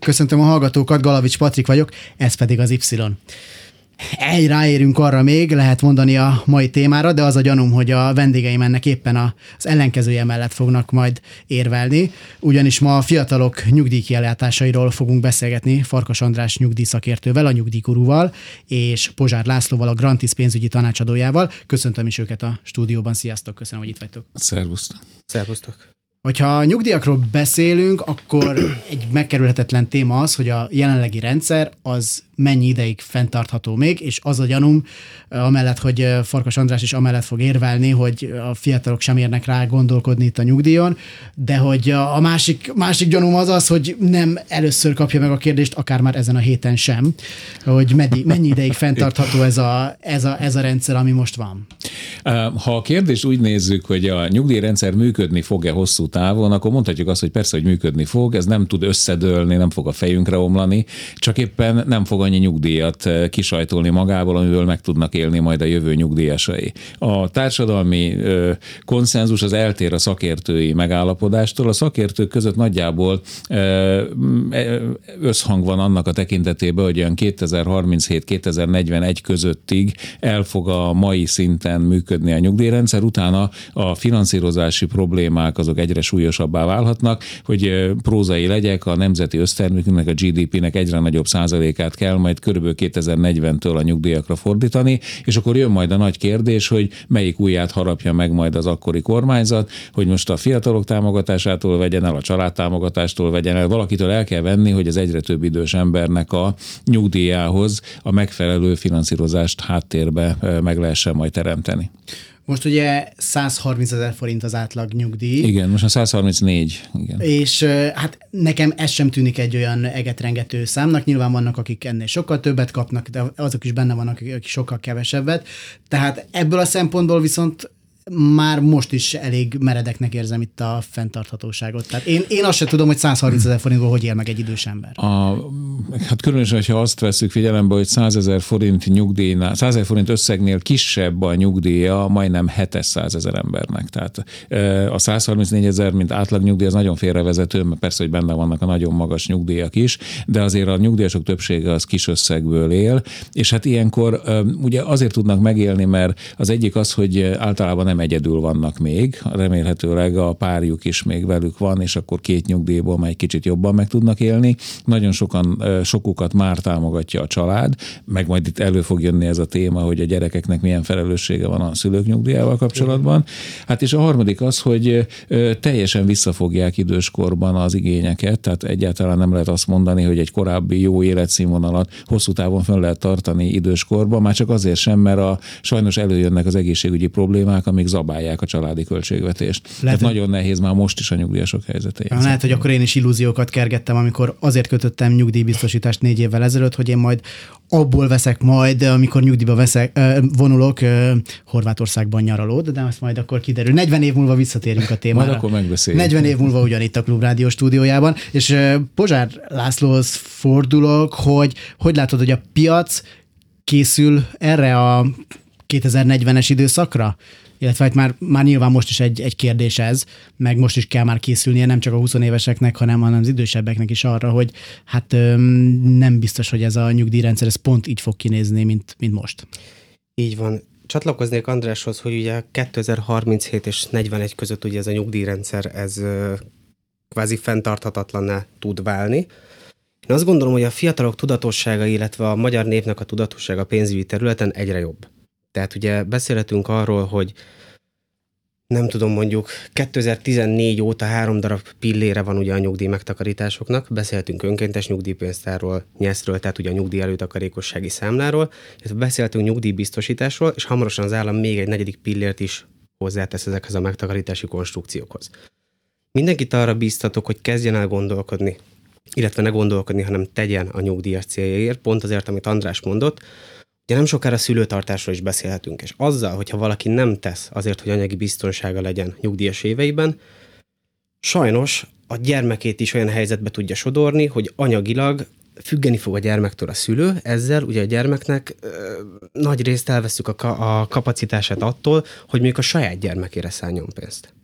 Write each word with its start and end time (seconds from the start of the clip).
Köszöntöm 0.00 0.40
a 0.40 0.44
hallgatókat, 0.44 1.00
Galavics 1.00 1.38
Patrik 1.38 1.66
vagyok, 1.66 1.90
ez 2.16 2.34
pedig 2.34 2.60
az 2.60 2.70
Y. 2.70 2.96
Egy 4.18 4.46
ráérünk 4.46 4.98
arra 4.98 5.22
még, 5.22 5.52
lehet 5.52 5.82
mondani 5.82 6.16
a 6.16 6.42
mai 6.46 6.70
témára, 6.70 7.12
de 7.12 7.22
az 7.22 7.36
a 7.36 7.40
gyanúm, 7.40 7.70
hogy 7.70 7.90
a 7.90 8.14
vendégeim 8.14 8.62
ennek 8.62 8.86
éppen 8.86 9.16
az 9.16 9.66
ellenkezője 9.66 10.24
mellett 10.24 10.52
fognak 10.52 10.90
majd 10.90 11.20
érvelni, 11.46 12.12
ugyanis 12.40 12.78
ma 12.78 12.96
a 12.96 13.02
fiatalok 13.02 13.64
nyugdíjkielátásairól 13.70 14.90
fogunk 14.90 15.20
beszélgetni 15.20 15.82
Farkas 15.82 16.20
András 16.20 16.56
nyugdíjszakértővel, 16.56 17.46
a 17.46 17.52
nyugdíjkurúval, 17.52 18.34
és 18.68 19.10
Pozsár 19.14 19.46
Lászlóval, 19.46 19.88
a 19.88 19.94
Grantis 19.94 20.34
pénzügyi 20.34 20.68
tanácsadójával. 20.68 21.50
Köszöntöm 21.66 22.06
is 22.06 22.18
őket 22.18 22.42
a 22.42 22.58
stúdióban. 22.62 23.14
Sziasztok, 23.14 23.54
köszönöm, 23.54 23.84
hogy 23.84 23.92
itt 23.92 23.98
vagytok. 23.98 24.24
Szervusztok. 24.34 24.98
Szervusztok. 25.26 25.98
Hogyha 26.22 26.58
a 26.58 26.64
nyugdíjakról 26.64 27.28
beszélünk, 27.32 28.00
akkor 28.00 28.58
egy 28.90 29.06
megkerülhetetlen 29.12 29.88
téma 29.88 30.20
az, 30.20 30.34
hogy 30.34 30.48
a 30.48 30.68
jelenlegi 30.70 31.20
rendszer 31.20 31.70
az 31.82 32.22
mennyi 32.40 32.66
ideig 32.66 33.00
fenntartható 33.00 33.76
még, 33.76 34.00
és 34.00 34.18
az 34.22 34.40
a 34.40 34.46
gyanúm, 34.46 34.84
amellett, 35.28 35.78
hogy 35.78 36.06
Farkas 36.22 36.56
András 36.56 36.82
is 36.82 36.92
amellett 36.92 37.24
fog 37.24 37.40
érvelni, 37.40 37.90
hogy 37.90 38.34
a 38.50 38.54
fiatalok 38.54 39.00
sem 39.00 39.16
érnek 39.16 39.44
rá 39.44 39.64
gondolkodni 39.64 40.24
itt 40.24 40.38
a 40.38 40.42
nyugdíjon, 40.42 40.96
de 41.34 41.56
hogy 41.56 41.90
a 41.90 42.20
másik, 42.20 42.72
másik 42.74 43.08
gyanúm 43.08 43.34
az 43.34 43.48
az, 43.48 43.66
hogy 43.66 43.96
nem 44.00 44.38
először 44.48 44.94
kapja 44.94 45.20
meg 45.20 45.30
a 45.30 45.36
kérdést, 45.36 45.74
akár 45.74 46.00
már 46.00 46.16
ezen 46.16 46.36
a 46.36 46.38
héten 46.38 46.76
sem, 46.76 47.14
hogy 47.64 47.92
mennyi, 47.96 48.22
mennyi 48.24 48.48
ideig 48.48 48.72
fenntartható 48.72 49.42
ez 49.42 49.58
a, 49.58 49.96
ez, 50.00 50.24
a, 50.24 50.42
ez 50.42 50.56
a 50.56 50.60
rendszer, 50.60 50.96
ami 50.96 51.10
most 51.10 51.36
van. 51.36 51.66
Ha 52.56 52.76
a 52.76 52.82
kérdést 52.82 53.24
úgy 53.24 53.40
nézzük, 53.40 53.84
hogy 53.84 54.08
a 54.08 54.28
nyugdíjrendszer 54.28 54.94
működni 54.94 55.42
fog-e 55.42 55.70
hosszú 55.70 56.08
távon, 56.10 56.52
akkor 56.52 56.70
mondhatjuk 56.70 57.08
azt, 57.08 57.20
hogy 57.20 57.30
persze, 57.30 57.56
hogy 57.56 57.66
működni 57.66 58.04
fog, 58.04 58.34
ez 58.34 58.44
nem 58.44 58.66
tud 58.66 58.82
összedőlni, 58.82 59.56
nem 59.56 59.70
fog 59.70 59.86
a 59.86 59.92
fejünkre 59.92 60.38
omlani, 60.38 60.84
csak 61.14 61.38
éppen 61.38 61.84
nem 61.86 62.04
fog 62.04 62.20
annyi 62.20 62.38
nyugdíjat 62.38 63.06
eh, 63.06 63.28
kisajtolni 63.28 63.88
magából, 63.88 64.36
amiből 64.36 64.64
meg 64.64 64.80
tudnak 64.80 65.14
élni 65.14 65.38
majd 65.38 65.62
a 65.62 65.64
jövő 65.64 65.94
nyugdíjasai. 65.94 66.72
A 66.98 67.28
társadalmi 67.28 68.16
konszenzus 68.84 69.42
az 69.42 69.52
eltér 69.52 69.92
a 69.92 69.98
szakértői 69.98 70.72
megállapodástól. 70.72 71.68
A 71.68 71.72
szakértők 71.72 72.28
között 72.28 72.56
nagyjából 72.56 73.20
összhang 75.20 75.64
van 75.64 75.78
annak 75.78 76.06
a 76.06 76.12
tekintetében, 76.12 76.84
hogy 76.84 76.98
olyan 76.98 77.14
2037-2041 77.16 79.16
közöttig 79.22 79.94
el 80.20 80.42
fog 80.42 80.68
a 80.68 80.92
mai 80.92 81.26
szinten 81.26 81.80
működni 81.80 82.32
a 82.32 82.38
nyugdíjrendszer, 82.38 83.02
utána 83.02 83.50
a 83.72 83.94
finanszírozási 83.94 84.86
problémák 84.86 85.58
azok 85.58 85.78
egyre 85.78 85.99
súlyosabbá 86.00 86.64
válhatnak, 86.64 87.24
hogy 87.44 87.92
prózai 88.02 88.46
legyek, 88.46 88.86
a 88.86 88.96
nemzeti 88.96 89.38
össztermékünknek, 89.38 90.06
a 90.06 90.12
GDP-nek 90.12 90.76
egyre 90.76 90.98
nagyobb 90.98 91.26
százalékát 91.26 91.94
kell 91.94 92.16
majd 92.16 92.40
körülbelül 92.40 92.74
2040-től 92.78 93.76
a 93.76 93.82
nyugdíjakra 93.82 94.36
fordítani, 94.36 95.00
és 95.24 95.36
akkor 95.36 95.56
jön 95.56 95.70
majd 95.70 95.90
a 95.90 95.96
nagy 95.96 96.18
kérdés, 96.18 96.68
hogy 96.68 96.90
melyik 97.08 97.38
ujját 97.38 97.70
harapja 97.70 98.12
meg 98.12 98.32
majd 98.32 98.54
az 98.54 98.66
akkori 98.66 99.00
kormányzat, 99.00 99.70
hogy 99.92 100.06
most 100.06 100.30
a 100.30 100.36
fiatalok 100.36 100.84
támogatásától 100.84 101.78
vegyen 101.78 102.04
el, 102.04 102.16
a 102.16 102.22
családtámogatástól 102.22 103.30
vegyen 103.30 103.56
el, 103.56 103.68
valakitől 103.68 104.10
el 104.10 104.24
kell 104.24 104.40
venni, 104.40 104.70
hogy 104.70 104.86
az 104.86 104.96
egyre 104.96 105.20
több 105.20 105.42
idős 105.42 105.74
embernek 105.74 106.32
a 106.32 106.54
nyugdíjához 106.84 107.80
a 108.02 108.10
megfelelő 108.10 108.74
finanszírozást 108.74 109.60
háttérbe 109.60 110.36
meg 110.62 110.78
lehessen 110.78 111.14
majd 111.14 111.32
teremteni. 111.32 111.90
Most 112.50 112.64
ugye 112.64 113.08
130 113.16 113.92
ezer 113.92 114.14
forint 114.14 114.42
az 114.42 114.54
átlag 114.54 114.92
nyugdíj. 114.92 115.42
Igen, 115.42 115.68
most 115.68 115.84
a 115.84 115.88
134. 115.88 116.80
Igen. 116.94 117.20
És 117.20 117.62
hát 117.94 118.18
nekem 118.30 118.72
ez 118.76 118.90
sem 118.90 119.10
tűnik 119.10 119.38
egy 119.38 119.56
olyan 119.56 119.84
egetrengető 119.84 120.64
számnak. 120.64 121.04
Nyilván 121.04 121.32
vannak, 121.32 121.56
akik 121.56 121.84
ennél 121.84 122.06
sokkal 122.06 122.40
többet 122.40 122.70
kapnak, 122.70 123.08
de 123.08 123.22
azok 123.36 123.64
is 123.64 123.72
benne 123.72 123.94
vannak, 123.94 124.20
akik 124.20 124.46
sokkal 124.46 124.80
kevesebbet. 124.80 125.46
Tehát 125.88 126.26
ebből 126.30 126.58
a 126.58 126.64
szempontból 126.64 127.20
viszont 127.20 127.70
már 128.16 128.60
most 128.60 128.92
is 128.92 129.14
elég 129.14 129.56
meredeknek 129.60 130.14
érzem 130.14 130.40
itt 130.40 130.60
a 130.60 130.82
fenntarthatóságot. 130.90 131.88
Tehát 131.88 132.06
én, 132.06 132.22
én 132.28 132.44
azt 132.44 132.56
sem 132.56 132.68
tudom, 132.68 132.86
hogy 132.86 132.96
130 132.96 133.44
ezer 133.44 133.60
forintból 133.60 133.90
hogy 133.90 134.04
él 134.04 134.14
meg 134.14 134.28
egy 134.28 134.38
idős 134.38 134.66
ember. 134.66 134.92
A, 134.94 135.36
hát 136.08 136.22
különösen, 136.22 136.62
ha 136.66 136.80
azt 136.80 137.00
veszük 137.00 137.30
figyelembe, 137.30 137.74
hogy 137.74 137.86
100 137.86 138.16
ezer 138.16 138.40
forint 138.40 138.86
nyugdíjnál, 138.86 139.54
100 139.54 139.68
ezer 139.68 139.86
forint 139.86 140.08
összegnél 140.08 140.60
kisebb 140.60 141.22
a 141.22 141.34
nyugdíja 141.34 142.06
majdnem 142.08 142.48
700 142.48 143.14
ezer 143.14 143.34
embernek. 143.34 143.88
Tehát 143.88 144.24
a 144.92 144.98
134 144.98 145.64
ezer, 145.64 145.92
mint 145.92 146.12
átlag 146.12 146.42
nyugdíj, 146.42 146.66
az 146.66 146.72
nagyon 146.72 146.96
félrevezető, 146.96 147.62
mert 147.62 147.80
persze, 147.80 148.02
hogy 148.02 148.12
benne 148.12 148.32
vannak 148.32 148.62
a 148.62 148.66
nagyon 148.66 148.94
magas 148.94 149.26
nyugdíjak 149.26 149.76
is, 149.76 149.98
de 150.26 150.42
azért 150.42 150.68
a 150.68 150.76
nyugdíjasok 150.76 151.22
többsége 151.22 151.72
az 151.72 151.84
kis 151.84 152.08
összegből 152.08 152.72
él, 152.72 153.02
és 153.32 153.50
hát 153.50 153.64
ilyenkor 153.64 154.22
ugye 154.62 154.82
azért 154.82 155.12
tudnak 155.12 155.40
megélni, 155.40 155.84
mert 155.84 156.20
az 156.36 156.50
egyik 156.50 156.76
az, 156.76 156.92
hogy 156.92 157.22
általában 157.22 157.84
nem 157.84 157.99
egyedül 158.00 158.40
vannak 158.40 158.78
még, 158.78 159.22
remélhetőleg 159.32 160.16
a 160.16 160.32
párjuk 160.32 160.84
is 160.84 161.02
még 161.02 161.26
velük 161.26 161.58
van, 161.58 161.80
és 161.80 161.96
akkor 161.96 162.20
két 162.20 162.46
nyugdíjból 162.46 162.98
már 162.98 163.10
egy 163.10 163.16
kicsit 163.16 163.44
jobban 163.44 163.74
meg 163.74 163.88
tudnak 163.88 164.20
élni. 164.20 164.56
Nagyon 164.84 165.12
sokan, 165.12 165.62
sokukat 165.84 166.32
már 166.32 166.58
támogatja 166.58 167.22
a 167.22 167.26
család, 167.26 167.74
meg 168.04 168.26
majd 168.26 168.46
itt 168.46 168.58
elő 168.58 168.80
fog 168.80 169.02
jönni 169.02 169.26
ez 169.26 169.38
a 169.38 169.44
téma, 169.44 169.80
hogy 169.80 170.00
a 170.00 170.04
gyerekeknek 170.04 170.60
milyen 170.60 170.82
felelőssége 170.82 171.46
van 171.46 171.60
a 171.60 171.74
szülők 171.74 172.06
nyugdíjával 172.06 172.56
kapcsolatban. 172.56 173.24
Hát 173.66 173.82
és 173.82 173.92
a 173.92 174.00
harmadik 174.00 174.40
az, 174.40 174.58
hogy 174.58 175.06
teljesen 175.60 176.06
visszafogják 176.06 176.76
időskorban 176.76 177.54
az 177.54 177.74
igényeket, 177.74 178.40
tehát 178.40 178.64
egyáltalán 178.64 179.18
nem 179.18 179.32
lehet 179.32 179.48
azt 179.48 179.66
mondani, 179.66 180.02
hogy 180.02 180.18
egy 180.18 180.30
korábbi 180.30 180.80
jó 180.80 181.02
életszínvonalat 181.02 181.90
hosszú 182.04 182.32
távon 182.32 182.62
fönn 182.62 182.80
lehet 182.80 182.98
tartani 182.98 183.46
időskorban, 183.46 184.22
már 184.22 184.34
csak 184.34 184.48
azért 184.48 184.76
sem, 184.76 184.98
mert 184.98 185.18
a, 185.18 185.38
sajnos 185.60 185.96
előjönnek 185.96 186.46
az 186.46 186.54
egészségügyi 186.54 187.06
problémák, 187.06 187.66
amik 187.66 187.88
zabálják 187.90 188.40
a 188.42 188.46
családi 188.46 188.84
költségvetést. 188.84 189.68
Lehet, 189.80 189.98
Tehát 189.98 190.14
nagyon 190.14 190.30
nehéz 190.30 190.58
már 190.58 190.74
most 190.74 190.98
is 190.98 191.10
a 191.10 191.14
nyugdíjasok 191.14 191.64
helyzete. 191.64 192.04
Ja, 192.08 192.20
lehet, 192.20 192.40
hogy 192.40 192.52
akkor 192.52 192.70
én 192.70 192.80
is 192.80 192.94
illúziókat 192.94 193.50
kergettem, 193.50 193.96
amikor 193.96 194.36
azért 194.40 194.66
kötöttem 194.66 195.12
nyugdíjbiztosítást 195.12 196.00
négy 196.00 196.18
évvel 196.18 196.42
ezelőtt, 196.42 196.74
hogy 196.74 196.88
én 196.88 196.98
majd 196.98 197.20
abból 197.68 198.08
veszek 198.08 198.42
majd, 198.42 198.82
amikor 198.82 199.22
nyugdíjba 199.22 199.54
veszek, 199.54 200.00
vonulok 200.36 200.78
Horvátországban 201.44 202.22
nyaralód, 202.22 202.68
de 202.68 202.80
azt 202.80 203.00
majd 203.00 203.18
akkor 203.18 203.40
kiderül. 203.40 203.72
40 203.72 204.02
év 204.02 204.14
múlva 204.14 204.34
visszatérünk 204.34 204.90
a 204.90 204.96
témára. 204.96 205.26
Majd 205.26 205.38
akkor 205.38 205.50
megbeszéljük. 205.50 206.02
40 206.02 206.24
év 206.24 206.36
múlva 206.36 206.60
ugyanitt 206.60 206.96
a 206.96 207.02
Klubrádió 207.02 207.48
stúdiójában, 207.48 208.14
és 208.30 208.56
Pozsár 208.94 209.28
Lászlóhoz 209.48 210.14
fordulok, 210.14 211.14
hogy 211.14 211.54
hogy 211.78 211.96
látod, 211.96 212.18
hogy 212.18 212.30
a 212.30 212.40
piac 212.52 213.02
készül 213.64 214.24
erre 214.38 214.78
a 214.78 215.06
2040-es 215.68 216.46
időszakra? 216.48 217.16
Illetve 217.60 217.84
hát 217.84 217.94
már, 217.94 218.14
már 218.18 218.44
nyilván 218.44 218.70
most 218.70 218.88
is 218.88 219.00
egy, 219.00 219.20
egy 219.20 219.36
kérdés 219.36 219.78
ez, 219.78 220.04
meg 220.36 220.56
most 220.56 220.76
is 220.76 220.86
kell 220.86 221.04
már 221.04 221.20
készülnie 221.20 221.66
nem 221.66 221.80
csak 221.80 221.92
a 221.92 221.96
20 221.96 222.14
éveseknek, 222.14 222.76
hanem, 222.76 223.00
hanem 223.00 223.20
az 223.20 223.28
idősebbeknek 223.28 223.90
is 223.90 224.04
arra, 224.04 224.30
hogy 224.30 224.50
hát 224.84 225.10
nem 225.82 226.18
biztos, 226.18 226.50
hogy 226.50 226.62
ez 226.62 226.76
a 226.76 226.90
nyugdíjrendszer 226.90 227.46
ez 227.46 227.56
pont 227.56 227.86
így 227.86 228.00
fog 228.00 228.16
kinézni, 228.16 228.64
mint, 228.64 228.96
mint 228.98 229.12
most. 229.12 229.46
Így 230.14 230.36
van. 230.36 230.62
Csatlakoznék 230.86 231.46
Andráshoz, 231.46 232.00
hogy 232.00 232.14
ugye 232.14 232.42
2037 232.50 233.66
és 233.66 233.86
41 233.86 234.34
között 234.34 234.64
ugye 234.64 234.78
ez 234.78 234.86
a 234.86 234.92
nyugdíjrendszer, 234.92 235.70
ez 235.74 236.00
kvázi 237.08 237.36
fenntarthatatlanná 237.36 238.46
tud 238.58 238.82
válni. 238.82 239.16
Én 240.08 240.16
azt 240.16 240.24
gondolom, 240.24 240.52
hogy 240.52 240.62
a 240.62 240.70
fiatalok 240.70 241.14
tudatossága, 241.14 241.86
illetve 241.86 242.30
a 242.30 242.36
magyar 242.36 242.64
népnek 242.64 243.00
a 243.00 243.04
tudatossága 243.04 243.64
pénzügyi 243.64 244.04
területen 244.04 244.52
egyre 244.52 244.78
jobb. 244.78 245.06
Tehát 245.52 245.74
ugye 245.74 246.04
beszélhetünk 246.04 246.68
arról, 246.68 247.04
hogy 247.04 247.32
nem 248.66 248.88
tudom, 248.88 249.10
mondjuk 249.10 249.48
2014 249.72 250.82
óta 250.82 251.04
három 251.04 251.40
darab 251.40 251.60
pillére 251.78 252.22
van 252.22 252.36
ugye 252.36 252.52
a 252.52 252.58
nyugdíj 252.58 252.86
megtakarításoknak, 252.86 253.86
beszélhetünk 253.90 254.42
önkéntes 254.42 254.88
nyugdíjpénztárról, 254.88 255.84
nyeszről, 255.98 256.38
tehát 256.38 256.58
ugye 256.58 256.70
a 256.70 256.72
nyugdíj 256.72 257.00
előtakarékossági 257.00 257.88
számláról, 257.88 258.52
illetve 258.78 258.98
beszélhetünk 258.98 259.44
nyugdíjbiztosításról, 259.44 260.52
és 260.56 260.64
hamarosan 260.64 261.04
az 261.04 261.12
állam 261.12 261.36
még 261.36 261.58
egy 261.58 261.68
negyedik 261.68 261.96
pillért 261.96 262.40
is 262.40 262.66
hozzátesz 262.98 263.46
ezekhez 263.46 263.74
a 263.74 263.80
megtakarítási 263.80 264.46
konstrukciókhoz. 264.46 265.30
Mindenkit 266.12 266.52
arra 266.52 266.74
bíztatok, 266.74 267.26
hogy 267.26 267.40
kezdjen 267.40 267.74
el 267.74 267.86
gondolkodni 267.86 268.56
illetve 269.14 269.42
ne 269.42 269.48
gondolkodni, 269.48 270.02
hanem 270.02 270.26
tegyen 270.32 270.66
a 270.66 270.80
nyugdíjas 270.80 271.24
céljáért, 271.24 271.78
pont 271.78 272.04
azért, 272.04 272.28
amit 272.28 272.46
András 272.46 272.80
mondott, 272.80 273.20
Ugye 273.90 273.98
nem 273.98 274.08
sokára 274.08 274.36
szülőtartásról 274.36 275.14
is 275.14 275.20
beszélhetünk, 275.20 275.82
és 275.82 275.94
azzal, 275.96 276.36
hogyha 276.36 276.56
valaki 276.56 276.88
nem 276.88 277.18
tesz 277.18 277.48
azért, 277.52 277.80
hogy 277.80 277.90
anyagi 277.90 278.16
biztonsága 278.16 278.80
legyen 278.80 279.16
nyugdíjas 279.20 279.62
éveiben, 279.62 280.18
sajnos 281.20 281.86
a 282.06 282.16
gyermekét 282.16 282.80
is 282.80 282.94
olyan 282.94 283.08
helyzetbe 283.08 283.50
tudja 283.50 283.74
sodorni, 283.74 284.26
hogy 284.26 284.52
anyagilag 284.56 285.26
függeni 285.62 285.96
fog 285.96 286.14
a 286.14 286.18
gyermektől 286.18 286.68
a 286.68 286.74
szülő, 286.74 287.20
ezzel 287.22 287.62
ugye 287.62 287.80
a 287.80 287.84
gyermeknek 287.84 288.54
ö, 288.60 289.00
nagy 289.32 289.62
részt 289.62 289.88
elveszük 289.88 290.28
a, 290.28 290.34
ka- 290.34 290.58
a 290.58 290.86
kapacitását 290.88 291.62
attól, 291.62 292.04
hogy 292.28 292.40
mondjuk 292.40 292.58
a 292.58 292.62
saját 292.62 292.98
gyermekére 292.98 293.50
szálljon 293.50 293.88
pénzt. 293.94 294.34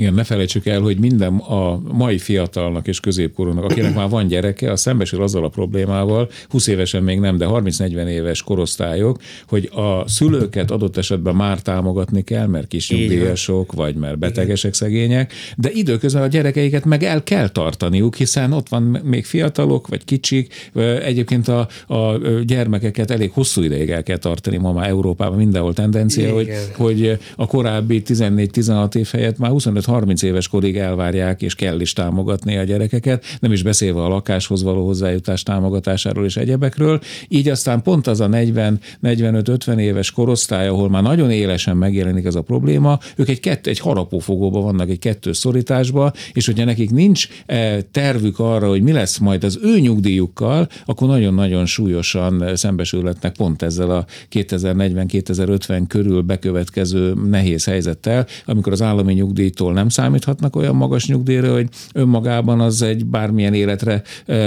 Igen, 0.00 0.14
ne 0.14 0.24
felejtsük 0.24 0.66
el, 0.66 0.80
hogy 0.80 0.98
minden 0.98 1.36
a 1.36 1.80
mai 1.92 2.18
fiatalnak 2.18 2.86
és 2.86 3.00
középkorúnak, 3.00 3.64
akinek 3.64 3.94
már 3.94 4.08
van 4.08 4.26
gyereke, 4.26 4.70
a 4.70 4.76
szembesül 4.76 5.22
azzal 5.22 5.44
a 5.44 5.48
problémával, 5.48 6.30
20 6.48 6.66
évesen 6.66 7.02
még 7.02 7.20
nem, 7.20 7.36
de 7.36 7.46
30-40 7.48 8.06
éves 8.06 8.42
korosztályok, 8.42 9.20
hogy 9.48 9.70
a 9.72 10.08
szülőket 10.08 10.70
adott 10.70 10.96
esetben 10.96 11.34
már 11.34 11.60
támogatni 11.60 12.22
kell, 12.22 12.46
mert 12.46 12.66
kis 12.66 12.90
nyugdíjasok, 12.90 13.72
vagy 13.72 13.94
mert 13.94 14.18
betegesek, 14.18 14.74
szegények, 14.74 15.32
de 15.56 15.70
időközben 15.72 16.22
a 16.22 16.26
gyerekeiket 16.26 16.84
meg 16.84 17.02
el 17.02 17.22
kell 17.22 17.48
tartaniuk, 17.48 18.14
hiszen 18.14 18.52
ott 18.52 18.68
van 18.68 18.82
még 18.82 19.24
fiatalok, 19.24 19.88
vagy 19.88 20.04
kicsik. 20.04 20.70
Egyébként 21.02 21.48
a, 21.48 21.68
a 21.86 22.18
gyermekeket 22.44 23.10
elég 23.10 23.30
hosszú 23.32 23.62
ideig 23.62 23.90
el 23.90 24.02
kell 24.02 24.18
tartani 24.18 24.56
ma 24.56 24.72
már 24.72 24.88
Európában, 24.88 25.36
mindenhol 25.36 25.74
tendencia, 25.74 26.32
hogy, 26.32 26.48
hogy 26.76 27.18
a 27.36 27.46
korábbi 27.46 28.02
14-16 28.06 28.94
év 28.94 29.08
helyett 29.12 29.38
már 29.38 29.50
25 29.50 29.84
30 29.86 30.22
éves 30.22 30.48
korig 30.48 30.76
elvárják, 30.76 31.42
és 31.42 31.54
kell 31.54 31.80
is 31.80 31.92
támogatni 31.92 32.56
a 32.56 32.62
gyerekeket, 32.62 33.24
nem 33.40 33.52
is 33.52 33.62
beszélve 33.62 34.02
a 34.02 34.08
lakáshoz 34.08 34.62
való 34.62 34.86
hozzájutás 34.86 35.42
támogatásáról 35.42 36.24
és 36.24 36.36
egyebekről. 36.36 37.00
Így 37.28 37.48
aztán 37.48 37.82
pont 37.82 38.06
az 38.06 38.20
a 38.20 38.28
40-45-50 38.28 39.78
éves 39.78 40.10
korosztály, 40.10 40.68
ahol 40.68 40.88
már 40.88 41.02
nagyon 41.02 41.30
élesen 41.30 41.76
megjelenik 41.76 42.24
ez 42.24 42.34
a 42.34 42.42
probléma, 42.42 42.98
ők 43.16 43.28
egy, 43.28 43.40
kett, 43.40 43.66
egy 43.66 43.78
harapófogóba 43.78 44.60
vannak, 44.60 44.88
egy 44.90 44.98
kettős 44.98 45.36
szorításba, 45.36 46.12
és 46.32 46.46
hogyha 46.46 46.64
nekik 46.64 46.90
nincs 46.90 47.28
eh, 47.46 47.78
tervük 47.90 48.38
arra, 48.38 48.68
hogy 48.68 48.82
mi 48.82 48.92
lesz 48.92 49.18
majd 49.18 49.44
az 49.44 49.58
ő 49.62 49.78
nyugdíjukkal, 49.78 50.68
akkor 50.84 51.08
nagyon-nagyon 51.08 51.66
súlyosan 51.66 52.56
szembesülhetnek 52.56 53.36
pont 53.36 53.62
ezzel 53.62 53.90
a 53.90 54.06
2040-2050 54.32 55.82
körül 55.88 56.20
bekövetkező 56.20 57.14
nehéz 57.14 57.64
helyzettel, 57.64 58.26
amikor 58.44 58.72
az 58.72 58.82
állami 58.82 59.12
nyugdíjtól 59.12 59.72
nem 59.76 59.88
számíthatnak 59.88 60.56
olyan 60.56 60.76
magas 60.76 61.06
nyugdíjra, 61.06 61.52
hogy 61.52 61.68
önmagában 61.94 62.60
az 62.60 62.82
egy 62.82 63.06
bármilyen 63.06 63.54
életre 63.54 64.02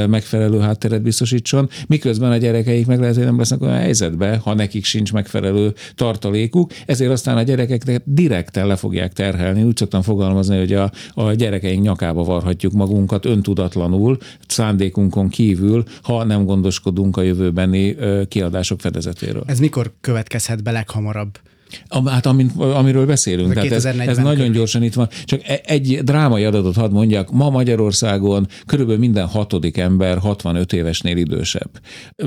megfelelő 0.08 0.60
hátteret 0.60 1.02
biztosítson, 1.02 1.70
miközben 1.88 2.32
a 2.32 2.38
gyerekeik 2.38 2.86
meg 2.86 3.00
lehet, 3.00 3.16
hogy 3.16 3.24
nem 3.26 3.38
lesznek 3.38 3.62
olyan 3.62 3.78
helyzetbe, 3.78 4.38
ha 4.44 4.54
nekik 4.54 4.86
sincs 4.86 5.14
megfelelő 5.14 5.74
tartalékuk, 5.96 6.72
ezért 6.86 7.12
aztán 7.12 7.38
a 7.38 7.44
gyerekeknek 7.44 8.02
direkten 8.06 8.68
le 8.68 8.76
fogják 8.76 9.14
terhelni. 9.14 9.64
Úgy 9.64 9.78
szoktam 9.78 10.02
fogalmazni, 10.02 10.58
hogy 10.58 10.74
a, 10.74 10.92
a 11.14 11.32
gyerekeink 11.32 11.84
nyakába 11.84 12.24
varhatjuk 12.24 12.74
magunkat 12.74 13.26
öntudatlanul, 13.26 14.18
szándékunkon 14.48 15.30
kívül, 15.30 15.84
ha 16.02 16.24
nem 16.24 16.46
gondoskodunk 16.46 17.18
a 17.18 17.22
jövőbeni 17.22 17.96
kiadások 18.28 18.80
fedezetéről. 18.80 19.44
Ez 19.46 19.60
mikor 19.60 19.94
következhet 20.02 20.64
be 20.64 20.72
leghamarabb? 20.72 21.38
Hát 22.06 22.26
amint, 22.26 22.52
amiről 22.58 23.06
beszélünk. 23.06 23.54
Tehát 23.54 23.72
ez, 23.72 23.86
ez 23.86 24.18
nagyon 24.18 24.36
körül. 24.36 24.54
gyorsan 24.54 24.84
itt 24.84 24.94
van. 24.94 25.10
Csak 25.26 25.42
e- 25.48 25.62
egy 25.66 26.00
drámai 26.04 26.44
adatot 26.44 26.76
hadd 26.76 26.92
mondjak. 26.92 27.32
Ma 27.32 27.50
Magyarországon 27.50 28.48
körülbelül 28.66 29.00
minden 29.00 29.28
hatodik 29.28 29.78
ember 29.78 30.18
65 30.18 30.74
évesnél 30.74 31.18
idősebb. 31.18 31.70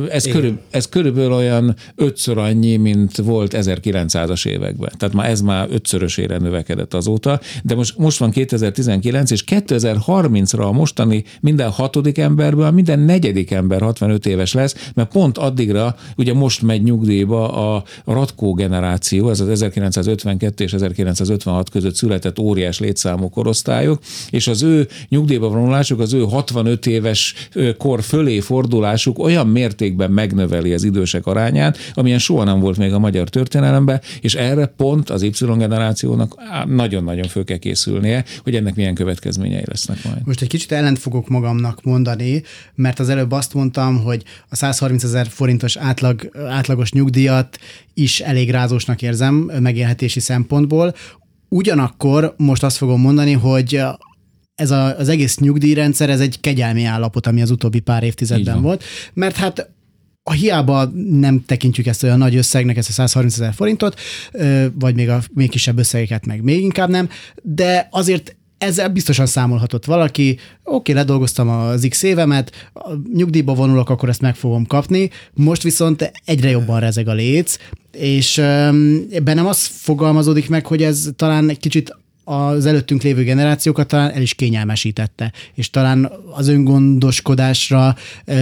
Ez, 0.08 0.24
körül, 0.26 0.58
ez 0.70 0.88
körülbelül 0.88 1.32
olyan 1.32 1.76
ötször 1.94 2.38
annyi, 2.38 2.76
mint 2.76 3.16
volt 3.16 3.54
1900-as 3.56 4.46
években. 4.46 4.92
Tehát 4.96 5.14
már 5.14 5.30
ez 5.30 5.40
már 5.40 5.68
ötszörösére 5.70 6.38
növekedett 6.38 6.94
azóta. 6.94 7.40
De 7.62 7.74
most, 7.74 7.98
most 7.98 8.18
van 8.18 8.30
2019, 8.30 9.30
és 9.30 9.44
2030-ra 9.46 10.60
a 10.60 10.72
mostani 10.72 11.24
minden 11.40 11.70
hatodik 11.70 12.18
emberből 12.18 12.70
minden 12.70 12.98
negyedik 12.98 13.50
ember 13.50 13.80
65 13.80 14.26
éves 14.26 14.52
lesz, 14.52 14.90
mert 14.94 15.10
pont 15.12 15.38
addigra, 15.38 15.96
ugye 16.16 16.34
most 16.34 16.62
megy 16.62 16.82
nyugdíjba 16.82 17.74
a 17.74 17.84
Ratkó 18.04 18.54
generáció, 18.54 19.28
ez 19.32 19.40
az 19.40 19.48
1952 19.48 20.64
és 20.64 20.72
1956 20.72 21.70
között 21.70 21.94
született 21.94 22.38
óriás 22.38 22.78
létszámú 22.78 23.28
korosztályok, 23.28 24.02
és 24.30 24.46
az 24.46 24.62
ő 24.62 24.88
nyugdíjba 25.08 25.48
vonulásuk, 25.48 26.00
az 26.00 26.12
ő 26.12 26.22
65 26.22 26.86
éves 26.86 27.34
kor 27.78 28.02
fölé 28.02 28.40
fordulásuk 28.40 29.18
olyan 29.18 29.46
mértékben 29.46 30.10
megnöveli 30.10 30.72
az 30.72 30.84
idősek 30.84 31.26
arányát, 31.26 31.78
amilyen 31.94 32.18
soha 32.18 32.44
nem 32.44 32.60
volt 32.60 32.76
még 32.76 32.92
a 32.92 32.98
magyar 32.98 33.28
történelemben, 33.28 34.00
és 34.20 34.34
erre 34.34 34.66
pont 34.66 35.10
az 35.10 35.22
Y 35.22 35.30
generációnak 35.58 36.34
nagyon-nagyon 36.66 37.28
föl 37.28 37.44
kell 37.44 37.56
készülnie, 37.56 38.24
hogy 38.42 38.54
ennek 38.54 38.74
milyen 38.74 38.94
következményei 38.94 39.64
lesznek 39.64 40.04
majd. 40.04 40.18
Most 40.24 40.42
egy 40.42 40.48
kicsit 40.48 40.72
ellent 40.72 40.98
fogok 40.98 41.28
magamnak 41.28 41.82
mondani, 41.82 42.42
mert 42.74 42.98
az 42.98 43.08
előbb 43.08 43.32
azt 43.32 43.54
mondtam, 43.54 44.02
hogy 44.02 44.22
a 44.48 44.56
130 44.56 45.04
ezer 45.04 45.26
forintos 45.26 45.76
átlag, 45.76 46.30
átlagos 46.48 46.92
nyugdíjat 46.92 47.58
is 47.94 48.20
elég 48.20 48.50
rázósnak 48.50 49.02
érzem 49.02 49.34
megélhetési 49.60 50.20
szempontból. 50.20 50.94
Ugyanakkor 51.48 52.34
most 52.36 52.62
azt 52.62 52.76
fogom 52.76 53.00
mondani, 53.00 53.32
hogy 53.32 53.82
ez 54.54 54.70
a, 54.70 54.98
az 54.98 55.08
egész 55.08 55.38
nyugdíjrendszer, 55.38 56.10
ez 56.10 56.20
egy 56.20 56.40
kegyelmi 56.40 56.84
állapot, 56.84 57.26
ami 57.26 57.42
az 57.42 57.50
utóbbi 57.50 57.80
pár 57.80 58.02
évtizedben 58.02 58.62
volt, 58.62 58.84
mert 59.14 59.36
hát 59.36 59.70
a 60.22 60.32
hiába 60.32 60.84
nem 61.10 61.44
tekintjük 61.46 61.86
ezt 61.86 62.02
olyan 62.02 62.18
nagy 62.18 62.36
összegnek, 62.36 62.76
ezt 62.76 62.88
a 62.88 62.92
130 62.92 63.34
ezer 63.34 63.54
forintot, 63.54 64.00
vagy 64.74 64.94
még 64.94 65.08
a 65.08 65.22
még 65.34 65.50
kisebb 65.50 65.78
összegeket 65.78 66.26
meg 66.26 66.42
még 66.42 66.62
inkább 66.62 66.88
nem, 66.88 67.08
de 67.42 67.88
azért 67.90 68.36
ezzel 68.62 68.88
biztosan 68.88 69.26
számolhatott 69.26 69.84
valaki, 69.84 70.30
oké, 70.30 70.40
okay, 70.64 70.94
ledolgoztam 70.94 71.48
az 71.48 71.86
x 71.88 72.02
évemet, 72.02 72.70
nyugdíjba 73.14 73.54
vonulok, 73.54 73.90
akkor 73.90 74.08
ezt 74.08 74.20
meg 74.20 74.34
fogom 74.34 74.66
kapni, 74.66 75.10
most 75.34 75.62
viszont 75.62 76.12
egyre 76.24 76.50
jobban 76.50 76.80
rezeg 76.80 77.08
a 77.08 77.12
léc, 77.12 77.56
és 77.92 78.36
bennem 79.22 79.46
az 79.46 79.66
fogalmazódik 79.66 80.48
meg, 80.48 80.66
hogy 80.66 80.82
ez 80.82 81.08
talán 81.16 81.48
egy 81.48 81.58
kicsit 81.58 81.96
az 82.32 82.66
előttünk 82.66 83.02
lévő 83.02 83.22
generációkat 83.22 83.86
talán 83.86 84.10
el 84.10 84.22
is 84.22 84.34
kényelmesítette, 84.34 85.32
és 85.54 85.70
talán 85.70 86.12
az 86.34 86.48
öngondoskodásra 86.48 87.96
ö, 88.24 88.34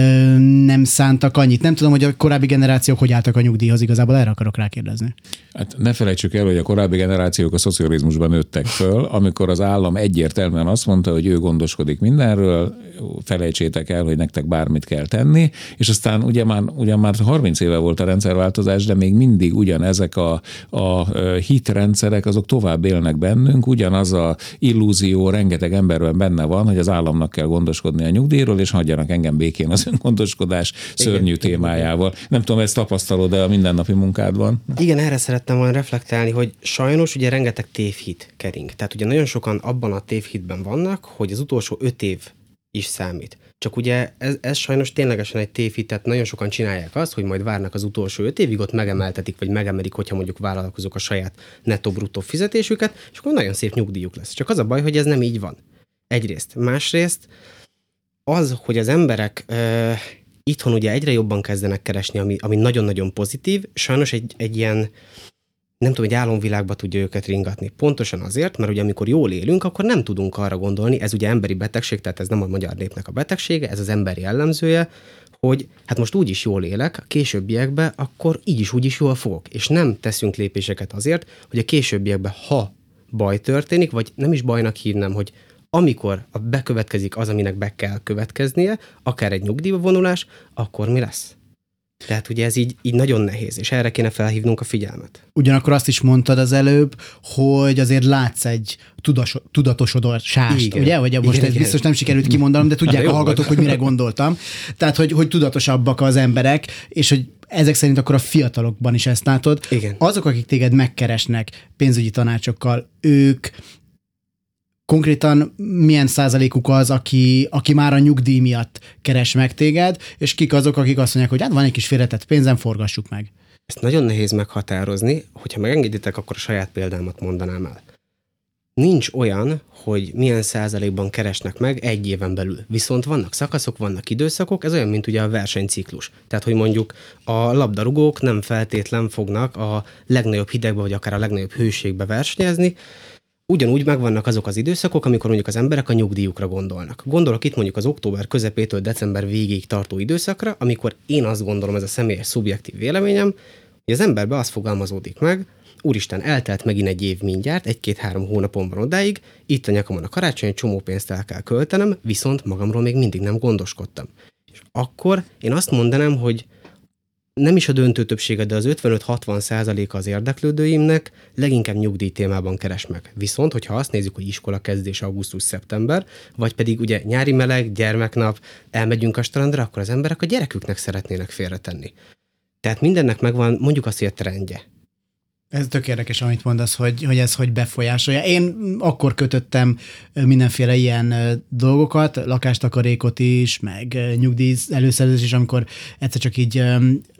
nem 0.65 0.83
szántak 0.83 1.37
annyit. 1.37 1.61
Nem 1.61 1.75
tudom, 1.75 1.91
hogy 1.91 2.03
a 2.03 2.15
korábbi 2.17 2.45
generációk 2.45 2.99
hogy 2.99 3.11
álltak 3.11 3.35
a 3.35 3.41
nyugdíjhoz, 3.41 3.81
igazából 3.81 4.15
erre 4.15 4.29
akarok 4.29 4.57
rákérdezni. 4.57 5.13
Hát 5.53 5.75
ne 5.77 5.93
felejtsük 5.93 6.33
el, 6.33 6.45
hogy 6.45 6.57
a 6.57 6.63
korábbi 6.63 6.97
generációk 6.97 7.53
a 7.53 7.57
szocializmusban 7.57 8.29
nőttek 8.29 8.65
föl, 8.65 9.03
amikor 9.03 9.49
az 9.49 9.61
állam 9.61 9.95
egyértelműen 9.95 10.67
azt 10.67 10.85
mondta, 10.85 11.11
hogy 11.11 11.25
ő 11.25 11.37
gondoskodik 11.37 11.99
mindenről, 11.99 12.75
felejtsétek 13.23 13.89
el, 13.89 14.03
hogy 14.03 14.17
nektek 14.17 14.47
bármit 14.47 14.85
kell 14.85 15.07
tenni, 15.07 15.51
és 15.77 15.89
aztán 15.89 16.23
ugye 16.23 16.43
már, 16.43 16.61
ugye 16.75 16.95
már 16.95 17.15
30 17.15 17.59
éve 17.59 17.77
volt 17.77 17.99
a 17.99 18.05
rendszerváltozás, 18.05 18.85
de 18.85 18.93
még 18.93 19.13
mindig 19.13 19.55
ugyanezek 19.55 20.15
a, 20.15 20.41
a 20.69 21.15
hitrendszerek, 21.37 22.25
azok 22.25 22.45
tovább 22.45 22.85
élnek 22.85 23.17
bennünk, 23.17 23.67
ugyanaz 23.67 24.13
a 24.13 24.35
illúzió 24.59 25.29
rengeteg 25.29 25.73
emberben 25.73 26.17
benne 26.17 26.43
van, 26.43 26.67
hogy 26.67 26.77
az 26.77 26.89
államnak 26.89 27.29
kell 27.29 27.45
gondoskodni 27.45 28.05
a 28.05 28.09
nyugdíjról, 28.09 28.59
és 28.59 28.71
hagyjanak 28.71 29.09
engem 29.09 29.37
békén 29.37 29.69
az 29.71 29.87
öngondoskodás 29.87 30.73
szörnyű 30.95 31.33
igen, 31.33 31.39
témájával. 31.39 32.13
Nem 32.29 32.41
tudom, 32.41 32.61
ezt 32.61 32.75
tapasztalod-e 32.75 33.43
a 33.43 33.47
mindennapi 33.47 33.93
munkádban? 33.93 34.63
Igen, 34.77 34.97
erre 34.97 35.17
szerettem 35.17 35.57
volna 35.57 35.71
reflektálni, 35.71 36.31
hogy 36.31 36.53
sajnos 36.59 37.15
ugye 37.15 37.29
rengeteg 37.29 37.67
tévhit 37.71 38.33
kering. 38.37 38.71
Tehát 38.71 38.93
ugye 38.93 39.05
nagyon 39.05 39.25
sokan 39.25 39.57
abban 39.57 39.93
a 39.93 39.99
tévhitben 39.99 40.63
vannak, 40.63 41.05
hogy 41.05 41.31
az 41.31 41.39
utolsó 41.39 41.77
öt 41.79 42.01
év 42.01 42.19
is 42.71 42.85
számít. 42.85 43.37
Csak 43.57 43.75
ugye 43.75 44.13
ez, 44.17 44.37
ez 44.41 44.57
sajnos 44.57 44.93
ténylegesen 44.93 45.41
egy 45.41 45.49
tévhit, 45.49 45.87
tehát 45.87 46.05
nagyon 46.05 46.23
sokan 46.23 46.49
csinálják 46.49 46.95
azt, 46.95 47.13
hogy 47.13 47.23
majd 47.23 47.43
várnak 47.43 47.73
az 47.73 47.83
utolsó 47.83 48.23
öt 48.23 48.39
évig, 48.39 48.59
ott 48.59 48.71
megemeltetik, 48.71 49.39
vagy 49.39 49.49
megemelik, 49.49 49.93
hogyha 49.93 50.15
mondjuk 50.15 50.37
vállalkozók 50.37 50.95
a 50.95 50.99
saját 50.99 51.39
netto-bruttó 51.63 52.21
fizetésüket, 52.21 53.09
és 53.11 53.17
akkor 53.17 53.33
nagyon 53.33 53.53
szép 53.53 53.73
nyugdíjuk 53.73 54.15
lesz. 54.15 54.31
Csak 54.31 54.49
az 54.49 54.57
a 54.57 54.65
baj, 54.65 54.81
hogy 54.81 54.97
ez 54.97 55.05
nem 55.05 55.21
így 55.21 55.39
van. 55.39 55.57
Egyrészt. 56.07 56.55
Másrészt 56.55 57.27
az, 58.23 58.57
hogy 58.63 58.77
az 58.77 58.87
emberek 58.87 59.45
uh, 59.47 59.97
itthon 60.43 60.73
ugye 60.73 60.91
egyre 60.91 61.11
jobban 61.11 61.41
kezdenek 61.41 61.81
keresni, 61.81 62.19
ami, 62.19 62.35
ami 62.39 62.55
nagyon-nagyon 62.55 63.13
pozitív, 63.13 63.63
sajnos 63.73 64.13
egy, 64.13 64.33
egy 64.37 64.57
ilyen 64.57 64.89
nem 65.81 65.93
tudom, 65.93 66.11
egy 66.11 66.17
álomvilágba 66.17 66.73
tudja 66.73 66.99
őket 66.99 67.25
ringatni. 67.25 67.71
Pontosan 67.77 68.21
azért, 68.21 68.57
mert 68.57 68.71
ugye 68.71 68.81
amikor 68.81 69.07
jól 69.07 69.31
élünk, 69.31 69.63
akkor 69.63 69.85
nem 69.85 70.03
tudunk 70.03 70.37
arra 70.37 70.57
gondolni, 70.57 71.01
ez 71.01 71.13
ugye 71.13 71.27
emberi 71.27 71.53
betegség, 71.53 72.01
tehát 72.01 72.19
ez 72.19 72.27
nem 72.27 72.41
a 72.41 72.47
magyar 72.47 72.73
népnek 72.73 73.07
a 73.07 73.11
betegsége, 73.11 73.69
ez 73.69 73.79
az 73.79 73.89
emberi 73.89 74.21
jellemzője, 74.21 74.89
hogy 75.39 75.67
hát 75.85 75.97
most 75.97 76.15
úgy 76.15 76.29
is 76.29 76.45
jól 76.45 76.63
élek, 76.63 76.97
a 76.97 77.03
későbbiekben 77.07 77.93
akkor 77.95 78.39
így 78.43 78.59
is 78.59 78.73
úgy 78.73 78.85
is 78.85 78.99
jól 78.99 79.15
fogok. 79.15 79.47
És 79.47 79.67
nem 79.67 79.99
teszünk 79.99 80.35
lépéseket 80.35 80.93
azért, 80.93 81.29
hogy 81.49 81.59
a 81.59 81.63
későbbiekben, 81.63 82.33
ha 82.47 82.73
baj 83.11 83.39
történik, 83.39 83.91
vagy 83.91 84.11
nem 84.15 84.33
is 84.33 84.41
bajnak 84.41 84.75
hívnám, 84.75 85.13
hogy 85.13 85.31
amikor 85.69 86.25
a 86.31 86.37
bekövetkezik 86.37 87.17
az, 87.17 87.29
aminek 87.29 87.55
be 87.55 87.75
kell 87.75 87.99
következnie, 88.03 88.79
akár 89.03 89.31
egy 89.31 89.41
nyugdíjba 89.41 89.77
vonulás, 89.77 90.27
akkor 90.53 90.89
mi 90.89 90.99
lesz? 90.99 91.35
Tehát 92.07 92.29
ugye 92.29 92.45
ez 92.45 92.55
így, 92.55 92.75
így 92.81 92.93
nagyon 92.93 93.21
nehéz, 93.21 93.59
és 93.59 93.71
erre 93.71 93.91
kéne 93.91 94.09
felhívnunk 94.09 94.59
a 94.59 94.63
figyelmet. 94.63 95.27
Ugyanakkor 95.33 95.73
azt 95.73 95.87
is 95.87 96.01
mondtad 96.01 96.37
az 96.37 96.51
előbb, 96.51 96.95
hogy 97.23 97.79
azért 97.79 98.03
látsz 98.03 98.45
egy 98.45 98.77
tudas, 99.01 99.35
tudatosodásást, 99.51 100.65
Igen. 100.65 100.81
ugye? 100.81 100.99
Vagy 100.99 101.13
most 101.13 101.27
Igen, 101.27 101.41
ez 101.41 101.49
igen. 101.49 101.61
biztos 101.61 101.81
nem 101.81 101.93
sikerült 101.93 102.27
kimondanom, 102.27 102.67
de 102.67 102.75
tudják 102.75 103.07
a 103.07 103.11
hallgatók, 103.11 103.45
hogy 103.45 103.57
mire 103.57 103.75
gondoltam. 103.75 104.37
Tehát, 104.77 104.95
hogy, 104.95 105.11
hogy 105.11 105.27
tudatosabbak 105.27 106.01
az 106.01 106.15
emberek, 106.15 106.67
és 106.89 107.09
hogy 107.09 107.25
ezek 107.47 107.75
szerint 107.75 107.97
akkor 107.97 108.15
a 108.15 108.19
fiatalokban 108.19 108.93
is 108.93 109.05
ezt 109.05 109.25
látod. 109.25 109.59
Igen. 109.69 109.95
Azok, 109.97 110.25
akik 110.25 110.45
téged 110.45 110.73
megkeresnek 110.73 111.49
pénzügyi 111.77 112.09
tanácsokkal, 112.09 112.89
ők 112.99 113.47
konkrétan 114.91 115.53
milyen 115.57 116.07
százalékuk 116.07 116.69
az, 116.69 116.89
aki, 116.89 117.47
aki 117.51 117.73
már 117.73 117.93
a 117.93 117.99
nyugdíj 117.99 118.39
miatt 118.39 118.79
keres 119.01 119.33
meg 119.33 119.53
téged, 119.53 119.97
és 120.17 120.33
kik 120.33 120.53
azok, 120.53 120.77
akik 120.77 120.97
azt 120.97 121.15
mondják, 121.15 121.29
hogy 121.29 121.41
hát 121.41 121.51
van 121.57 121.63
egy 121.63 121.71
kis 121.71 121.87
félretett 121.87 122.25
pénzem, 122.25 122.55
forgassuk 122.55 123.09
meg. 123.09 123.31
Ezt 123.65 123.81
nagyon 123.81 124.03
nehéz 124.03 124.31
meghatározni, 124.31 125.23
hogyha 125.33 125.59
megengeditek, 125.59 126.17
akkor 126.17 126.35
a 126.35 126.39
saját 126.39 126.69
példámat 126.71 127.19
mondanám 127.19 127.65
el. 127.65 127.81
Nincs 128.73 129.09
olyan, 129.13 129.61
hogy 129.67 130.11
milyen 130.13 130.41
százalékban 130.41 131.09
keresnek 131.09 131.59
meg 131.59 131.85
egy 131.85 132.07
éven 132.07 132.35
belül. 132.35 132.59
Viszont 132.67 133.05
vannak 133.05 133.33
szakaszok, 133.33 133.77
vannak 133.77 134.09
időszakok, 134.09 134.63
ez 134.63 134.73
olyan, 134.73 134.87
mint 134.87 135.07
ugye 135.07 135.21
a 135.21 135.29
versenyciklus. 135.29 136.11
Tehát, 136.27 136.45
hogy 136.45 136.53
mondjuk 136.53 136.93
a 137.23 137.31
labdarúgók 137.31 138.21
nem 138.21 138.41
feltétlen 138.41 139.09
fognak 139.09 139.55
a 139.57 139.85
legnagyobb 140.07 140.49
hidegbe, 140.49 140.81
vagy 140.81 140.93
akár 140.93 141.13
a 141.13 141.17
legnagyobb 141.17 141.51
hőségbe 141.51 142.05
versenyezni, 142.05 142.75
Ugyanúgy 143.45 143.85
megvannak 143.85 144.27
azok 144.27 144.47
az 144.47 144.57
időszakok, 144.57 145.05
amikor 145.05 145.25
mondjuk 145.25 145.47
az 145.47 145.55
emberek 145.55 145.89
a 145.89 145.93
nyugdíjukra 145.93 146.47
gondolnak. 146.47 147.03
Gondolok 147.05 147.43
itt 147.43 147.55
mondjuk 147.55 147.77
az 147.77 147.85
október 147.85 148.27
közepétől 148.27 148.79
december 148.79 149.27
végéig 149.27 149.67
tartó 149.67 149.99
időszakra, 149.99 150.55
amikor 150.59 150.95
én 151.05 151.23
azt 151.23 151.43
gondolom, 151.43 151.75
ez 151.75 151.83
a 151.83 151.87
személyes 151.87 152.27
szubjektív 152.27 152.77
véleményem, 152.77 153.33
hogy 153.85 153.93
az 153.93 153.99
emberbe 153.99 154.37
az 154.37 154.49
fogalmazódik 154.49 155.19
meg, 155.19 155.45
úristen, 155.81 156.21
eltelt 156.21 156.65
megint 156.65 156.87
egy 156.87 157.01
év 157.01 157.21
mindjárt, 157.21 157.65
egy-két-három 157.65 158.27
hónapon 158.27 158.69
van 158.69 158.81
odáig, 158.81 159.21
itt 159.45 159.67
a 159.67 159.71
nyakamon 159.71 160.03
a 160.03 160.09
karácsony, 160.09 160.53
csomó 160.53 160.79
pénzt 160.79 161.11
el 161.11 161.25
kell 161.25 161.41
költenem, 161.41 161.97
viszont 162.01 162.45
magamról 162.45 162.81
még 162.81 162.95
mindig 162.95 163.21
nem 163.21 163.37
gondoskodtam. 163.37 164.05
És 164.51 164.61
akkor 164.71 165.23
én 165.39 165.53
azt 165.53 165.71
mondanám, 165.71 166.17
hogy 166.17 166.45
nem 167.41 167.55
is 167.55 167.69
a 167.69 167.73
döntő 167.73 168.03
többsége, 168.03 168.45
de 168.45 168.55
az 168.55 168.67
55-60 168.69 169.39
százaléka 169.39 169.97
az 169.97 170.07
érdeklődőimnek 170.07 171.11
leginkább 171.35 171.75
nyugdíj 171.75 172.09
témában 172.09 172.57
keres 172.57 172.87
meg. 172.87 173.11
Viszont, 173.15 173.51
hogyha 173.51 173.75
azt 173.75 173.91
nézzük, 173.91 174.15
hogy 174.15 174.27
iskola 174.27 174.59
kezdés 174.59 175.01
augusztus-szeptember, 175.01 176.05
vagy 176.35 176.53
pedig 176.53 176.79
ugye 176.79 177.01
nyári 177.03 177.31
meleg, 177.31 177.71
gyermeknap, 177.71 178.39
elmegyünk 178.69 179.17
a 179.17 179.21
strandra, 179.21 179.63
akkor 179.63 179.81
az 179.81 179.89
emberek 179.89 180.21
a 180.21 180.25
gyereküknek 180.25 180.77
szeretnének 180.77 181.29
félretenni. 181.29 181.93
Tehát 182.59 182.81
mindennek 182.81 183.19
megvan 183.19 183.57
mondjuk 183.59 183.85
azt, 183.85 183.99
hogy 183.99 184.07
a 184.07 184.13
trendje. 184.13 184.61
Ez 185.51 185.67
tök 185.67 185.87
érdekes, 185.87 186.21
amit 186.21 186.43
mondasz, 186.43 186.75
hogy, 186.75 187.03
hogy 187.03 187.17
ez 187.17 187.35
hogy 187.35 187.51
befolyásolja. 187.51 188.23
Én 188.23 188.75
akkor 188.79 189.15
kötöttem 189.15 189.77
mindenféle 190.13 190.75
ilyen 190.75 191.13
dolgokat, 191.49 192.15
lakástakarékot 192.25 193.19
is, 193.19 193.59
meg 193.59 193.97
nyugdíj 194.19 194.55
előszerzés 194.69 195.23
is, 195.23 195.33
amikor 195.33 195.65
egyszer 195.99 196.21
csak 196.21 196.37
így 196.37 196.63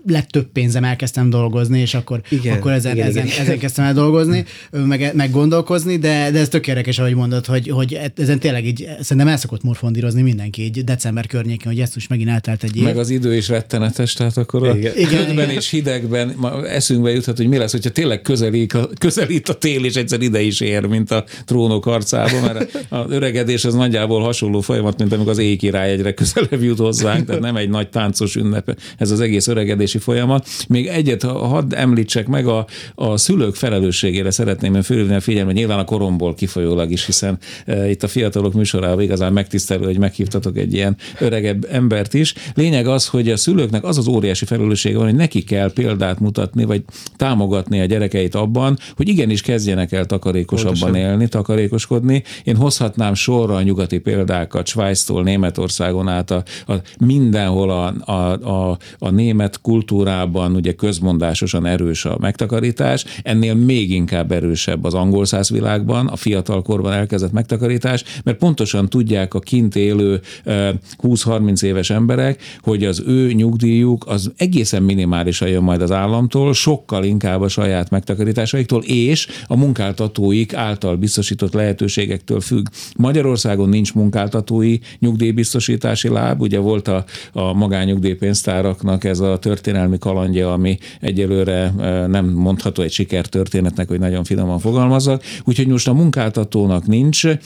lett 0.07 0.27
több 0.27 0.47
pénzem, 0.51 0.83
elkezdtem 0.83 1.29
dolgozni, 1.29 1.79
és 1.79 1.93
akkor, 1.93 2.21
Igen, 2.29 2.57
akkor 2.57 2.71
ezen, 2.71 2.95
igen, 2.95 3.07
ezen, 3.07 3.25
igen. 3.25 3.39
ezen 3.39 3.59
kezdtem 3.59 3.85
el 3.85 3.93
dolgozni, 3.93 4.45
meg, 4.71 5.11
meg 5.15 5.31
gondolkozni, 5.31 5.97
de, 5.97 6.31
de 6.31 6.39
ez 6.39 6.47
tök 6.49 6.67
érdekes, 6.67 6.99
ahogy 6.99 7.15
mondod, 7.15 7.45
hogy, 7.45 7.67
hogy 7.69 7.93
e- 7.93 8.13
ezen 8.15 8.39
tényleg 8.39 8.65
így, 8.65 8.89
szerintem 8.99 9.27
el 9.27 9.37
szokott 9.37 9.63
morfondírozni 9.63 10.21
mindenki 10.21 10.61
így 10.61 10.83
december 10.83 11.27
környékén, 11.27 11.71
hogy 11.71 11.79
ezt 11.79 11.95
most 11.95 12.09
megint 12.09 12.29
eltelt 12.29 12.63
egy 12.63 12.77
év. 12.77 12.83
Meg 12.83 12.97
az 12.97 13.09
idő 13.09 13.35
is 13.35 13.47
rettenetes, 13.47 14.13
tehát 14.13 14.37
akkor 14.37 14.67
a 14.67 14.75
Igen. 14.75 14.97
Igen, 14.97 15.09
ködben 15.09 15.43
igen. 15.43 15.49
és 15.49 15.69
hidegben 15.69 16.33
ma 16.37 16.67
eszünkbe 16.67 17.11
juthat, 17.11 17.37
hogy 17.37 17.47
mi 17.47 17.57
lesz, 17.57 17.71
hogyha 17.71 17.89
tényleg 17.89 18.20
közelít 18.21 18.73
a, 18.73 18.89
közelít 18.97 19.49
a 19.49 19.53
tél, 19.53 19.85
és 19.85 19.95
egyszer 19.95 20.21
ide 20.21 20.41
is 20.41 20.59
ér, 20.59 20.85
mint 20.85 21.11
a 21.11 21.23
trónok 21.45 21.85
arcába, 21.85 22.41
mert 22.41 22.87
az 22.89 23.11
öregedés 23.11 23.65
az 23.65 23.73
nagyjából 23.73 24.21
hasonló 24.21 24.61
folyamat, 24.61 24.97
mint 24.97 25.13
amikor 25.13 25.31
az 25.31 25.37
éjkirály 25.37 25.91
egyre 25.91 26.13
közelebb 26.13 26.63
jut 26.63 26.77
hozzánk, 26.77 27.25
tehát 27.25 27.41
nem 27.41 27.55
egy 27.55 27.69
nagy 27.69 27.89
táncos 27.89 28.35
ünnep 28.35 28.79
ez 28.97 29.11
az 29.11 29.19
egész 29.19 29.47
öregedési 29.47 29.97
folyamat. 29.97 30.47
Még 30.67 30.87
egyet 30.87 31.23
ha- 31.23 31.47
hadd 31.47 31.75
említsek 31.75 32.27
meg, 32.27 32.47
a, 32.47 32.65
a 32.95 33.17
szülők 33.17 33.55
felelősségére 33.55 34.31
szeretném 34.31 34.75
én 34.75 34.81
fölhívni 34.81 35.15
a 35.15 35.19
figyelmet, 35.19 35.55
nyilván 35.55 35.79
a 35.79 35.83
koromból 35.83 36.33
kifolyólag 36.33 36.91
is, 36.91 37.05
hiszen 37.05 37.37
e, 37.65 37.89
itt 37.89 38.03
a 38.03 38.07
fiatalok 38.07 38.53
műsorában 38.53 39.01
igazán 39.01 39.33
megtisztelő, 39.33 39.85
hogy 39.85 39.97
meghívtatok 39.97 40.57
egy 40.57 40.73
ilyen 40.73 40.97
öregebb 41.19 41.67
embert 41.71 42.13
is. 42.13 42.33
Lényeg 42.53 42.87
az, 42.87 43.07
hogy 43.07 43.29
a 43.29 43.37
szülőknek 43.37 43.83
az 43.83 43.97
az 43.97 44.07
óriási 44.07 44.45
felelőssége 44.45 44.97
van, 44.97 45.05
hogy 45.05 45.15
neki 45.15 45.43
kell 45.43 45.73
példát 45.73 46.19
mutatni, 46.19 46.63
vagy 46.63 46.83
támogatni 47.15 47.79
a 47.79 47.85
gyerekeit 48.11 48.35
abban, 48.35 48.77
hogy 48.95 49.07
igenis 49.07 49.41
kezdjenek 49.41 49.91
el 49.91 50.05
takarékosabban 50.05 50.79
Pontosan. 50.79 51.09
élni, 51.09 51.27
takarékoskodni. 51.27 52.23
Én 52.43 52.55
hozhatnám 52.55 53.13
sorra 53.13 53.55
a 53.55 53.61
nyugati 53.61 53.97
példákat, 53.99 54.67
Svájctól, 54.67 55.23
Németországon 55.23 56.07
át, 56.07 56.31
a, 56.31 56.43
a, 56.67 56.73
mindenhol 56.99 57.69
a, 57.69 58.11
a, 58.11 58.71
a, 58.71 58.77
a 58.99 59.09
német 59.09 59.61
kultúrában 59.61 60.55
ugye 60.55 60.73
közmondásosan 60.73 61.65
erős 61.65 62.05
a 62.05 62.17
megtakarítás, 62.19 63.05
ennél 63.23 63.55
még 63.55 63.91
inkább 63.91 64.31
erősebb 64.31 64.83
az 64.83 64.93
angol 64.93 65.25
száz 65.25 65.49
világban, 65.49 66.07
a 66.07 66.15
fiatal 66.15 66.61
korban 66.61 66.93
elkezdett 66.93 67.31
megtakarítás, 67.31 68.03
mert 68.23 68.37
pontosan 68.37 68.89
tudják 68.89 69.33
a 69.33 69.39
kint 69.39 69.75
élő 69.75 70.21
eh, 70.43 70.69
20-30 71.03 71.63
éves 71.63 71.89
emberek, 71.89 72.41
hogy 72.61 72.85
az 72.85 73.03
ő 73.07 73.31
nyugdíjuk 73.31 74.05
az 74.07 74.31
egészen 74.37 74.83
minimálisan 74.83 75.47
jön 75.47 75.63
majd 75.63 75.81
az 75.81 75.91
államtól, 75.91 76.53
sokkal 76.53 77.03
inkább 77.03 77.41
a 77.41 77.47
saját 77.47 77.89
megtakarításaiktól, 78.01 78.83
és 78.83 79.27
a 79.47 79.55
munkáltatóik 79.57 80.53
által 80.53 80.95
biztosított 80.95 81.53
lehetőségektől 81.53 82.39
függ. 82.39 82.65
Magyarországon 82.97 83.69
nincs 83.69 83.93
munkáltatói 83.93 84.77
nyugdíjbiztosítási 84.99 86.09
láb, 86.09 86.41
ugye 86.41 86.59
volt 86.59 86.87
a, 86.87 87.05
a 87.31 87.53
magányugdíjpénztáraknak 87.53 89.03
ez 89.03 89.19
a 89.19 89.37
történelmi 89.37 89.97
kalandja, 89.97 90.53
ami 90.53 90.77
egyelőre 91.01 91.73
eh, 91.79 92.07
nem 92.07 92.25
mondható 92.25 92.83
egy 92.83 92.91
sikertörténetnek, 92.91 93.87
hogy 93.87 93.99
nagyon 93.99 94.23
finoman 94.23 94.59
fogalmazzak, 94.59 95.23
úgyhogy 95.43 95.67
most 95.67 95.87
a 95.87 95.93
munkáltatónak 95.93 96.87
nincs 96.87 97.25
eh, 97.25 97.37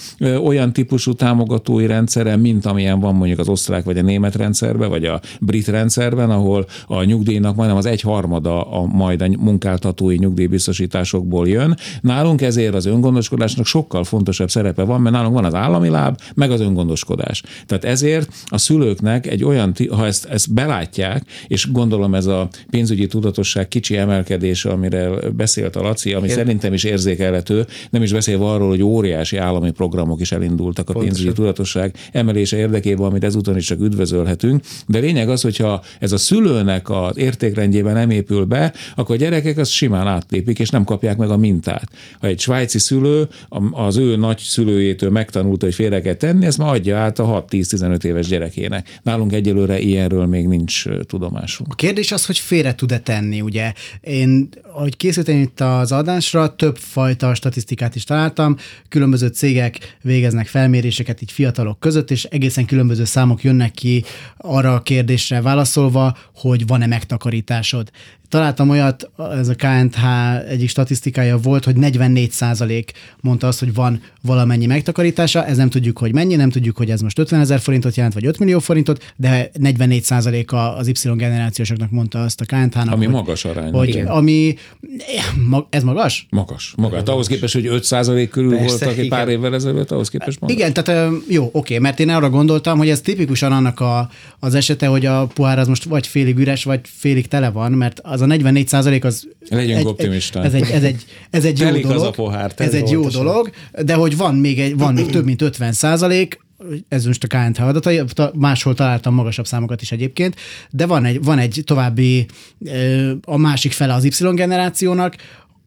olyan 0.45 0.73
típusú 0.73 1.13
támogatói 1.13 1.85
rendszere, 1.85 2.35
mint 2.35 2.65
amilyen 2.65 2.99
van 2.99 3.15
mondjuk 3.15 3.39
az 3.39 3.49
osztrák 3.49 3.83
vagy 3.83 3.97
a 3.97 4.01
német 4.01 4.35
rendszerben, 4.35 4.89
vagy 4.89 5.05
a 5.05 5.21
brit 5.39 5.67
rendszerben, 5.67 6.29
ahol 6.29 6.65
a 6.87 7.03
nyugdíjnak 7.03 7.55
majdnem 7.55 7.77
az 7.77 7.85
egyharmada 7.85 8.61
a 8.61 8.85
majd 8.85 9.21
a 9.21 9.27
munkáltatói 9.39 10.17
nyugdíjbiztosításokból 10.45 11.47
jön. 11.47 11.77
Nálunk 12.01 12.41
ezért 12.41 12.73
az 12.73 12.85
öngondoskodásnak 12.85 13.65
sokkal 13.65 14.03
fontosabb 14.03 14.49
szerepe 14.49 14.83
van, 14.83 15.01
mert 15.01 15.15
nálunk 15.15 15.33
van 15.33 15.45
az 15.45 15.53
állami 15.53 15.89
láb, 15.89 16.19
meg 16.35 16.51
az 16.51 16.59
öngondoskodás. 16.59 17.43
Tehát 17.65 17.85
ezért 17.85 18.29
a 18.45 18.57
szülőknek 18.57 19.27
egy 19.27 19.43
olyan, 19.43 19.73
ha 19.91 20.05
ezt, 20.05 20.25
ezt 20.25 20.53
belátják, 20.53 21.23
és 21.47 21.71
gondolom 21.71 22.15
ez 22.15 22.25
a 22.25 22.49
pénzügyi 22.69 23.07
tudatosság 23.07 23.67
kicsi 23.67 23.97
emelkedése, 23.97 24.69
amire 24.69 25.09
beszélt 25.31 25.75
a 25.75 25.81
Laci, 25.81 26.13
ami 26.13 26.23
Igen. 26.23 26.37
szerintem 26.37 26.73
is 26.73 26.83
érzékelhető, 26.83 27.65
nem 27.89 28.03
is 28.03 28.11
beszélve 28.11 28.45
arról, 28.45 28.69
hogy 28.69 28.81
óriási 28.83 29.37
állami 29.37 29.71
programok 29.71 30.21
is 30.21 30.31
elindultak 30.31 30.89
a 30.89 30.93
Pontosan. 30.93 31.13
pénzügyi 31.13 31.35
tudatosság 31.35 31.95
emelése 32.11 32.57
érdekében, 32.57 33.05
amit 33.05 33.23
ezúton 33.23 33.57
is 33.57 33.65
csak 33.65 33.79
üdvözölhetünk. 33.79 34.63
De 34.87 34.99
lényeg 34.99 35.29
az, 35.29 35.41
hogyha 35.41 35.81
ez 35.99 36.11
a 36.11 36.17
szülőnek 36.17 36.89
az 36.89 37.17
értékrendjében 37.17 37.93
nem 37.93 38.09
épül 38.09 38.45
be, 38.45 38.73
akkor 38.95 39.15
a 39.15 39.17
gyerekek 39.17 39.57
azt 39.57 39.71
simán 39.71 40.07
átlépik, 40.35 40.59
és 40.59 40.69
nem 40.69 40.83
kapják 40.83 41.17
meg 41.17 41.29
a 41.29 41.37
mintát. 41.37 41.89
Ha 42.19 42.27
egy 42.27 42.39
svájci 42.39 42.79
szülő 42.79 43.27
az 43.71 43.97
ő 43.97 44.15
nagy 44.15 44.37
szülőjétől 44.37 45.09
megtanulta, 45.09 45.65
hogy 45.65 45.75
félre 45.75 46.01
kell 46.01 46.13
tenni, 46.13 46.45
ezt 46.45 46.57
már 46.57 46.73
adja 46.73 46.97
át 46.97 47.19
a 47.19 47.45
6-10-15 47.49 48.03
éves 48.03 48.27
gyerekének. 48.27 48.99
Nálunk 49.03 49.33
egyelőre 49.33 49.79
ilyenről 49.79 50.25
még 50.25 50.47
nincs 50.47 50.83
tudomásunk. 51.07 51.71
A 51.71 51.75
kérdés 51.75 52.11
az, 52.11 52.25
hogy 52.25 52.37
félre 52.37 52.75
tud-e 52.75 52.99
tenni, 52.99 53.41
ugye? 53.41 53.73
Én, 54.01 54.49
ahogy 54.75 54.97
készítem 54.97 55.37
itt 55.37 55.59
az 55.59 55.91
adásra, 55.91 56.55
több 56.55 56.77
fajta 56.77 57.33
statisztikát 57.33 57.95
is 57.95 58.03
találtam, 58.03 58.55
különböző 58.89 59.27
cégek 59.27 59.97
végeznek 60.01 60.47
felméréseket 60.47 61.21
így 61.21 61.31
fiatalok 61.31 61.79
között, 61.79 62.11
és 62.11 62.23
egészen 62.23 62.65
különböző 62.65 63.03
számok 63.05 63.43
jönnek 63.43 63.71
ki 63.71 64.03
arra 64.37 64.73
a 64.73 64.81
kérdésre 64.81 65.41
válaszolva, 65.41 66.17
hogy 66.33 66.67
van-e 66.67 66.87
megtakarításod. 66.87 67.91
Találtam 68.29 68.69
olyat, 68.69 69.09
ez 69.17 69.47
a 69.47 69.55
KNH 69.55 70.03
egyik 70.49 70.69
statisztikája 70.69 71.37
volt, 71.37 71.63
hogy 71.63 71.75
44% 71.79 72.87
mondta 73.21 73.47
azt, 73.47 73.59
hogy 73.59 73.73
van 73.73 74.01
valamennyi 74.21 74.65
megtakarítása, 74.65 75.45
ez 75.45 75.57
nem 75.57 75.69
tudjuk, 75.69 75.97
hogy 75.97 76.13
mennyi, 76.13 76.35
nem 76.35 76.49
tudjuk, 76.49 76.77
hogy 76.77 76.89
ez 76.89 77.01
most 77.01 77.19
50 77.19 77.39
ezer 77.39 77.59
forintot 77.59 77.95
jelent, 77.95 78.13
vagy 78.13 78.25
5 78.25 78.39
millió 78.39 78.59
forintot, 78.59 79.13
de 79.15 79.49
44 79.53 80.45
a 80.47 80.55
az 80.55 80.87
Y 80.87 80.93
generációsoknak 81.15 81.91
mondta 81.91 82.21
azt 82.23 82.41
a 82.41 82.45
KNH-nak, 82.45 82.91
Ami 82.91 83.05
hogy, 83.05 83.13
magas 83.13 83.45
arány. 83.45 83.71
hogy 83.71 83.87
Igen. 83.87 84.07
ami 84.07 84.55
Ez 85.69 85.83
magas? 85.83 86.27
Magas. 86.29 86.73
Magát. 86.77 87.09
Ahhoz 87.09 87.27
képest, 87.27 87.53
hogy 87.53 87.67
5% 87.71 88.27
körül 88.31 88.57
Persze, 88.57 88.85
voltak 88.85 88.97
egy 88.97 89.09
pár 89.09 89.27
évvel 89.27 89.53
ezelőtt, 89.53 89.91
ahhoz 89.91 90.09
képest 90.09 90.39
magas. 90.39 90.55
Igen, 90.55 90.73
tehát 90.73 91.11
jó, 91.27 91.49
oké, 91.51 91.77
mert 91.77 91.99
én 91.99 92.09
arra 92.09 92.29
gondoltam, 92.29 92.77
hogy 92.77 92.89
ez 92.89 93.01
tipikusan 93.01 93.51
annak 93.51 93.79
a, 93.79 94.09
az 94.39 94.55
esete, 94.55 94.87
hogy 94.87 95.05
a 95.05 95.27
pohár 95.33 95.59
az 95.59 95.67
most 95.67 95.83
vagy 95.83 96.07
félig 96.07 96.37
üres, 96.37 96.63
vagy 96.63 96.79
félig 96.83 97.27
tele 97.27 97.49
van, 97.49 97.71
mert 97.71 97.99
az 98.03 98.21
a 98.21 98.25
44 98.25 98.67
százalék 98.67 99.03
az... 99.03 99.27
Legyünk 99.49 99.79
egy, 99.79 99.85
optimisták. 99.85 100.45
Ez 100.45 100.53
egy, 100.53 100.69
ez 100.71 100.83
egy, 100.83 101.05
ez 101.29 101.45
egy 101.45 101.59
jó 101.59 101.65
Telik 101.65 101.85
az 101.85 101.91
dolog. 101.91 102.07
a 102.07 102.11
pohár, 102.11 102.53
ez 102.57 102.73
egy 102.73 102.89
jó 102.89 103.07
dolog, 103.07 103.49
de 103.85 103.93
hogy 103.93 104.17
van 104.17 104.35
még, 104.35 104.59
egy, 104.59 104.77
van 104.77 104.93
még 104.93 105.05
több 105.05 105.25
mint 105.25 105.41
50 105.41 105.71
százalék, 105.71 106.44
ez 106.87 107.05
most 107.05 107.23
a 107.23 107.27
KNT 107.27 107.59
adatai, 107.59 108.03
ta- 108.13 108.35
máshol 108.35 108.73
találtam 108.73 109.13
magasabb 109.13 109.45
számokat 109.47 109.81
is 109.81 109.91
egyébként, 109.91 110.35
de 110.69 110.85
van 110.85 111.05
egy, 111.05 111.23
van 111.23 111.39
egy 111.39 111.61
további, 111.65 112.25
a 113.25 113.37
másik 113.37 113.71
fele 113.71 113.93
az 113.93 114.03
Y 114.03 114.33
generációnak, 114.33 115.15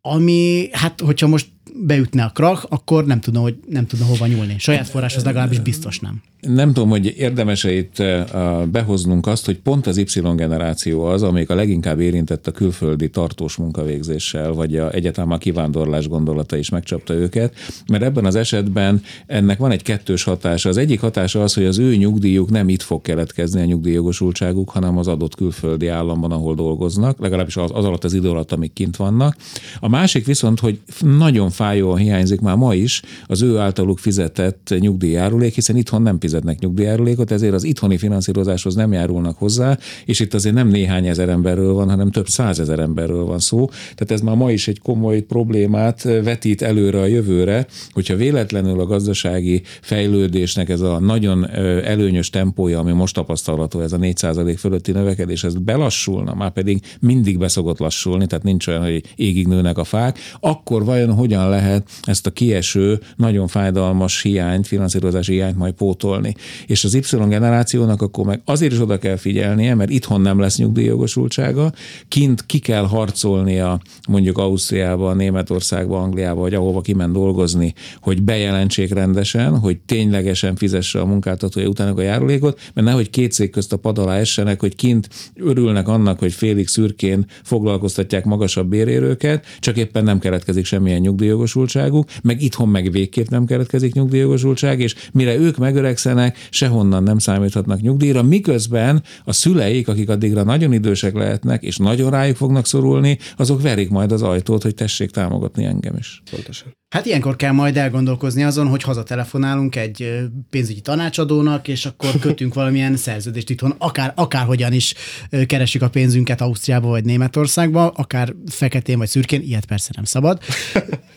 ami, 0.00 0.68
hát 0.72 1.00
hogyha 1.00 1.26
most 1.26 1.46
beütne 1.74 2.24
a 2.24 2.30
krach, 2.34 2.66
akkor 2.68 3.06
nem 3.06 3.20
tudna, 3.20 3.40
hogy 3.40 3.56
nem 3.68 3.86
tudna 3.86 4.04
hova 4.04 4.26
nyúlni. 4.26 4.54
Saját 4.58 4.88
forráshoz 4.88 5.24
legalábbis 5.24 5.58
biztos 5.58 5.98
nem. 5.98 6.22
Nem 6.40 6.72
tudom, 6.72 6.88
hogy 6.88 7.14
érdemes-e 7.16 7.72
itt 7.72 7.98
eh, 7.98 8.24
behoznunk 8.66 9.26
azt, 9.26 9.44
hogy 9.44 9.58
pont 9.58 9.86
az 9.86 9.96
Y 9.96 10.20
generáció 10.36 11.04
az, 11.04 11.22
amelyik 11.22 11.50
a 11.50 11.54
leginkább 11.54 12.00
érintett 12.00 12.46
a 12.46 12.50
külföldi 12.50 13.10
tartós 13.10 13.56
munkavégzéssel, 13.56 14.52
vagy 14.52 14.76
a 14.76 14.92
egyáltalán 14.92 15.30
a 15.30 15.38
kivándorlás 15.38 16.08
gondolata 16.08 16.56
is 16.56 16.68
megcsapta 16.68 17.14
őket, 17.14 17.54
mert 17.88 18.02
ebben 18.02 18.24
az 18.24 18.34
esetben 18.34 19.02
ennek 19.26 19.58
van 19.58 19.70
egy 19.70 19.82
kettős 19.82 20.22
hatása. 20.22 20.68
Az 20.68 20.76
egyik 20.76 21.00
hatása 21.00 21.42
az, 21.42 21.54
hogy 21.54 21.64
az 21.64 21.78
ő 21.78 21.96
nyugdíjuk 21.96 22.50
nem 22.50 22.68
itt 22.68 22.82
fog 22.82 23.02
keletkezni 23.02 23.60
a 23.60 23.64
nyugdíjjogosultságuk, 23.64 24.70
hanem 24.70 24.98
az 24.98 25.08
adott 25.08 25.34
külföldi 25.34 25.88
államban, 25.88 26.32
ahol 26.32 26.54
dolgoznak, 26.54 27.20
legalábbis 27.20 27.56
az, 27.56 27.70
az 27.74 27.84
alatt 27.84 28.04
az 28.04 28.14
idő 28.14 28.28
alatt, 28.28 28.52
amíg 28.52 28.72
kint 28.72 28.96
vannak. 28.96 29.36
A 29.80 29.88
másik 29.88 30.26
viszont, 30.26 30.60
hogy 30.60 30.80
nagyon 31.00 31.50
fájóan 31.58 31.98
hiányzik 31.98 32.40
már 32.40 32.56
ma 32.56 32.74
is 32.74 33.02
az 33.26 33.42
ő 33.42 33.58
általuk 33.58 33.98
fizetett 33.98 34.74
nyugdíjjárulék, 34.78 35.54
hiszen 35.54 35.76
itthon 35.76 36.02
nem 36.02 36.20
fizetnek 36.20 36.58
nyugdíjjárulékot, 36.58 37.30
ezért 37.30 37.54
az 37.54 37.64
itthoni 37.64 37.96
finanszírozáshoz 37.98 38.74
nem 38.74 38.92
járulnak 38.92 39.38
hozzá, 39.38 39.78
és 40.04 40.20
itt 40.20 40.34
azért 40.34 40.54
nem 40.54 40.68
néhány 40.68 41.06
ezer 41.06 41.28
emberről 41.28 41.72
van, 41.72 41.88
hanem 41.90 42.10
több 42.10 42.28
százezer 42.28 42.78
emberről 42.78 43.24
van 43.24 43.38
szó. 43.38 43.66
Tehát 43.68 44.10
ez 44.10 44.20
már 44.20 44.36
ma 44.36 44.50
is 44.50 44.68
egy 44.68 44.80
komoly 44.80 45.20
problémát 45.20 46.02
vetít 46.02 46.62
előre 46.62 47.00
a 47.00 47.06
jövőre, 47.06 47.66
hogyha 47.90 48.16
véletlenül 48.16 48.80
a 48.80 48.86
gazdasági 48.86 49.62
fejlődésnek 49.80 50.68
ez 50.68 50.80
a 50.80 50.98
nagyon 50.98 51.50
előnyös 51.84 52.30
tempója, 52.30 52.78
ami 52.78 52.92
most 52.92 53.14
tapasztalható, 53.14 53.80
ez 53.80 53.92
a 53.92 53.98
4% 53.98 54.54
fölötti 54.58 54.92
növekedés, 54.92 55.44
ez 55.44 55.54
belassulna, 55.54 56.34
már 56.34 56.50
pedig 56.50 56.80
mindig 57.00 57.38
beszokott 57.38 57.78
lassulni, 57.78 58.26
tehát 58.26 58.44
nincs 58.44 58.66
olyan, 58.66 58.82
hogy 58.82 59.02
égig 59.16 59.46
nőnek 59.46 59.78
a 59.78 59.84
fák, 59.84 60.18
akkor 60.40 60.84
vajon 60.84 61.14
hogyan 61.14 61.47
lehet 61.48 61.88
ezt 62.02 62.26
a 62.26 62.30
kieső, 62.30 63.00
nagyon 63.16 63.46
fájdalmas 63.46 64.22
hiányt, 64.22 64.66
finanszírozási 64.66 65.32
hiányt 65.32 65.56
majd 65.56 65.72
pótolni. 65.72 66.34
És 66.66 66.84
az 66.84 66.94
Y 66.94 67.00
generációnak 67.28 68.02
akkor 68.02 68.24
meg 68.24 68.40
azért 68.44 68.72
is 68.72 68.80
oda 68.80 68.98
kell 68.98 69.16
figyelnie, 69.16 69.74
mert 69.74 69.90
itthon 69.90 70.20
nem 70.20 70.38
lesz 70.38 70.58
nyugdíjjogosultsága, 70.58 71.72
kint 72.08 72.46
ki 72.46 72.58
kell 72.58 72.86
harcolnia 72.86 73.80
mondjuk 74.08 74.38
Ausztriába, 74.38 75.14
Németországba, 75.14 76.00
Angliába, 76.00 76.40
vagy 76.40 76.54
ahova 76.54 76.80
kimen 76.80 77.12
dolgozni, 77.12 77.74
hogy 78.00 78.22
bejelentsék 78.22 78.92
rendesen, 78.92 79.58
hogy 79.58 79.78
ténylegesen 79.86 80.56
fizesse 80.56 81.00
a 81.00 81.06
munkáltatója 81.06 81.68
utána 81.68 81.94
a 81.94 82.02
járulékot, 82.02 82.60
mert 82.74 82.86
nehogy 82.86 83.10
két 83.10 83.32
cég 83.32 83.50
közt 83.50 83.72
a 83.72 83.76
pad 83.76 83.98
alá 83.98 84.16
essenek, 84.16 84.60
hogy 84.60 84.74
kint 84.74 85.08
örülnek 85.34 85.88
annak, 85.88 86.18
hogy 86.18 86.32
félig 86.32 86.68
szürkén 86.68 87.26
foglalkoztatják 87.42 88.24
magasabb 88.24 88.68
bérérőket, 88.68 89.46
csak 89.58 89.76
éppen 89.76 90.04
nem 90.04 90.18
keletkezik 90.18 90.64
semmilyen 90.64 91.02
nyugdíjjogosultságuk, 91.28 92.08
meg 92.22 92.42
itthon 92.42 92.68
meg 92.68 92.90
végképp 92.90 93.28
nem 93.28 93.44
keletkezik 93.44 93.94
nyugdíjjogosultság, 93.94 94.80
és 94.80 94.94
mire 95.12 95.36
ők 95.36 95.56
megöregszenek, 95.56 96.38
sehonnan 96.50 97.02
nem 97.02 97.18
számíthatnak 97.18 97.80
nyugdíjra, 97.80 98.22
miközben 98.22 99.02
a 99.24 99.32
szüleik, 99.32 99.88
akik 99.88 100.08
addigra 100.08 100.42
nagyon 100.42 100.72
idősek 100.72 101.14
lehetnek, 101.14 101.62
és 101.62 101.76
nagyon 101.76 102.10
rájuk 102.10 102.36
fognak 102.36 102.66
szorulni, 102.66 103.18
azok 103.36 103.62
verik 103.62 103.90
majd 103.90 104.12
az 104.12 104.22
ajtót, 104.22 104.62
hogy 104.62 104.74
tessék 104.74 105.10
támogatni 105.10 105.64
engem 105.64 105.96
is. 105.96 106.22
Pontosan. 106.30 106.76
Hát 106.94 107.06
ilyenkor 107.06 107.36
kell 107.36 107.52
majd 107.52 107.76
elgondolkozni 107.76 108.44
azon, 108.44 108.66
hogy 108.68 108.82
hazatelefonálunk 108.82 109.76
egy 109.76 110.20
pénzügyi 110.50 110.80
tanácsadónak, 110.80 111.68
és 111.68 111.86
akkor 111.86 112.18
kötünk 112.20 112.54
valamilyen 112.54 112.96
szerződést 112.96 113.50
itthon, 113.50 113.74
akár, 113.78 114.12
akárhogyan 114.16 114.72
is 114.72 114.94
ö, 115.30 115.44
keressük 115.44 115.82
a 115.82 115.88
pénzünket 115.88 116.40
Ausztriába 116.40 116.88
vagy 116.88 117.04
Németországba, 117.04 117.88
akár 117.88 118.34
feketén 118.46 118.98
vagy 118.98 119.08
szürkén, 119.08 119.42
ilyet 119.42 119.64
persze 119.66 119.90
nem 119.94 120.04
szabad, 120.04 120.40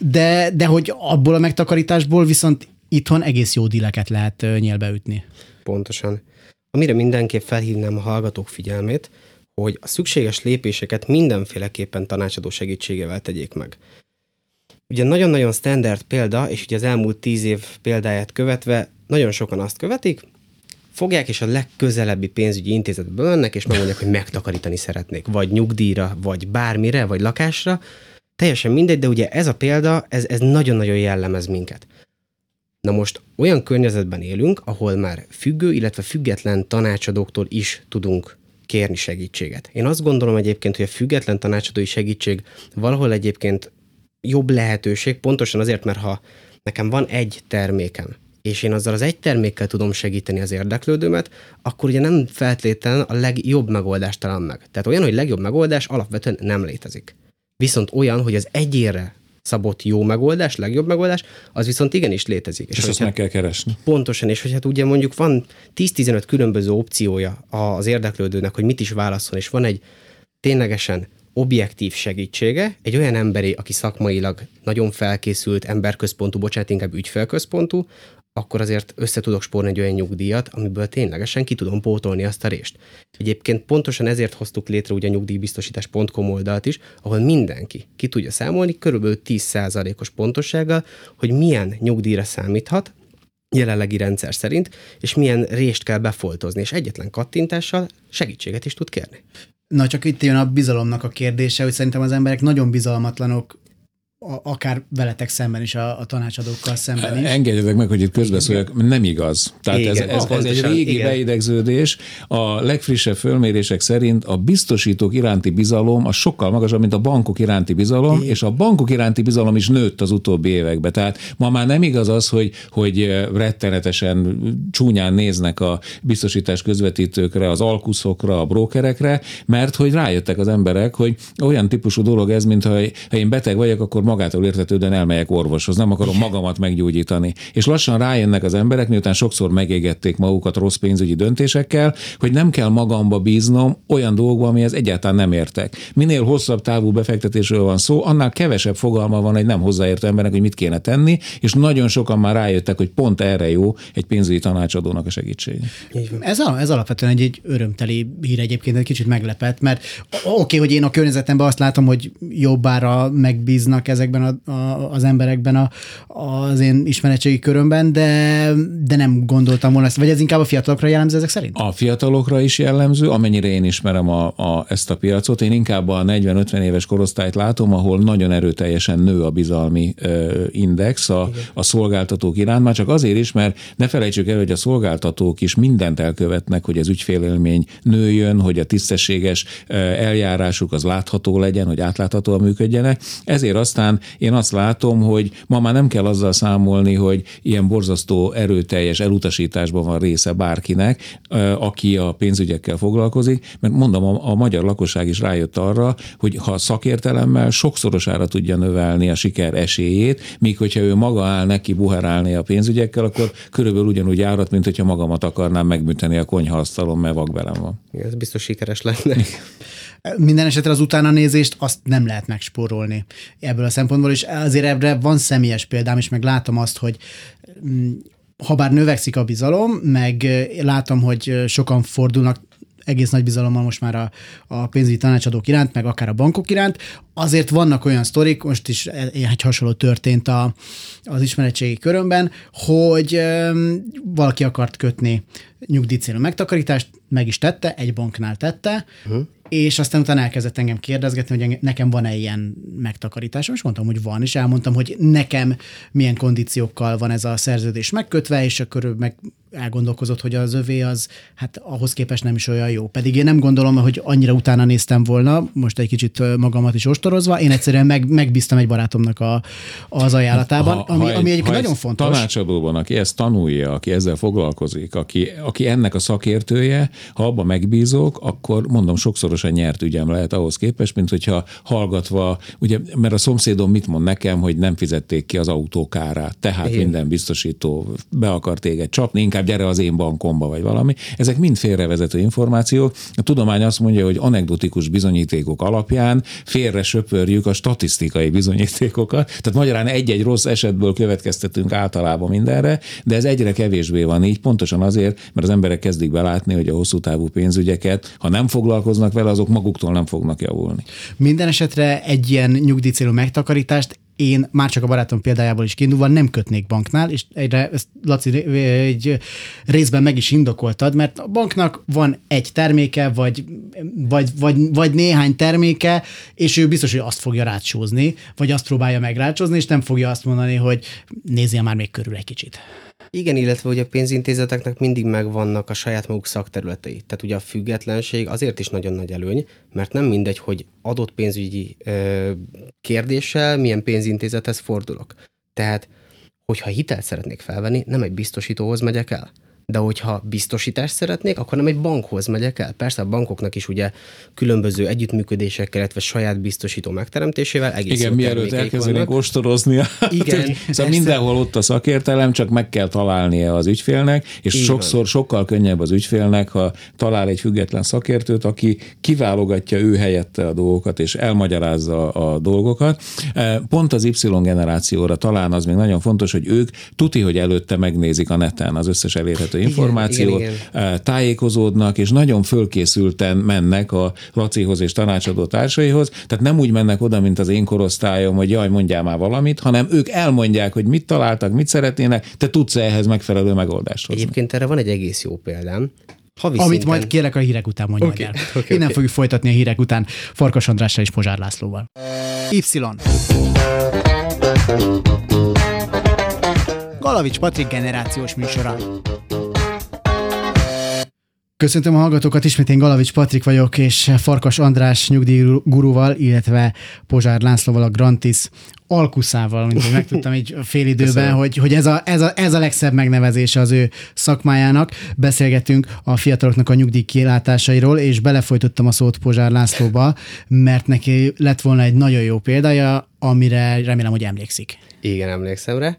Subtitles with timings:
[0.04, 5.24] de, de hogy abból a megtakarításból viszont itthon egész jó díleket lehet ö, nyélbe ütni.
[5.64, 6.22] Pontosan.
[6.72, 9.10] Amire mindenképp felhívnám a hallgatók figyelmét,
[9.62, 13.78] hogy a szükséges lépéseket mindenféleképpen tanácsadó segítségével tegyék meg.
[14.88, 19.78] Ugye nagyon-nagyon standard példa, és ugye az elmúlt tíz év példáját követve nagyon sokan azt
[19.78, 20.22] követik,
[20.92, 26.48] fogják és a legközelebbi pénzügyi intézetbe mennek, és megmondják, hogy megtakarítani szeretnék, vagy nyugdíjra, vagy
[26.48, 27.82] bármire, vagy lakásra.
[28.42, 31.88] Teljesen mindegy, de ugye ez a példa, ez, ez nagyon-nagyon jellemez minket.
[32.82, 39.70] Na most olyan környezetben élünk, ahol már függő, illetve független tanácsadóktól is tudunk kérni segítséget.
[39.74, 42.42] Én azt gondolom egyébként, hogy a független tanácsadói segítség
[42.76, 43.72] valahol egyébként
[44.22, 46.22] jobb lehetőség, pontosan azért, mert ha
[46.64, 51.30] nekem van egy termékem, és én azzal az egy termékkel tudom segíteni az érdeklődőmet,
[51.62, 54.60] akkor ugye nem feltétlenül a legjobb megoldást talán meg.
[54.72, 57.16] Tehát olyan, hogy legjobb megoldás alapvetően nem létezik.
[57.62, 62.70] Viszont olyan, hogy az egyére szabott jó megoldás, legjobb megoldás, az viszont igenis létezik.
[62.70, 63.78] És azt hogyha- meg kell keresni.
[63.84, 68.90] Pontosan, és hogy hát ugye mondjuk van 10-15 különböző opciója az érdeklődőnek, hogy mit is
[68.92, 69.82] válaszol, és van egy
[70.40, 77.88] ténylegesen objektív segítsége, egy olyan emberi, aki szakmailag nagyon felkészült, emberközpontú, bocsánat, inkább ügyfelközpontú,
[78.34, 82.48] akkor azért össze tudok spórni egy olyan nyugdíjat, amiből ténylegesen ki tudom pótolni azt a
[82.48, 82.78] részt.
[83.18, 88.78] Egyébként pontosan ezért hoztuk létre ugye a nyugdíjbiztosítás.com oldalt is, ahol mindenki ki tudja számolni
[88.78, 90.86] körülbelül 10%-os pontossággal,
[91.18, 92.94] hogy milyen nyugdíjra számíthat,
[93.56, 99.24] jelenlegi rendszer szerint, és milyen rést kell befoltozni, és egyetlen kattintással segítséget is tud kérni.
[99.68, 103.60] Na, csak itt jön a bizalomnak a kérdése, hogy szerintem az emberek nagyon bizalmatlanok,
[104.26, 107.30] a- akár veletek szemben is, a, a tanácsadókkal szemben is.
[107.30, 109.54] Engedjetek meg, hogy itt közbeszóljak, nem igaz.
[109.64, 111.08] Tehát ez, Igen, ez, ez egy pontosan, régi igen.
[111.08, 111.98] beidegződés.
[112.28, 117.74] A legfrissebb fölmérések szerint a biztosítók iránti bizalom az sokkal magasabb, mint a bankok iránti
[117.74, 120.92] bizalom, és a bankok iránti bizalom is nőtt az utóbbi években.
[120.92, 124.40] Tehát ma már nem igaz az, hogy, hogy rettenetesen
[124.72, 131.16] csúnyán néznek a biztosítás közvetítőkre, az alkuszokra, a brókerekre, mert hogy rájöttek az emberek, hogy
[131.44, 132.80] olyan típusú dolog ez, mint ha
[133.12, 137.34] én beteg vagyok, akkor magától értetődően elmegyek orvoshoz, nem akarom magamat meggyógyítani.
[137.54, 142.68] És lassan rájönnek az emberek, miután sokszor megégették magukat rossz pénzügyi döntésekkel, hogy nem kell
[142.68, 145.76] magamba bíznom olyan dolgokba, amihez egyáltalán nem értek.
[145.94, 150.42] Minél hosszabb távú befektetésről van szó, annál kevesebb fogalma van egy nem hozzáértő embernek, hogy
[150.42, 155.06] mit kéne tenni, és nagyon sokan már rájöttek, hogy pont erre jó egy pénzügyi tanácsadónak
[155.06, 155.60] a segítség.
[156.20, 159.84] Ez, a, ez alapvetően egy, egy örömteli hír egyébként, egy kicsit meglepett, mert
[160.24, 165.04] oké, okay, hogy én a környezetemben azt látom, hogy jobbára megbíznak ezekben a, a, az
[165.04, 165.70] emberekben a,
[166.08, 168.52] az én ismeretségi körömben, de,
[168.86, 169.98] de nem gondoltam volna ezt.
[169.98, 171.58] Vagy ez inkább a fiatalokra jellemző ezek szerint?
[171.58, 175.42] A fiatalokra is jellemző, amennyire én ismerem a, a, ezt a piacot.
[175.42, 181.10] Én inkább a 40-50 éves korosztályt látom, ahol nagyon erőteljesen nő a bizalmi ö, index
[181.10, 185.42] a, a szolgáltatók iránt, már csak azért is, mert ne felejtsük el, hogy a szolgáltatók
[185.42, 191.82] is mindent elkövetnek, hogy az ügyfélélmény nőjön, hogy a tisztességes eljárásuk az látható legyen, hogy
[191.82, 193.02] átláthatóan működjenek.
[193.24, 198.32] Ezért aztán én azt látom, hogy ma már nem kell azzal számolni, hogy ilyen borzasztó
[198.32, 201.20] erőteljes elutasításban van része bárkinek,
[201.60, 207.50] aki a pénzügyekkel foglalkozik, mert mondom, a, magyar lakosság is rájött arra, hogy ha szakértelemmel
[207.50, 213.06] sokszorosára tudja növelni a siker esélyét, míg hogyha ő maga áll neki buherálni a pénzügyekkel,
[213.06, 217.80] akkor körülbelül ugyanúgy járat, mint hogyha magamat akarnám megműteni a konyhaasztalon, mert vakbelem van.
[217.92, 219.16] Igen, ez biztos sikeres lenne.
[220.18, 223.06] Minden esetre az utána nézést azt nem lehet megspórolni
[223.40, 226.98] ebből a szempontból, és azért ebbre van személyes példám, és meg látom azt, hogy
[227.68, 227.92] mm,
[228.46, 230.28] ha bár növekszik a bizalom, meg
[230.62, 232.38] látom, hogy sokan fordulnak
[232.86, 234.12] egész nagy bizalommal most már a,
[234.48, 236.78] a pénzügyi tanácsadók iránt, meg akár a bankok iránt.
[237.14, 240.54] Azért vannak olyan sztorik, most is egy hasonló történt a,
[241.04, 245.24] az ismeretségi körömben, hogy um, valaki akart kötni
[245.66, 251.44] nyugdíjcélú megtakarítást, meg is tette, egy banknál tette, uh-huh és aztán utána elkezdett engem kérdezgetni,
[251.44, 255.56] hogy nekem van-e ilyen megtakarításom, és mondtam, hogy van, és elmondtam, hogy nekem
[255.92, 259.16] milyen kondíciókkal van ez a szerződés megkötve, és akkor meg
[259.52, 262.88] elgondolkozott, hogy az övé az hát ahhoz képest nem is olyan jó.
[262.88, 267.40] Pedig én nem gondolom, hogy annyira utána néztem volna, most egy kicsit magamat is ostorozva,
[267.40, 269.44] én egyszerűen meg, megbíztam egy barátomnak a,
[269.90, 272.08] az ajánlatában, ha, ami, ha ami egyébként nagyon fontos.
[272.08, 278.20] Tanácsadóban, aki ezt tanulja, aki ezzel foglalkozik, aki, aki ennek a szakértője, ha abba megbízok,
[278.22, 283.72] akkor mondom, sokszorosan nyert ügyem lehet ahhoz képest, mint hogyha hallgatva, ugye, mert a szomszédom
[283.72, 286.78] mit mond nekem, hogy nem fizették ki az autókárát, tehát Igen.
[286.78, 290.94] minden biztosító be akar téged csapni, inkább inkább gyere az én bankomba, vagy valami.
[291.18, 292.96] Ezek mind félrevezető információk.
[293.14, 299.26] A tudomány azt mondja, hogy anekdotikus bizonyítékok alapján félre söpörjük a statisztikai bizonyítékokat.
[299.26, 304.82] Tehát magyarán egy-egy rossz esetből következtetünk általában mindenre, de ez egyre kevésbé van így, pontosan
[304.82, 309.30] azért, mert az emberek kezdik belátni, hogy a hosszú távú pénzügyeket, ha nem foglalkoznak vele,
[309.30, 310.84] azok maguktól nem fognak javulni.
[311.18, 316.30] Minden esetre egy ilyen nyugdíjcélú megtakarítást én már csak a barátom példájából is kiindulva nem
[316.30, 319.20] kötnék banknál, és egyre ezt Laci egy
[319.66, 323.44] részben meg is indokoltad, mert a banknak van egy terméke, vagy,
[323.96, 326.04] vagy, vagy, vagy néhány terméke,
[326.36, 330.10] és ő biztos, hogy azt fogja rácsózni, vagy azt próbálja meg rácsózni, és nem fogja
[330.10, 330.86] azt mondani, hogy
[331.24, 332.60] nézzél már még körül egy kicsit.
[333.10, 337.02] Igen, illetve hogy a pénzintézeteknek mindig megvannak a saját maguk szakterületei.
[337.08, 341.76] Tehát ugye a függetlenség azért is nagyon nagy előny, mert nem mindegy, hogy adott pénzügyi
[341.86, 342.32] ö,
[342.82, 345.14] kérdéssel milyen pénzintézethez fordulok.
[345.54, 345.90] Tehát,
[346.46, 349.32] hogyha hitelt szeretnék felvenni, nem egy biztosítóhoz megyek el,
[349.66, 352.72] de hogyha biztosítást szeretnék, akkor nem egy bankhoz megyek el.
[352.72, 353.92] Persze a bankoknak is ugye
[354.34, 359.82] különböző együttműködésekkel, illetve saját biztosító megteremtésével egész Igen, mielőtt elkezdenénk ostorozni.
[360.10, 360.56] Igen.
[360.70, 364.66] szóval mindenhol ott a szakértelem, csak meg kell találnia az ügyfélnek, és Igen.
[364.66, 370.54] sokszor sokkal könnyebb az ügyfélnek, ha talál egy független szakértőt, aki kiválogatja ő helyette a
[370.54, 373.02] dolgokat, és elmagyarázza a dolgokat.
[373.34, 377.78] E, pont az Y generációra talán az még nagyon fontos, hogy ők tuti, hogy előtte
[377.78, 381.04] megnézik a neten az összes elérhető információt, igen, igen, igen.
[381.04, 387.20] tájékozódnak, és nagyon fölkészülten mennek a Lacihoz és tanácsadó társaihoz, tehát nem úgy mennek oda,
[387.20, 391.52] mint az én korosztályom, hogy jaj, mondjál már valamit, hanem ők elmondják, hogy mit találtak,
[391.52, 394.22] mit szeretnének, te tudsz ehhez megfelelő megoldást hozni.
[394.22, 395.92] Egyébként erre van egy egész jó példám.
[396.42, 396.90] Havi Amit szinten...
[396.90, 398.32] majd kérlek a hírek után mondja okay, el.
[398.50, 398.94] Okay, Innen okay.
[398.94, 401.86] fogjuk folytatni a hírek után Farkas Andrással és Pozsár Lászlóval.
[402.52, 402.62] Y.
[407.02, 408.76] Galavics Patrik generációs műsora.
[411.58, 416.74] Köszöntöm a hallgatókat, ismét én Galavics Patrik vagyok, és Farkas András nyugdíjgurúval, illetve
[417.08, 418.50] Pozsár Lászlóval, a Grantis
[418.88, 422.60] alkuszával, mint hogy megtudtam egy fél időben, hogy, hogy ez, a, ez, a, ez a
[422.60, 424.92] legszebb megnevezése az ő szakmájának.
[425.18, 430.16] Beszélgetünk a fiataloknak a nyugdíj kilátásairól, és belefolytottam a szót Pozsár Lászlóba,
[430.48, 434.78] mert neki lett volna egy nagyon jó példája, amire remélem, hogy emlékszik.
[435.02, 435.98] Igen, emlékszem rá.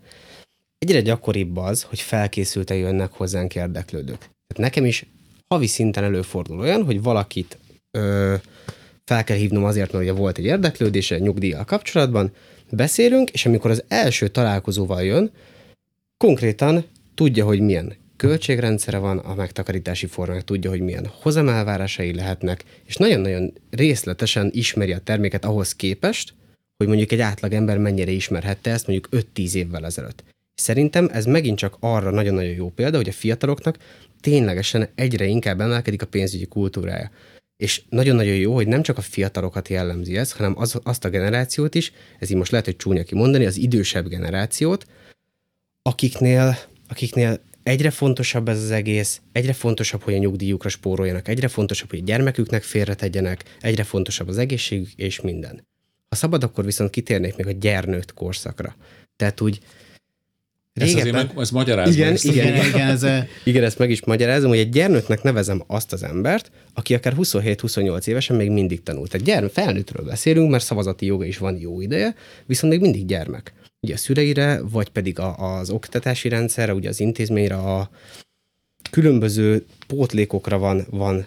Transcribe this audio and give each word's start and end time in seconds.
Egyre 0.83 1.01
gyakoribb 1.01 1.57
az, 1.57 1.83
hogy 1.83 2.01
felkészülten 2.01 2.77
jönnek 2.77 3.12
hozzánk 3.12 3.55
érdeklődők. 3.55 4.18
Tehát 4.18 4.57
nekem 4.57 4.85
is 4.85 5.07
havi 5.49 5.66
szinten 5.66 6.05
előfordul 6.05 6.59
olyan, 6.59 6.85
hogy 6.85 7.03
valakit 7.03 7.59
ö, 7.90 8.35
fel 9.05 9.25
kell 9.25 9.37
hívnom 9.37 9.64
azért, 9.64 9.92
mert 9.92 10.05
ugye 10.05 10.12
volt 10.12 10.38
egy 10.38 10.45
érdeklődése 10.45 11.18
nyugdíjjal 11.18 11.64
kapcsolatban, 11.64 12.33
beszélünk, 12.71 13.31
és 13.31 13.47
amikor 13.47 13.71
az 13.71 13.85
első 13.88 14.29
találkozóval 14.29 15.03
jön, 15.03 15.31
konkrétan 16.16 16.85
tudja, 17.14 17.45
hogy 17.45 17.61
milyen 17.61 17.97
költségrendszere 18.16 18.99
van 18.99 19.18
a 19.18 19.35
megtakarítási 19.35 20.07
formának, 20.07 20.45
tudja, 20.45 20.71
hogy 20.71 20.81
milyen 20.81 21.11
hozamelvárásai 21.21 22.14
lehetnek, 22.14 22.64
és 22.85 22.97
nagyon-nagyon 22.97 23.53
részletesen 23.71 24.51
ismeri 24.53 24.92
a 24.92 24.99
terméket 24.99 25.45
ahhoz 25.45 25.75
képest, 25.75 26.35
hogy 26.77 26.87
mondjuk 26.87 27.12
egy 27.12 27.21
átlag 27.21 27.53
ember 27.53 27.79
mennyire 27.79 28.11
ismerhette 28.11 28.71
ezt 28.71 28.87
mondjuk 28.87 29.27
5-10 29.35 29.55
évvel 29.55 29.85
ezelőtt. 29.85 30.32
Szerintem 30.55 31.09
ez 31.12 31.25
megint 31.25 31.59
csak 31.59 31.77
arra 31.81 32.11
nagyon-nagyon 32.11 32.53
jó 32.53 32.71
példa, 32.71 32.97
hogy 32.97 33.09
a 33.09 33.12
fiataloknak 33.12 33.79
ténylegesen 34.21 34.88
egyre 34.95 35.25
inkább 35.25 35.61
emelkedik 35.61 36.03
a 36.03 36.07
pénzügyi 36.07 36.47
kultúrája. 36.47 37.11
És 37.57 37.83
nagyon-nagyon 37.88 38.35
jó, 38.35 38.55
hogy 38.55 38.67
nem 38.67 38.83
csak 38.83 38.99
a 38.99 39.01
fiatalokat 39.01 39.69
jellemzi 39.69 40.17
ez, 40.17 40.33
hanem 40.33 40.59
az, 40.59 40.81
azt 40.83 41.05
a 41.05 41.11
generációt 41.11 41.75
is, 41.75 41.93
ez 42.19 42.31
így 42.31 42.37
most 42.37 42.51
lehet, 42.51 42.67
hogy 42.67 42.77
csúnya 42.77 43.03
kimondani, 43.03 43.47
az 43.47 43.57
idősebb 43.57 44.09
generációt, 44.09 44.87
akiknél, 45.83 46.59
akiknél 46.88 47.41
egyre 47.62 47.91
fontosabb 47.91 48.49
ez 48.49 48.62
az 48.62 48.71
egész, 48.71 49.21
egyre 49.33 49.53
fontosabb, 49.53 50.03
hogy 50.03 50.15
a 50.15 50.19
nyugdíjukra 50.19 50.69
spóroljanak, 50.69 51.29
egyre 51.29 51.49
fontosabb, 51.49 51.91
hogy 51.91 51.99
a 51.99 52.05
gyermeküknek 52.05 52.62
félretegyenek, 52.62 53.45
egyre 53.61 53.83
fontosabb 53.83 54.29
az 54.29 54.38
egészségük 54.38 54.93
és 54.97 55.21
minden. 55.21 55.67
Ha 56.09 56.17
szabad, 56.17 56.45
akkor 56.45 56.65
viszont 56.65 56.91
kitérnék 56.91 57.37
még 57.37 57.47
a 57.47 57.53
gyernőtt 57.53 58.15
korszakra. 58.15 58.77
Tehát 59.17 59.41
úgy 59.41 59.61
Régebben, 60.81 61.05
ezt 61.05 61.15
azért 61.15 61.35
meg, 61.35 61.43
ezt 61.43 61.53
magyarázom. 61.53 61.93
Igen, 61.93 62.13
ezt 62.13 62.25
igen, 62.25 62.47
igen, 62.47 62.67
igen, 62.67 62.89
ez, 62.89 63.07
igen, 63.45 63.65
ezt 63.65 63.79
meg 63.79 63.91
is 63.91 64.05
magyarázom, 64.05 64.49
hogy 64.49 64.59
egy 64.59 64.69
gyermeknek 64.69 65.23
nevezem 65.23 65.63
azt 65.67 65.93
az 65.93 66.03
embert, 66.03 66.51
aki 66.75 66.95
akár 66.95 67.15
27-28 67.17 68.07
évesen 68.07 68.37
még 68.37 68.51
mindig 68.51 68.83
tanult. 68.83 69.11
Tehát 69.11 69.27
gyermek, 69.27 69.51
felnőttről 69.51 70.07
beszélünk, 70.07 70.51
mert 70.51 70.65
szavazati 70.65 71.07
joga 71.07 71.25
is 71.25 71.39
van 71.39 71.59
jó 71.59 71.81
ideje, 71.81 72.15
viszont 72.47 72.73
még 72.73 72.83
mindig 72.83 73.07
gyermek. 73.07 73.53
Ugye 73.81 73.95
a 73.95 73.97
szüleire, 73.97 74.61
vagy 74.63 74.89
pedig 74.89 75.19
a, 75.19 75.59
az 75.59 75.71
oktatási 75.71 76.29
rendszerre, 76.29 76.75
ugye 76.75 76.89
az 76.89 77.01
intézményre, 77.01 77.55
a 77.55 77.91
különböző 78.91 79.65
pótlékokra 79.87 80.59
van, 80.59 80.87
van 80.91 81.27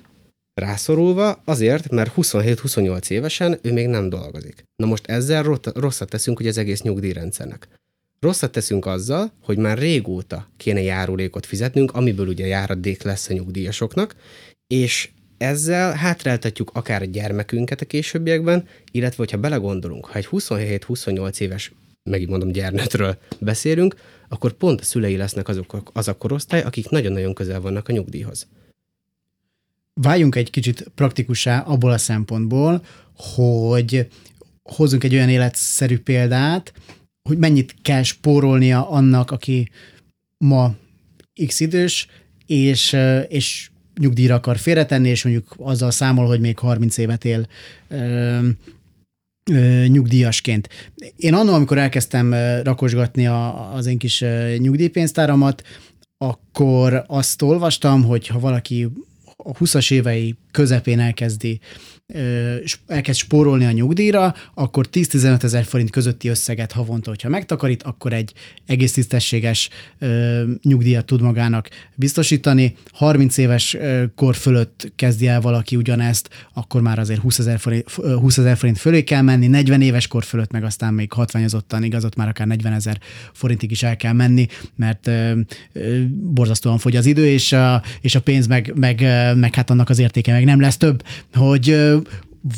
rászorulva, 0.54 1.42
azért, 1.46 1.90
mert 1.90 2.14
27-28 2.18 3.10
évesen 3.10 3.60
ő 3.62 3.74
még 3.74 3.88
nem 3.88 4.10
dolgozik. 4.10 4.64
Na 4.76 4.86
most 4.86 5.08
ezzel 5.08 5.60
rosszat 5.74 6.10
teszünk 6.10 6.40
ugye 6.40 6.50
az 6.50 6.58
egész 6.58 6.82
nyugdíjrendszernek. 6.82 7.68
Rosszat 8.26 8.52
teszünk 8.52 8.86
azzal, 8.86 9.32
hogy 9.42 9.58
már 9.58 9.78
régóta 9.78 10.48
kéne 10.58 10.82
járulékot 10.82 11.46
fizetnünk, 11.46 11.92
amiből 11.92 12.28
ugye 12.28 12.46
járadék 12.46 13.04
lesz 13.04 13.30
a 13.30 13.34
nyugdíjasoknak, 13.34 14.16
és 14.68 15.10
ezzel 15.38 15.94
hátráltatjuk 15.94 16.72
akár 16.74 17.02
a 17.02 17.06
gyermekünket 17.06 17.82
a 17.82 17.86
későbbiekben, 17.86 18.68
illetve 18.92 19.16
hogyha 19.18 19.38
belegondolunk, 19.38 20.06
ha 20.06 20.18
egy 20.18 20.28
27-28 20.32 21.40
éves, 21.40 21.72
megint 22.04 22.30
mondom 22.30 22.52
gyermetről 22.52 23.18
beszélünk, 23.40 23.96
akkor 24.30 24.52
pont 24.54 24.82
a 24.82 24.84
szülei 24.84 25.18
lesznek 25.18 25.48
azok, 25.48 25.82
az 25.94 26.08
a 26.08 26.18
korosztály, 26.18 26.62
akik 26.62 26.90
nagyon-nagyon 26.90 27.34
közel 27.34 27.62
vannak 27.62 27.88
a 27.88 27.92
nyugdíjhoz. 27.92 28.48
Váljunk 29.94 30.36
egy 30.36 30.50
kicsit 30.50 30.92
praktikussá 30.96 31.60
abból 31.60 31.92
a 31.92 31.98
szempontból, 31.98 32.86
hogy 33.16 34.08
hozzunk 34.64 35.04
egy 35.04 35.14
olyan 35.14 35.30
életszerű 35.30 36.00
példát, 36.00 36.74
hogy 37.30 37.38
mennyit 37.38 37.76
kell 37.82 38.04
spórolnia 38.04 38.90
annak, 38.90 39.32
aki 39.32 39.70
ma 40.38 40.76
x 41.46 41.60
idős, 41.60 42.08
és, 42.46 42.98
és 43.28 43.70
nyugdíjra 44.00 44.36
akar 44.36 44.58
félretenni, 44.58 45.10
és 45.10 45.24
mondjuk 45.24 45.56
azzal 45.58 45.92
számol, 45.92 46.26
hogy 46.26 46.40
még 46.40 46.60
30 46.60 46.98
évet 46.98 47.26
él 47.26 47.48
ö, 47.88 48.48
ö, 49.52 49.86
nyugdíjasként. 49.88 50.70
Én 51.16 51.34
annól, 51.34 51.54
amikor 51.54 51.78
elkezdtem 51.78 52.34
rakosgatni 52.64 53.28
a, 53.28 53.74
az 53.74 53.86
én 53.86 53.98
kis 53.98 54.24
nyugdíjpénztáramat, 54.58 55.64
akkor 56.18 57.04
azt 57.08 57.42
olvastam, 57.42 58.04
hogy 58.04 58.28
ha 58.28 58.40
valaki 58.40 58.88
a 59.36 59.52
20-as 59.52 59.92
évei 59.92 60.36
közepén 60.52 61.00
elkezdi 61.00 61.60
elkezd 62.88 63.20
spórolni 63.20 63.66
a 63.66 63.72
nyugdíjra, 63.72 64.36
akkor 64.54 64.88
10-15 64.92 65.44
ezer 65.44 65.64
forint 65.64 65.90
közötti 65.90 66.28
összeget 66.28 66.72
havonta, 66.72 67.10
hogyha 67.10 67.30
megtakarít, 67.30 67.84
akkor 67.84 68.14
egy 68.14 68.34
egész 68.66 68.92
tisztességes 68.92 69.70
nyugdíjat 70.62 71.06
tud 71.06 71.22
magának 71.22 71.70
biztosítani. 71.96 72.76
30 72.92 73.38
éves 73.38 73.78
kor 74.16 74.36
fölött 74.36 74.92
kezdi 74.96 75.28
el 75.28 75.42
valaki 75.42 75.76
ugyanezt, 75.76 76.30
akkor 76.54 76.82
már 76.82 77.00
azért 77.00 77.22
20 77.22 77.40
ezer 77.40 77.60
forint, 77.60 77.90
20 77.92 78.38
ezer 78.38 78.58
forint 78.58 78.78
fölé 78.78 79.04
kell 79.04 79.22
menni, 79.22 79.48
40 79.48 79.82
éves 79.82 80.08
kor 80.08 80.24
fölött 80.24 80.52
meg 80.52 80.64
aztán 80.64 80.94
még 80.94 81.12
hatványozottan 81.12 81.84
igazot 81.84 82.16
már 82.16 82.28
akár 82.28 82.48
40 82.48 82.74
ezer 82.74 83.00
forintig 83.34 83.72
is 83.72 83.84
el 83.84 83.96
kell 83.96 84.14
menni, 84.14 84.48
mert 84.76 85.10
borzasztóan 86.10 86.78
fogy 86.78 86.96
az 86.96 87.06
idő, 87.06 87.28
és 87.28 87.52
a, 87.52 87.84
és 88.02 88.16
a 88.16 88.22
pénz 88.22 88.48
meg, 88.48 88.72
meg, 88.76 89.00
meg 89.36 89.56
hát 89.56 89.70
annak 89.70 89.90
az 89.90 90.00
értéke 90.00 90.32
meg 90.32 90.44
nem 90.44 90.60
lesz 90.60 90.78
több, 90.78 91.04
hogy 91.34 91.94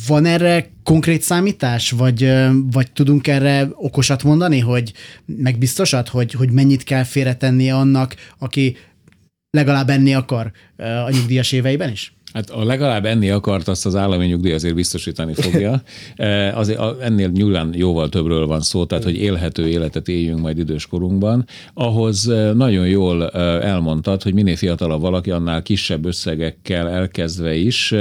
van 0.07 0.25
erre 0.25 0.71
konkrét 0.83 1.21
számítás, 1.21 1.91
vagy, 1.91 2.33
vagy 2.71 2.91
tudunk 2.91 3.27
erre 3.27 3.67
okosat 3.73 4.23
mondani, 4.23 4.59
hogy 4.59 4.93
megbiztosat, 5.25 6.07
hogy, 6.07 6.31
hogy 6.31 6.51
mennyit 6.51 6.83
kell 6.83 7.03
félretennie 7.03 7.75
annak, 7.75 8.15
aki 8.37 8.77
legalább 9.49 9.89
enni 9.89 10.13
akar 10.13 10.51
a 10.77 11.09
nyugdíjas 11.09 11.51
éveiben 11.51 11.91
is? 11.91 12.16
Hát 12.37 12.49
a 12.49 12.63
legalább 12.63 13.05
enni 13.05 13.29
akart, 13.29 13.67
azt 13.67 13.85
az 13.85 13.95
állami 13.95 14.25
nyugdíj 14.25 14.53
azért 14.53 14.75
biztosítani 14.75 15.33
fogja. 15.33 15.81
Eh, 16.15 16.57
azért 16.57 16.79
ennél 17.01 17.27
nyilván 17.27 17.73
jóval 17.75 18.09
többről 18.09 18.47
van 18.47 18.61
szó, 18.61 18.85
tehát 18.85 19.03
hogy 19.03 19.15
élhető 19.15 19.67
életet 19.67 20.07
éljünk 20.07 20.39
majd 20.39 20.57
időskorunkban. 20.57 21.45
Ahhoz 21.73 22.29
eh, 22.29 22.53
nagyon 22.53 22.87
jól 22.87 23.29
eh, 23.29 23.69
elmondtad, 23.69 24.23
hogy 24.23 24.33
minél 24.33 24.55
fiatalabb 24.55 25.01
valaki, 25.01 25.31
annál 25.31 25.61
kisebb 25.61 26.05
összegekkel 26.05 26.89
elkezdve 26.89 27.55
is 27.55 27.93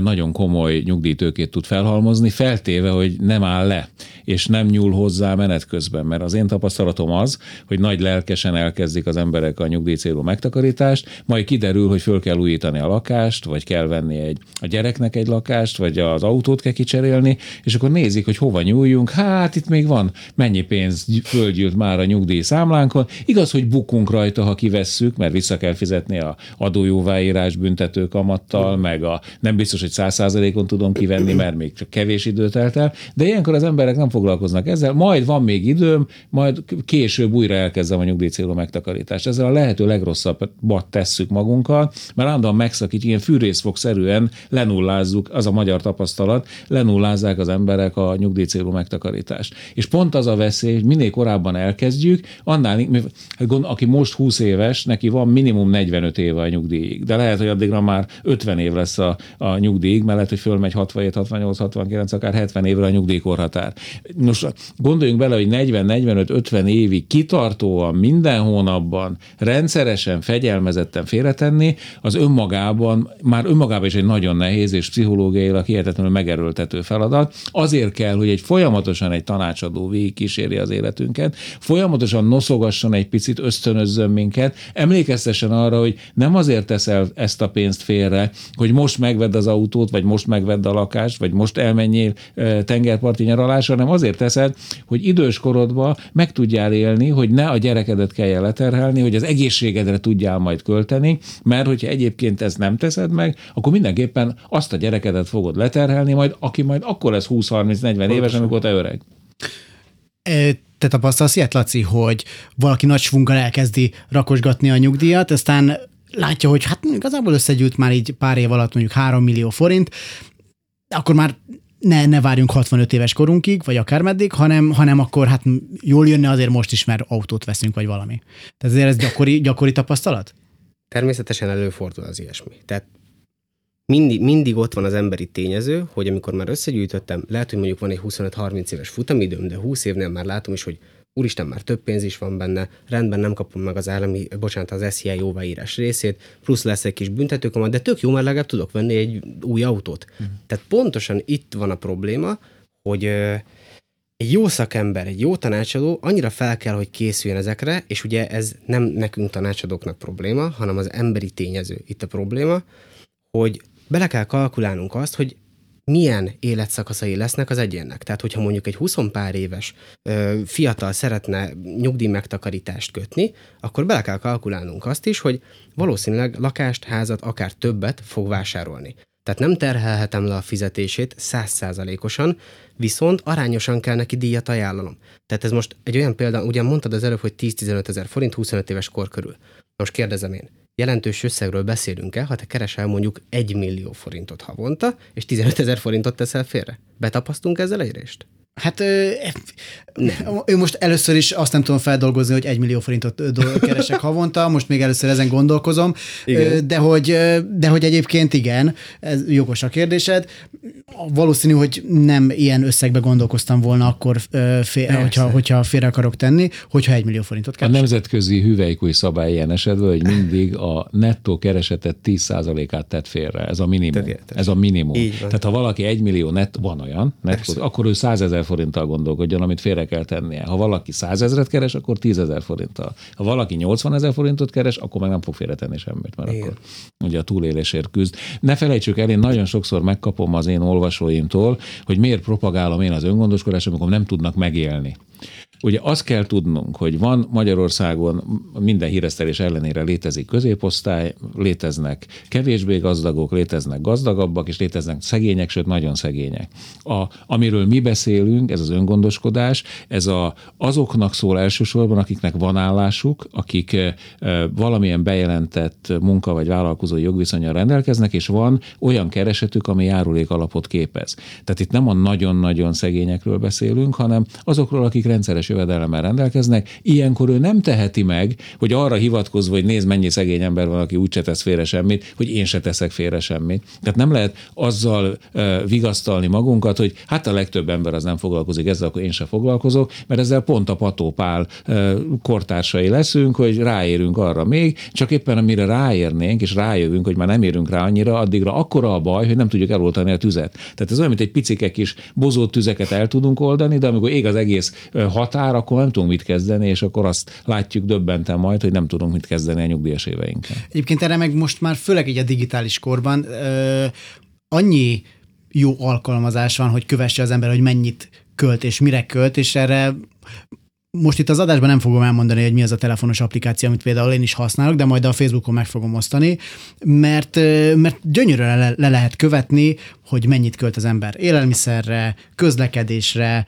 nagyon 0.00 0.32
komoly 0.32 0.82
nyugdíjtőkét 0.84 1.50
tud 1.50 1.64
felhalmozni, 1.64 2.30
feltéve, 2.30 2.90
hogy 2.90 3.16
nem 3.20 3.44
áll 3.44 3.66
le, 3.66 3.88
és 4.24 4.46
nem 4.46 4.66
nyúl 4.66 4.92
hozzá 4.92 5.34
menet 5.34 5.66
közben. 5.66 6.06
Mert 6.06 6.22
az 6.22 6.34
én 6.34 6.46
tapasztalatom 6.46 7.10
az, 7.10 7.38
hogy 7.66 7.80
nagy 7.80 8.00
lelkesen 8.00 8.56
elkezdik 8.56 9.06
az 9.06 9.16
emberek 9.16 9.60
a 9.60 9.66
nyugdíjcélú 9.66 10.22
megtakarítást, 10.22 11.22
majd 11.26 11.44
kiderül, 11.44 11.88
hogy 11.88 12.00
föl 12.00 12.20
kell 12.20 12.36
újítani 12.36 12.78
a 12.78 12.86
lakást, 12.86 13.44
vagy 13.44 13.64
kell 13.66 13.86
venni 13.86 14.16
egy, 14.16 14.38
a 14.60 14.66
gyereknek 14.66 15.16
egy 15.16 15.26
lakást, 15.26 15.76
vagy 15.76 15.98
az 15.98 16.22
autót 16.22 16.60
kell 16.60 16.72
kicserélni, 16.72 17.36
és 17.64 17.74
akkor 17.74 17.90
nézik, 17.90 18.24
hogy 18.24 18.36
hova 18.36 18.62
nyúljunk. 18.62 19.10
Hát 19.10 19.56
itt 19.56 19.68
még 19.68 19.86
van, 19.86 20.10
mennyi 20.34 20.60
pénz 20.60 21.06
földgyűlt 21.24 21.76
már 21.76 21.98
a 21.98 22.04
nyugdíj 22.04 22.40
számlánkon. 22.40 23.06
Igaz, 23.24 23.50
hogy 23.50 23.68
bukunk 23.68 24.10
rajta, 24.10 24.44
ha 24.44 24.54
kivesszük, 24.54 25.16
mert 25.16 25.32
vissza 25.32 25.56
kell 25.56 25.74
fizetni 25.74 26.18
a 26.18 26.36
adójóváírás 26.56 27.56
büntető 27.56 28.08
kamattal, 28.08 28.76
meg 28.76 29.04
a 29.04 29.20
nem 29.40 29.56
biztos, 29.56 29.80
hogy 29.80 29.90
száz 29.90 30.14
százalékon 30.14 30.66
tudom 30.66 30.92
kivenni, 30.92 31.32
mert 31.32 31.56
még 31.56 31.72
csak 31.72 31.90
kevés 31.90 32.24
időt 32.24 32.52
telt 32.52 32.76
el, 32.76 32.92
de 33.14 33.24
ilyenkor 33.24 33.54
az 33.54 33.62
emberek 33.62 33.96
nem 33.96 34.08
foglalkoznak 34.08 34.66
ezzel, 34.66 34.92
majd 34.92 35.26
van 35.26 35.42
még 35.42 35.66
időm, 35.66 36.06
majd 36.30 36.64
később 36.84 37.32
újra 37.32 37.54
elkezdem 37.54 37.98
a 37.98 38.04
nyugdíj 38.04 38.28
célú 38.28 38.52
megtakarítást. 38.52 39.26
Ezzel 39.26 39.46
a 39.46 39.50
lehető 39.50 39.86
legrosszabbat 39.86 40.86
tesszük 40.90 41.30
magunkkal, 41.30 41.92
mert 42.14 42.28
állandóan 42.28 42.56
megszakít, 42.56 43.04
ilyen 43.04 43.18
fűrés 43.18 43.45
lövészfogszerűen 43.46 44.30
lenullázzuk, 44.48 45.28
az 45.32 45.46
a 45.46 45.50
magyar 45.50 45.80
tapasztalat, 45.82 46.48
lenullázzák 46.66 47.38
az 47.38 47.48
emberek 47.48 47.96
a 47.96 48.16
nyugdíjcélú 48.16 48.70
megtakarítást. 48.70 49.54
És 49.74 49.86
pont 49.86 50.14
az 50.14 50.26
a 50.26 50.36
veszély, 50.36 50.74
hogy 50.74 50.84
minél 50.84 51.10
korábban 51.10 51.56
elkezdjük, 51.56 52.26
annál, 52.44 52.78
hát 53.38 53.52
aki 53.62 53.84
most 53.84 54.12
20 54.12 54.38
éves, 54.38 54.84
neki 54.84 55.08
van 55.08 55.28
minimum 55.28 55.70
45 55.70 56.18
éve 56.18 56.40
a 56.40 56.48
nyugdíjig, 56.48 57.04
de 57.04 57.16
lehet, 57.16 57.38
hogy 57.38 57.48
addigra 57.48 57.80
már 57.80 58.06
50 58.22 58.58
év 58.58 58.72
lesz 58.72 58.98
a, 58.98 59.16
a 59.38 59.58
nyugdíjig, 59.58 60.02
mert 60.02 60.14
lehet, 60.14 60.28
hogy 60.28 60.38
fölmegy 60.38 60.72
67, 60.72 61.14
68, 61.14 61.58
69, 61.58 62.12
akár 62.12 62.34
70 62.34 62.64
évre 62.64 62.84
a 62.84 62.90
nyugdíjkorhatár. 62.90 63.72
Most 64.16 64.54
gondoljunk 64.76 65.20
bele, 65.20 65.34
hogy 65.34 65.48
40, 65.48 65.84
45, 65.84 66.30
50 66.30 66.66
évig 66.66 67.06
kitartóan 67.06 67.94
minden 67.94 68.40
hónapban 68.40 69.16
rendszeresen, 69.38 70.20
fegyelmezetten 70.20 71.04
félretenni, 71.04 71.76
az 72.00 72.14
önmagában, 72.14 73.10
már 73.22 73.35
önmagában 73.44 73.86
is 73.86 73.94
egy 73.94 74.04
nagyon 74.04 74.36
nehéz 74.36 74.72
és 74.72 74.88
pszichológiailag 74.88 75.64
hihetetlenül 75.64 76.12
megerőltető 76.12 76.80
feladat. 76.80 77.34
Azért 77.50 77.92
kell, 77.92 78.14
hogy 78.14 78.28
egy 78.28 78.40
folyamatosan 78.40 79.12
egy 79.12 79.24
tanácsadó 79.24 79.88
végig 79.88 80.14
kíséri 80.14 80.56
az 80.56 80.70
életünket, 80.70 81.36
folyamatosan 81.60 82.24
noszogasson 82.24 82.94
egy 82.94 83.06
picit, 83.06 83.38
ösztönözzön 83.38 84.10
minket, 84.10 84.54
emlékeztessen 84.72 85.50
arra, 85.50 85.78
hogy 85.78 85.98
nem 86.14 86.34
azért 86.34 86.66
teszel 86.66 87.08
ezt 87.14 87.42
a 87.42 87.48
pénzt 87.48 87.82
félre, 87.82 88.30
hogy 88.54 88.72
most 88.72 88.98
megvedd 88.98 89.36
az 89.36 89.46
autót, 89.46 89.90
vagy 89.90 90.04
most 90.04 90.26
megvedd 90.26 90.66
a 90.66 90.72
lakást, 90.72 91.18
vagy 91.18 91.32
most 91.32 91.58
elmenjél 91.58 92.12
tengerparti 92.64 93.24
nyaralásra, 93.24 93.74
hanem 93.74 93.92
azért 93.92 94.16
teszed, 94.16 94.54
hogy 94.86 95.06
idős 95.06 95.38
korodban 95.38 95.96
meg 96.12 96.32
tudjál 96.32 96.72
élni, 96.72 97.08
hogy 97.08 97.30
ne 97.30 97.48
a 97.48 97.56
gyerekedet 97.56 98.12
kelljen 98.12 98.42
leterhelni, 98.42 99.00
hogy 99.00 99.14
az 99.14 99.22
egészségedre 99.22 100.00
tudjál 100.00 100.38
majd 100.38 100.62
költeni, 100.62 101.18
mert 101.42 101.66
hogyha 101.66 101.86
egyébként 101.86 102.40
ezt 102.40 102.58
nem 102.58 102.76
teszed 102.76 103.10
meg, 103.10 103.25
akkor 103.54 103.72
mindenképpen 103.72 104.38
azt 104.48 104.72
a 104.72 104.76
gyerekedet 104.76 105.28
fogod 105.28 105.56
leterhelni, 105.56 106.12
majd 106.12 106.36
aki 106.38 106.62
majd 106.62 106.82
akkor 106.84 107.12
lesz 107.12 107.26
20-30-40 107.30 108.10
éves, 108.10 108.34
amikor 108.34 108.60
te 108.60 108.70
öreg. 108.70 109.00
Te 110.78 110.88
tapasztalsz 110.88 111.36
ilyet, 111.36 111.54
Laci, 111.54 111.80
hogy 111.80 112.24
valaki 112.56 112.86
nagy 112.86 113.00
svunggal 113.00 113.36
elkezdi 113.36 113.92
rakosgatni 114.08 114.70
a 114.70 114.76
nyugdíjat, 114.76 115.30
aztán 115.30 115.78
látja, 116.10 116.48
hogy 116.48 116.64
hát 116.64 116.84
igazából 116.84 117.32
összegyűlt 117.32 117.76
már 117.76 117.92
így 117.92 118.10
pár 118.10 118.38
év 118.38 118.52
alatt 118.52 118.74
mondjuk 118.74 118.94
3 118.94 119.24
millió 119.24 119.50
forint, 119.50 119.90
akkor 120.94 121.14
már 121.14 121.36
ne, 121.78 122.06
ne 122.06 122.20
várjunk 122.20 122.50
65 122.50 122.92
éves 122.92 123.12
korunkig, 123.12 123.62
vagy 123.64 123.76
akármeddig, 123.76 124.32
hanem, 124.32 124.70
hanem 124.70 124.98
akkor 124.98 125.26
hát 125.26 125.42
jól 125.80 126.08
jönne 126.08 126.30
azért 126.30 126.50
most 126.50 126.72
is, 126.72 126.84
mert 126.84 127.02
autót 127.08 127.44
veszünk, 127.44 127.74
vagy 127.74 127.86
valami. 127.86 128.20
Tehát 128.56 128.76
ezért 128.76 128.88
ez 128.88 128.96
gyakori, 128.96 129.40
gyakori 129.40 129.72
tapasztalat? 129.72 130.34
Természetesen 130.88 131.48
előfordul 131.48 132.04
az 132.04 132.20
ilyesmi. 132.20 132.54
Tehát 132.64 132.84
mindig, 133.86 134.20
mindig 134.20 134.56
ott 134.56 134.74
van 134.74 134.84
az 134.84 134.94
emberi 134.94 135.26
tényező, 135.26 135.84
hogy 135.92 136.08
amikor 136.08 136.32
már 136.32 136.48
összegyűjtöttem, 136.48 137.24
lehet, 137.28 137.50
hogy 137.50 137.58
mondjuk 137.58 137.78
van 137.78 137.90
egy 137.90 138.00
25-30 138.02 138.72
éves 138.72 138.88
futamidőm, 138.88 139.48
de 139.48 139.56
20 139.56 139.84
évnél 139.84 140.08
már 140.08 140.24
látom 140.24 140.54
is, 140.54 140.62
hogy 140.62 140.78
úristen, 141.12 141.46
már 141.46 141.60
több 141.60 141.80
pénz 141.80 142.02
is 142.02 142.18
van 142.18 142.38
benne, 142.38 142.68
rendben 142.88 143.20
nem 143.20 143.32
kapom 143.32 143.62
meg 143.62 143.76
az 143.76 143.88
állami, 143.88 144.28
bocsánat, 144.40 144.70
az 144.70 144.94
SZIA 144.94 145.12
jóváírás 145.12 145.76
részét, 145.76 146.38
plusz 146.42 146.62
lesz 146.62 146.84
egy 146.84 146.92
kis 146.92 147.08
büntetőkamat, 147.08 147.70
de 147.70 147.78
tök 147.78 148.00
jó, 148.00 148.10
mert 148.10 148.24
legalább 148.24 148.46
tudok 148.46 148.72
venni 148.72 148.96
egy 148.96 149.24
új 149.40 149.62
autót. 149.62 150.06
Uh-huh. 150.10 150.26
Tehát 150.46 150.64
pontosan 150.68 151.22
itt 151.24 151.54
van 151.54 151.70
a 151.70 151.74
probléma, 151.74 152.38
hogy 152.82 153.04
egy 154.16 154.32
jó 154.32 154.48
szakember, 154.48 155.06
egy 155.06 155.20
jó 155.20 155.36
tanácsadó 155.36 155.98
annyira 156.00 156.30
fel 156.30 156.56
kell, 156.56 156.74
hogy 156.74 156.90
készüljön 156.90 157.38
ezekre, 157.40 157.84
és 157.86 158.04
ugye 158.04 158.28
ez 158.28 158.54
nem 158.66 158.82
nekünk 158.82 159.30
tanácsadóknak 159.30 159.98
probléma, 159.98 160.48
hanem 160.48 160.76
az 160.76 160.92
emberi 160.92 161.30
tényező 161.30 161.78
itt 161.86 162.02
a 162.02 162.06
probléma, 162.06 162.62
hogy 163.30 163.60
bele 163.88 164.06
kell 164.06 164.24
kalkulálnunk 164.24 164.94
azt, 164.94 165.14
hogy 165.14 165.36
milyen 165.90 166.30
életszakaszai 166.40 167.16
lesznek 167.16 167.50
az 167.50 167.58
egyénnek. 167.58 168.02
Tehát, 168.02 168.20
hogyha 168.20 168.40
mondjuk 168.40 168.66
egy 168.66 168.74
20 168.74 168.96
pár 169.12 169.34
éves 169.34 169.74
ö, 170.02 170.40
fiatal 170.46 170.92
szeretne 170.92 171.52
nyugdíj 171.76 172.06
megtakarítást 172.06 172.90
kötni, 172.90 173.32
akkor 173.60 173.86
bele 173.86 174.02
kell 174.02 174.18
kalkulálnunk 174.18 174.86
azt 174.86 175.06
is, 175.06 175.18
hogy 175.18 175.40
valószínűleg 175.74 176.38
lakást, 176.38 176.84
házat, 176.84 177.20
akár 177.20 177.52
többet 177.52 178.00
fog 178.04 178.28
vásárolni. 178.28 178.94
Tehát 179.22 179.40
nem 179.40 179.56
terhelhetem 179.56 180.26
le 180.26 180.34
a 180.34 180.40
fizetését 180.40 181.14
százszázalékosan, 181.18 182.38
viszont 182.76 183.20
arányosan 183.24 183.80
kell 183.80 183.94
neki 183.94 184.16
díjat 184.16 184.48
ajánlanom. 184.48 184.98
Tehát 185.26 185.44
ez 185.44 185.50
most 185.50 185.76
egy 185.82 185.96
olyan 185.96 186.16
példa, 186.16 186.44
ugyan 186.44 186.64
mondtad 186.64 186.92
az 186.92 187.04
előbb, 187.04 187.20
hogy 187.20 187.34
10-15 187.38 187.88
ezer 187.88 188.06
forint 188.06 188.34
25 188.34 188.70
éves 188.70 188.88
kor 188.88 189.08
körül. 189.08 189.36
Most 189.76 189.92
kérdezem 189.92 190.32
én, 190.32 190.50
jelentős 190.78 191.22
összegről 191.22 191.62
beszélünk-e, 191.62 192.24
ha 192.24 192.34
te 192.34 192.44
keresel 192.44 192.86
mondjuk 192.86 193.20
1 193.28 193.56
millió 193.56 193.92
forintot 193.92 194.42
havonta, 194.42 194.96
és 195.14 195.24
15 195.24 195.58
ezer 195.58 195.78
forintot 195.78 196.16
teszel 196.16 196.44
félre? 196.44 196.78
Betapasztunk 196.96 197.58
ezzel 197.58 197.80
egyrészt? 197.80 198.26
Hát 198.60 198.82
nem. 199.94 200.42
ő 200.46 200.56
most 200.56 200.74
először 200.74 201.16
is 201.16 201.30
azt 201.30 201.52
nem 201.52 201.62
tudom 201.62 201.80
feldolgozni, 201.80 202.32
hogy 202.32 202.44
egy 202.44 202.58
millió 202.58 202.80
forintot 202.80 203.22
keresek 203.60 204.00
havonta, 204.00 204.48
most 204.48 204.68
még 204.68 204.82
először 204.82 205.10
ezen 205.10 205.28
gondolkozom, 205.28 205.94
igen. 206.24 206.66
de 206.66 206.76
hogy, 206.76 207.18
de 207.58 207.68
hogy 207.68 207.84
egyébként 207.84 208.34
igen, 208.34 208.74
ez 209.00 209.30
jogos 209.30 209.62
a 209.62 209.68
kérdésed. 209.68 210.24
Valószínű, 211.14 211.52
hogy 211.52 211.84
nem 211.88 212.30
ilyen 212.30 212.62
összegbe 212.62 212.98
gondolkoztam 212.98 213.60
volna 213.60 213.86
akkor, 213.86 214.16
fél, 214.62 214.92
hogyha, 214.92 215.30
hogyha 215.30 215.62
félre 215.62 215.86
akarok 215.86 216.16
tenni, 216.16 216.48
hogyha 216.70 216.92
egy 216.92 217.04
millió 217.04 217.22
forintot 217.22 217.56
keresek. 217.56 217.76
A 217.76 217.78
nemzetközi 217.78 218.40
hüvelykúj 218.40 218.92
szabály 218.92 219.32
ilyen 219.32 219.50
esetben, 219.50 219.88
hogy 219.88 220.02
mindig 220.02 220.56
a 220.56 220.88
nettó 220.90 221.38
keresetet 221.38 221.96
10%-át 222.04 222.86
tett 222.86 223.06
félre. 223.06 223.46
Ez 223.46 223.60
a 223.60 223.66
minimum. 223.66 224.04
Ez 224.26 224.48
a 224.48 224.54
minimum. 224.54 225.10
Tehát 225.18 225.44
ha 225.44 225.50
valaki 225.50 225.84
egy 225.84 226.00
millió 226.00 226.30
net, 226.30 226.58
van 226.60 226.80
olyan, 226.80 227.14
nettó, 227.22 227.62
akkor 227.62 227.86
ő 227.86 227.92
100 227.92 228.20
ezer 228.20 228.44
forinttal 228.46 228.86
gondolkodjon, 228.86 229.42
amit 229.42 229.60
félre 229.60 229.84
kell 229.84 230.04
tennie. 230.04 230.44
Ha 230.46 230.56
valaki 230.56 230.92
100 230.92 231.22
ezeret 231.22 231.48
keres, 231.48 231.74
akkor 231.74 231.98
10 231.98 232.18
ezer 232.18 232.42
forinttal. 232.42 232.94
Ha 233.14 233.24
valaki 233.24 233.54
80 233.54 233.94
ezer 233.94 234.12
forintot 234.12 234.50
keres, 234.50 234.76
akkor 234.76 235.00
meg 235.00 235.10
nem 235.10 235.20
fog 235.20 235.34
félretenni 235.34 235.78
semmit, 235.78 236.16
mert 236.16 236.32
Igen. 236.32 236.42
akkor 236.42 236.56
ugye 237.04 237.18
a 237.18 237.22
túlélésért 237.22 237.90
küzd. 237.90 238.14
Ne 238.40 238.56
felejtsük 238.56 238.98
el, 238.98 239.10
én 239.10 239.18
nagyon 239.18 239.44
sokszor 239.44 239.82
megkapom 239.82 240.34
az 240.34 240.46
én 240.46 240.60
olvasóimtól, 240.60 241.58
hogy 241.84 241.98
miért 241.98 242.22
propagálom 242.22 242.80
én 242.80 242.92
az 242.92 243.04
öngondoskodást, 243.04 243.66
amikor 243.66 243.88
nem 243.88 244.04
tudnak 244.04 244.34
megélni. 244.34 244.96
Ugye 245.62 245.78
azt 245.82 246.04
kell 246.04 246.26
tudnunk, 246.26 246.76
hogy 246.76 246.98
van 246.98 247.28
Magyarországon 247.30 248.22
minden 248.58 248.88
híresztelés 248.88 249.40
ellenére 249.40 249.82
létezik 249.82 250.26
középosztály, 250.26 251.14
léteznek 251.36 252.06
kevésbé 252.28 252.78
gazdagok, 252.78 253.32
léteznek 253.32 253.80
gazdagabbak, 253.80 254.48
és 254.48 254.58
léteznek 254.58 255.02
szegények, 255.02 255.50
sőt 255.50 255.66
nagyon 255.66 255.94
szegények. 255.94 256.50
A, 256.82 257.04
amiről 257.26 257.66
mi 257.66 257.80
beszélünk, 257.80 258.50
ez 258.50 258.60
az 258.60 258.70
öngondoskodás, 258.70 259.62
ez 259.88 260.06
a, 260.06 260.34
azoknak 260.56 261.14
szól 261.14 261.38
elsősorban, 261.38 261.98
akiknek 261.98 262.34
van 262.36 262.56
állásuk, 262.56 263.26
akik 263.30 263.72
e, 263.72 263.94
valamilyen 264.54 265.02
bejelentett 265.02 265.92
munka 266.00 266.32
vagy 266.32 266.46
vállalkozói 266.46 267.02
jogviszonyal 267.02 267.52
rendelkeznek, 267.52 268.12
és 268.12 268.26
van 268.26 268.60
olyan 268.78 269.08
keresetük, 269.08 269.66
ami 269.66 269.84
járulék 269.84 270.30
alapot 270.30 270.66
képez. 270.66 271.14
Tehát 271.14 271.60
itt 271.60 271.70
nem 271.70 271.88
a 271.88 271.92
nagyon-nagyon 271.92 272.72
szegényekről 272.72 273.38
beszélünk, 273.38 273.94
hanem 273.94 274.24
azokról, 274.44 274.84
akik 274.84 275.04
rendszeres 275.04 275.45
teljes 275.46 275.48
jövedelemmel 275.48 276.02
rendelkeznek, 276.02 276.78
ilyenkor 276.82 277.28
ő 277.28 277.38
nem 277.38 277.60
teheti 277.60 278.02
meg, 278.02 278.36
hogy 278.58 278.72
arra 278.72 278.94
hivatkozva, 278.94 279.54
hogy 279.54 279.64
nézd, 279.64 279.86
mennyi 279.86 280.10
szegény 280.10 280.42
ember 280.42 280.68
van, 280.68 280.80
aki 280.80 280.96
úgyse 280.96 281.22
tesz 281.22 281.42
félre 281.42 281.64
semmit, 281.64 282.12
hogy 282.16 282.30
én 282.30 282.44
se 282.44 282.60
teszek 282.60 282.90
félre 282.90 283.20
semmit. 283.20 283.62
Tehát 283.80 283.98
nem 283.98 284.12
lehet 284.12 284.36
azzal 284.54 285.18
vigasztalni 285.66 286.26
magunkat, 286.26 286.76
hogy 286.76 286.92
hát 287.06 287.26
a 287.26 287.32
legtöbb 287.32 287.68
ember 287.68 287.94
az 287.94 288.04
nem 288.04 288.16
foglalkozik 288.16 288.66
ezzel, 288.66 288.88
akkor 288.88 289.02
én 289.02 289.10
se 289.10 289.24
foglalkozok, 289.24 289.92
mert 290.06 290.20
ezzel 290.20 290.40
pont 290.40 290.70
a 290.70 290.76
patópál 290.76 291.46
kortársai 292.22 292.88
leszünk, 292.88 293.36
hogy 293.36 293.58
ráérünk 293.58 294.18
arra 294.18 294.44
még, 294.44 294.78
csak 294.92 295.10
éppen 295.10 295.38
amire 295.38 295.64
ráérnénk, 295.64 296.40
és 296.42 296.54
rájövünk, 296.54 297.06
hogy 297.06 297.16
már 297.16 297.26
nem 297.26 297.42
érünk 297.42 297.70
rá 297.70 297.84
annyira, 297.84 298.18
addigra 298.18 298.54
akkora 298.54 298.94
a 298.94 299.00
baj, 299.00 299.26
hogy 299.26 299.36
nem 299.36 299.48
tudjuk 299.48 299.70
eloltani 299.70 300.12
a 300.12 300.16
tüzet. 300.16 300.52
Tehát 300.52 300.90
ez 300.90 300.96
olyan, 300.96 301.08
mint 301.08 301.20
egy 301.20 301.30
picike 301.30 301.70
kis 301.70 301.94
bozót 302.14 302.50
tüzeket 302.50 302.90
el 302.90 303.08
tudunk 303.08 303.40
oldani, 303.40 303.78
de 303.78 303.86
amikor 303.86 304.10
ég 304.10 304.26
az 304.26 304.34
egész 304.34 304.88
határ, 305.32 305.54
akkor 305.54 305.78
nem 305.78 305.90
tudunk 305.90 306.10
mit 306.10 306.22
kezdeni, 306.22 306.68
és 306.68 306.82
akkor 306.82 307.04
azt 307.04 307.42
látjuk 307.44 307.84
döbbenten 307.84 308.38
majd, 308.38 308.62
hogy 308.62 308.72
nem 308.72 308.86
tudunk 308.86 309.12
mit 309.12 309.26
kezdeni 309.26 309.62
a 309.62 309.66
nyugdíjas 309.66 310.06
éveinkkel. 310.06 310.56
Egyébként 310.68 311.02
erre 311.02 311.16
meg 311.16 311.34
most 311.34 311.60
már 311.60 311.76
főleg 311.76 312.08
így 312.08 312.18
a 312.18 312.22
digitális 312.22 312.78
korban 312.78 313.24
ö, 313.24 313.84
annyi 314.48 315.02
jó 315.50 315.74
alkalmazás 315.78 316.56
van, 316.56 316.68
hogy 316.68 316.86
kövesse 316.86 317.22
az 317.22 317.30
ember, 317.30 317.50
hogy 317.50 317.60
mennyit 317.60 318.08
költ 318.34 318.64
és 318.64 318.80
mire 318.80 319.06
költ, 319.06 319.36
és 319.36 319.54
erre 319.54 319.94
most 320.90 321.18
itt 321.18 321.28
az 321.28 321.38
adásban 321.38 321.68
nem 321.68 321.78
fogom 321.78 322.02
elmondani, 322.02 322.42
hogy 322.42 322.52
mi 322.52 322.62
az 322.62 322.72
a 322.72 322.76
telefonos 322.76 323.20
applikáció, 323.20 323.68
amit 323.68 323.82
például 323.82 324.12
én 324.12 324.22
is 324.22 324.32
használok, 324.32 324.74
de 324.74 324.84
majd 324.84 325.04
a 325.04 325.12
Facebookon 325.12 325.54
meg 325.54 325.66
fogom 325.66 325.94
osztani, 325.94 326.38
mert, 326.84 327.36
mert 327.74 327.98
gyönyörűen 328.02 328.58
le, 328.58 328.72
le 328.76 328.88
lehet 328.88 329.16
követni, 329.16 329.76
hogy 330.06 330.26
mennyit 330.26 330.56
költ 330.56 330.76
az 330.76 330.84
ember 330.84 331.14
élelmiszerre, 331.18 332.14
közlekedésre, 332.34 333.46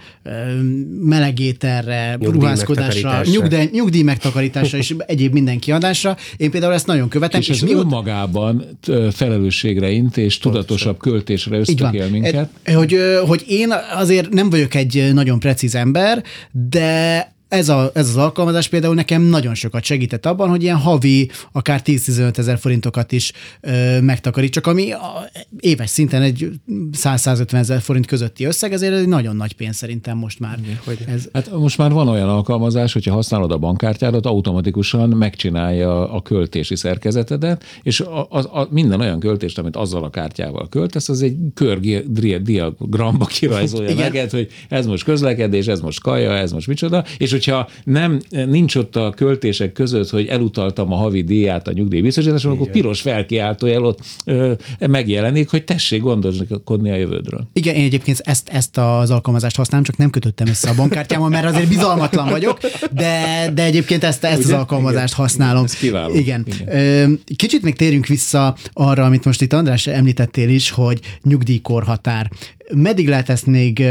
melegéterre, 1.00 2.16
ruházkodásra, 2.20 3.22
nyugdíj, 3.24 3.68
nyugdíj 3.72 4.02
megtakarításra 4.02 4.78
és 4.78 4.94
egyéb 5.06 5.32
minden 5.32 5.58
kiadásra. 5.58 6.16
Én 6.36 6.50
például 6.50 6.72
ezt 6.72 6.86
nagyon 6.86 7.08
követem. 7.08 7.40
És, 7.40 7.48
és 7.48 7.62
ez 7.62 7.70
önmagában 7.70 8.64
felelősségre 9.12 9.90
int 9.90 10.16
és 10.16 10.38
tudatosabb 10.38 10.98
költésre 10.98 11.58
ösztökél 11.58 12.08
minket. 12.08 12.48
Hogy, 12.64 12.96
hogy 13.26 13.44
én 13.46 13.72
azért 13.94 14.32
nem 14.32 14.50
vagyok 14.50 14.74
egy 14.74 15.10
nagyon 15.12 15.38
precíz 15.38 15.74
ember, 15.74 16.22
de 16.50 17.36
ez, 17.48 17.68
a, 17.68 17.90
ez 17.94 18.08
az 18.08 18.16
alkalmazás 18.16 18.68
például 18.68 18.94
nekem 18.94 19.22
nagyon 19.22 19.54
sokat 19.54 19.84
segített 19.84 20.26
abban, 20.26 20.48
hogy 20.48 20.62
ilyen 20.62 20.76
havi, 20.76 21.30
akár 21.52 21.82
10-15 21.84 22.38
ezer 22.38 22.58
forintokat 22.58 23.12
is 23.12 23.32
ö, 23.60 24.00
megtakarítsak, 24.00 24.66
ami 24.66 24.92
a, 24.92 25.30
éves 25.60 25.90
szinten 25.90 26.22
egy 26.22 26.50
100-150 26.92 27.52
ezer 27.52 27.80
forint 27.80 28.06
közötti 28.06 28.44
összeg, 28.44 28.72
ezért 28.72 28.94
egy 28.94 29.08
nagyon 29.08 29.36
nagy 29.36 29.52
pénz 29.52 29.76
szerintem 29.76 30.16
most 30.16 30.40
már. 30.40 30.58
hogy 30.84 30.98
ez... 31.06 31.28
Hát 31.32 31.50
most 31.50 31.78
már 31.78 31.92
van 31.92 32.08
olyan 32.08 32.28
alkalmazás, 32.28 32.92
hogyha 32.92 33.14
használod 33.14 33.52
a 33.52 33.58
bankkártyádat, 33.58 34.26
automatikusan 34.26 35.08
megcsinálja 35.08 36.12
a 36.12 36.22
költési 36.22 36.76
szerkezetedet, 36.76 37.64
és 37.82 38.00
a, 38.00 38.26
a, 38.30 38.60
a, 38.60 38.68
minden 38.70 39.00
olyan 39.00 39.20
költést, 39.20 39.58
amit 39.58 39.76
azzal 39.76 40.04
a 40.04 40.10
kártyával 40.10 40.68
költesz, 40.68 41.08
az 41.08 41.22
egy 41.22 41.36
kördiagramba 41.54 43.24
kirajzolja 43.24 43.94
meg, 43.94 44.30
hogy 44.30 44.48
ez 44.68 44.86
most 44.86 45.04
közlekedés, 45.04 45.66
ez 45.66 45.80
most 45.80 46.00
kaja, 46.00 46.32
ez 46.32 46.52
most 46.52 46.66
micsoda, 46.66 47.04
és 47.18 47.32
hogyha 47.44 47.68
nem, 47.84 48.20
nincs 48.30 48.74
ott 48.74 48.96
a 48.96 49.10
költések 49.10 49.72
között, 49.72 50.10
hogy 50.10 50.26
elutaltam 50.26 50.92
a 50.92 50.96
havi 50.96 51.22
díját 51.22 51.68
a 51.68 51.72
nyugdíjbiztosításon, 51.72 52.52
akkor 52.52 52.70
piros 52.70 53.00
felkiáltójel 53.00 53.84
ott 53.84 53.98
ö, 54.24 54.52
megjelenik, 54.78 55.50
hogy 55.50 55.64
tessék 55.64 56.00
gondoskodni 56.00 56.90
a 56.90 56.96
jövődről. 56.96 57.48
Igen, 57.52 57.74
én 57.74 57.84
egyébként 57.84 58.20
ezt, 58.24 58.48
ezt 58.48 58.78
az 58.78 59.10
alkalmazást 59.10 59.56
használom, 59.56 59.84
csak 59.84 59.96
nem 59.96 60.10
kötöttem 60.10 60.46
össze 60.46 60.70
a 60.70 60.74
bankkártyámmal, 60.74 61.28
mert 61.28 61.46
azért 61.46 61.68
bizalmatlan 61.68 62.28
vagyok, 62.28 62.58
de, 62.92 63.50
de 63.54 63.64
egyébként 63.64 64.04
ezt, 64.04 64.24
ezt 64.24 64.44
az 64.44 64.50
alkalmazást 64.50 65.12
Igen. 65.12 65.24
használom. 65.26 65.64
Ez 65.64 65.74
kiváló. 65.74 66.14
Igen. 66.14 66.46
Igen. 66.60 67.20
Kicsit 67.36 67.62
még 67.62 67.76
térjünk 67.76 68.06
vissza 68.06 68.56
arra, 68.72 69.04
amit 69.04 69.24
most 69.24 69.42
itt 69.42 69.52
András 69.52 69.86
említettél 69.86 70.48
is, 70.48 70.70
hogy 70.70 71.00
nyugdíjkorhatár 71.22 72.30
meddig 72.74 73.08
lehet 73.08 73.28
ezt 73.28 73.46
még 73.46 73.84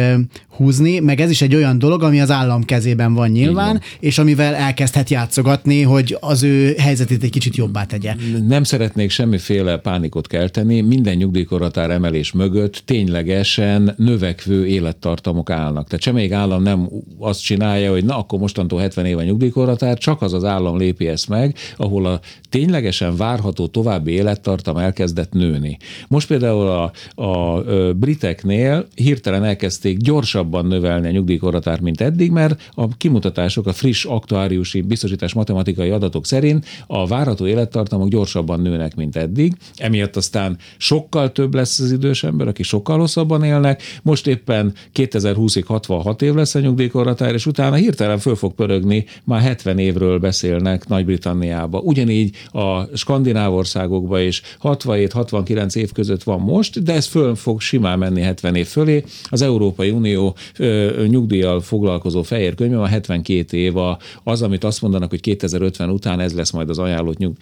húzni, 0.57 0.99
meg 0.99 1.21
ez 1.21 1.29
is 1.29 1.41
egy 1.41 1.55
olyan 1.55 1.79
dolog, 1.79 2.03
ami 2.03 2.21
az 2.21 2.31
állam 2.31 2.63
kezében 2.63 3.13
van 3.13 3.29
nyilván, 3.29 3.67
van. 3.67 3.81
és 3.99 4.17
amivel 4.17 4.55
elkezdhet 4.55 5.09
játszogatni, 5.09 5.81
hogy 5.81 6.17
az 6.19 6.43
ő 6.43 6.73
helyzetét 6.77 7.23
egy 7.23 7.29
kicsit 7.29 7.55
jobbá 7.55 7.83
tegye. 7.83 8.15
Nem 8.47 8.63
szeretnék 8.63 9.09
semmiféle 9.09 9.77
pánikot 9.77 10.27
kelteni, 10.27 10.81
minden 10.81 11.15
nyugdíjkorhatár 11.15 11.91
emelés 11.91 12.31
mögött 12.31 12.81
ténylegesen 12.85 13.93
növekvő 13.97 14.67
élettartamok 14.67 15.49
állnak. 15.49 15.87
Tehát 15.87 16.03
semmelyik 16.03 16.31
állam 16.31 16.63
nem 16.63 16.89
azt 17.19 17.43
csinálja, 17.43 17.91
hogy 17.91 18.05
na 18.05 18.17
akkor 18.17 18.39
mostantól 18.39 18.79
70 18.79 19.05
éve 19.05 19.23
nyugdíjkorhatár, 19.23 19.97
csak 19.97 20.21
az 20.21 20.33
az 20.33 20.43
állam 20.43 20.77
lépi 20.77 21.07
ezt 21.07 21.29
meg, 21.29 21.55
ahol 21.77 22.05
a 22.05 22.19
ténylegesen 22.49 23.15
várható 23.15 23.67
további 23.67 24.11
élettartam 24.11 24.77
elkezdett 24.77 25.31
nőni. 25.31 25.77
Most 26.07 26.27
például 26.27 26.67
a, 26.67 26.91
a, 27.21 27.25
a 27.25 27.93
briteknél 27.93 28.66
cégeknél 28.67 28.87
hirtelen 28.95 29.43
elkezdték 29.43 29.97
gyorsabban 29.97 30.65
növelni 30.65 31.07
a 31.07 31.11
nyugdíjkorhatárt, 31.11 31.81
mint 31.81 32.01
eddig, 32.01 32.31
mert 32.31 32.71
a 32.71 32.97
kimutatások, 32.97 33.67
a 33.67 33.73
friss 33.73 34.05
aktuáriusi 34.05 34.81
biztosítás 34.81 35.33
matematikai 35.33 35.89
adatok 35.89 36.25
szerint 36.25 36.65
a 36.87 37.07
várható 37.07 37.47
élettartamok 37.47 38.07
gyorsabban 38.07 38.61
nőnek, 38.61 38.95
mint 38.95 39.15
eddig. 39.15 39.53
Emiatt 39.75 40.15
aztán 40.15 40.57
sokkal 40.77 41.31
több 41.31 41.53
lesz 41.53 41.79
az 41.79 41.91
idős 41.91 42.23
ember, 42.23 42.47
aki 42.47 42.63
sokkal 42.63 42.99
hosszabban 42.99 43.43
élnek. 43.43 43.81
Most 44.01 44.27
éppen 44.27 44.73
2020-ig 44.95 45.63
66 45.65 46.21
év 46.21 46.33
lesz 46.33 46.55
a 46.55 46.59
nyugdíjkorhatár, 46.59 47.33
és 47.33 47.45
utána 47.45 47.75
hirtelen 47.75 48.19
föl 48.19 48.35
fog 48.35 48.53
pörögni, 48.53 49.05
már 49.23 49.41
70 49.41 49.79
évről 49.79 50.19
beszélnek 50.19 50.87
Nagy-Britanniába. 50.87 51.79
Ugyanígy 51.79 52.35
a 52.51 52.97
skandináv 52.97 53.53
országokban 53.53 54.21
is 54.21 54.41
67-69 54.63 55.75
év 55.75 55.91
között 55.91 56.23
van 56.23 56.39
most, 56.39 56.83
de 56.83 56.93
ez 56.93 57.05
föl 57.05 57.35
fog 57.35 57.61
simán 57.61 57.99
menni 57.99 58.21
70 58.21 58.55
év 58.57 58.67
fölé. 58.67 59.03
Az 59.23 59.41
Európai 59.41 59.89
Unió 59.89 60.35
ö, 60.57 61.03
nyugdíjjal 61.07 61.61
foglalkozó 61.61 62.21
fehér 62.23 62.55
könyve 62.55 62.81
a 62.81 62.87
72 62.87 63.57
év 63.57 63.73
az, 64.23 64.41
amit 64.41 64.63
azt 64.63 64.81
mondanak, 64.81 65.09
hogy 65.09 65.21
2050 65.21 65.89
után 65.89 66.19
ez 66.19 66.33
lesz 66.33 66.51
majd 66.51 66.69
az 66.69 66.79
ajánlott 66.79 67.17
nyug 67.17 67.33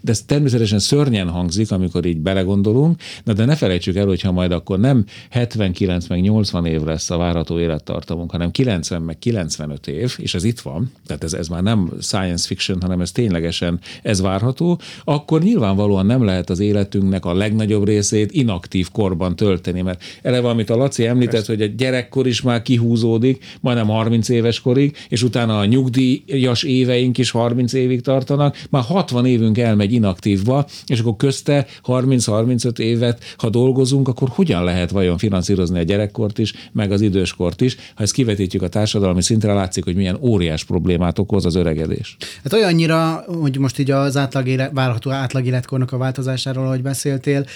de 0.00 0.10
ez 0.10 0.22
természetesen 0.22 0.78
szörnyen 0.78 1.28
hangzik, 1.28 1.70
amikor 1.70 2.04
így 2.04 2.18
belegondolunk, 2.18 3.00
na 3.24 3.32
de 3.32 3.44
ne 3.44 3.54
felejtsük 3.56 3.96
el, 3.96 4.06
hogyha 4.06 4.32
majd 4.32 4.52
akkor 4.52 4.78
nem 4.78 5.04
79 5.30 6.06
meg 6.06 6.20
80 6.20 6.66
év 6.66 6.82
lesz 6.82 7.10
a 7.10 7.16
várható 7.16 7.58
élettartamunk, 7.58 8.30
hanem 8.30 8.50
90 8.50 9.02
meg 9.02 9.18
95 9.18 9.86
év, 9.86 10.14
és 10.18 10.34
ez 10.34 10.44
itt 10.44 10.60
van, 10.60 10.92
tehát 11.06 11.24
ez, 11.24 11.32
ez 11.32 11.48
már 11.48 11.62
nem 11.62 11.92
science 12.00 12.46
fiction, 12.46 12.80
hanem 12.80 13.00
ez 13.00 13.12
ténylegesen 13.12 13.80
ez 14.02 14.20
várható, 14.20 14.80
akkor 15.04 15.42
nyilvánvalóan 15.42 16.06
nem 16.06 16.24
lehet 16.24 16.50
az 16.50 16.58
életünknek 16.58 17.24
a 17.24 17.34
legnagyobb 17.34 17.86
részét 17.86 18.32
inaktív 18.32 18.90
korban 18.90 19.36
tölteni, 19.36 19.80
mert 19.80 20.02
eleve, 20.22 20.48
amit 20.48 20.70
a 20.70 20.76
Laci 20.76 21.06
említett, 21.06 21.32
Persze. 21.32 21.52
hogy 21.52 21.62
a 21.62 21.66
gyerekkor 21.76 22.26
is 22.26 22.42
már 22.42 22.62
kihúzódik, 22.62 23.44
majdnem 23.60 23.86
30 23.86 24.28
éves 24.28 24.60
korig, 24.60 24.96
és 25.08 25.22
utána 25.22 25.58
a 25.58 25.64
nyugdíjas 25.64 26.62
éveink 26.62 27.18
is 27.18 27.30
30 27.30 27.72
évig 27.72 28.00
tartanak, 28.00 28.56
már 28.70 28.82
60 28.82 29.26
évünk 29.26 29.58
elmegy 29.58 29.87
egy 29.88 29.94
inaktívba, 29.94 30.66
és 30.86 31.00
akkor 31.00 31.16
közte 31.16 31.66
30-35 31.86 32.78
évet, 32.78 33.34
ha 33.36 33.50
dolgozunk, 33.50 34.08
akkor 34.08 34.28
hogyan 34.28 34.64
lehet 34.64 34.90
vajon 34.90 35.18
finanszírozni 35.18 35.78
a 35.78 35.82
gyerekkort 35.82 36.38
is, 36.38 36.52
meg 36.72 36.92
az 36.92 37.00
időskort 37.00 37.60
is? 37.60 37.76
Ha 37.94 38.02
ezt 38.02 38.12
kivetítjük 38.12 38.62
a 38.62 38.68
társadalmi 38.68 39.22
szintre, 39.22 39.52
látszik, 39.52 39.84
hogy 39.84 39.96
milyen 39.96 40.18
óriás 40.20 40.64
problémát 40.64 41.18
okoz 41.18 41.44
az 41.44 41.54
öregedés. 41.54 42.16
Hát 42.42 42.52
olyannyira, 42.52 43.24
hogy 43.40 43.58
most 43.58 43.78
így 43.78 43.90
az 43.90 44.16
átlag 44.16 44.46
élet, 44.48 44.70
várható 44.72 45.10
átlag 45.10 45.46
életkornak 45.46 45.92
a 45.92 45.96
változásáról, 45.96 46.66
ahogy 46.66 46.82
beszéltél, 46.82 47.46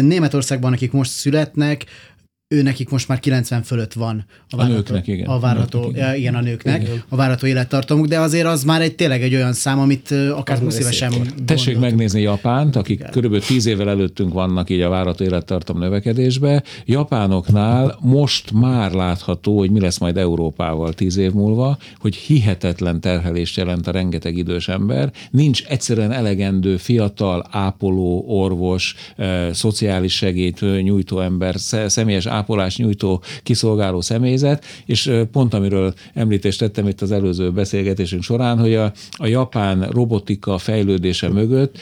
Németországban, 0.00 0.72
akik 0.72 0.92
most 0.92 1.10
születnek, 1.10 1.84
ő 2.54 2.62
nekik 2.62 2.88
most 2.88 3.08
már 3.08 3.20
90 3.20 3.62
fölött 3.62 3.92
van 3.92 4.24
a, 4.50 4.56
várható, 4.56 4.74
a 4.74 4.76
nőknek, 4.76 5.06
igen. 5.06 5.26
A 5.26 5.38
várható, 5.38 5.78
a 5.78 5.84
nőknek, 5.84 6.02
igen. 6.02 6.16
igen, 6.16 6.34
a 6.34 6.40
nőknek, 6.40 6.82
igen. 6.82 7.02
a 7.08 7.16
várható 7.16 7.46
élettartamuk, 7.46 8.06
de 8.06 8.18
azért 8.18 8.46
az 8.46 8.64
már 8.64 8.82
egy 8.82 8.94
tényleg 8.94 9.22
egy 9.22 9.34
olyan 9.34 9.52
szám, 9.52 9.78
amit 9.78 10.10
akár 10.10 10.58
20 10.58 10.78
évesen 10.78 11.12
Tessék 11.44 11.78
megnézni 11.78 12.20
Japánt, 12.20 12.76
akik 12.76 12.98
igen. 12.98 13.10
körülbelül 13.10 13.44
10 13.44 13.66
évvel 13.66 13.88
előttünk 13.88 14.32
vannak 14.32 14.70
így 14.70 14.80
a 14.80 14.88
várható 14.88 15.24
élettartam 15.24 15.78
növekedésbe. 15.78 16.62
Japánoknál 16.84 17.98
most 18.00 18.52
már 18.52 18.92
látható, 18.92 19.58
hogy 19.58 19.70
mi 19.70 19.80
lesz 19.80 19.98
majd 19.98 20.16
Európával 20.16 20.92
10 20.92 21.16
év 21.16 21.32
múlva, 21.32 21.78
hogy 21.98 22.14
hihetetlen 22.14 23.00
terhelést 23.00 23.56
jelent 23.56 23.86
a 23.86 23.90
rengeteg 23.90 24.36
idős 24.36 24.68
ember. 24.68 25.12
Nincs 25.30 25.64
egyszerűen 25.64 26.12
elegendő 26.12 26.76
fiatal, 26.76 27.46
ápoló, 27.50 28.24
orvos, 28.26 28.94
szociális 29.52 30.14
segít 30.14 30.60
nyújtó 30.60 31.20
ember, 31.20 31.54
személyes 31.86 32.26
ápolás 32.44 32.76
nyújtó 32.76 33.22
kiszolgáló 33.42 34.00
személyzet, 34.00 34.64
és 34.86 35.10
pont 35.32 35.54
amiről 35.54 35.94
említést 36.14 36.58
tettem 36.58 36.88
itt 36.88 37.00
az 37.00 37.12
előző 37.12 37.50
beszélgetésünk 37.50 38.22
során, 38.22 38.58
hogy 38.58 38.74
a, 38.74 38.92
a 39.10 39.26
japán 39.26 39.88
robotika 39.90 40.58
fejlődése 40.58 41.28
mögött 41.28 41.78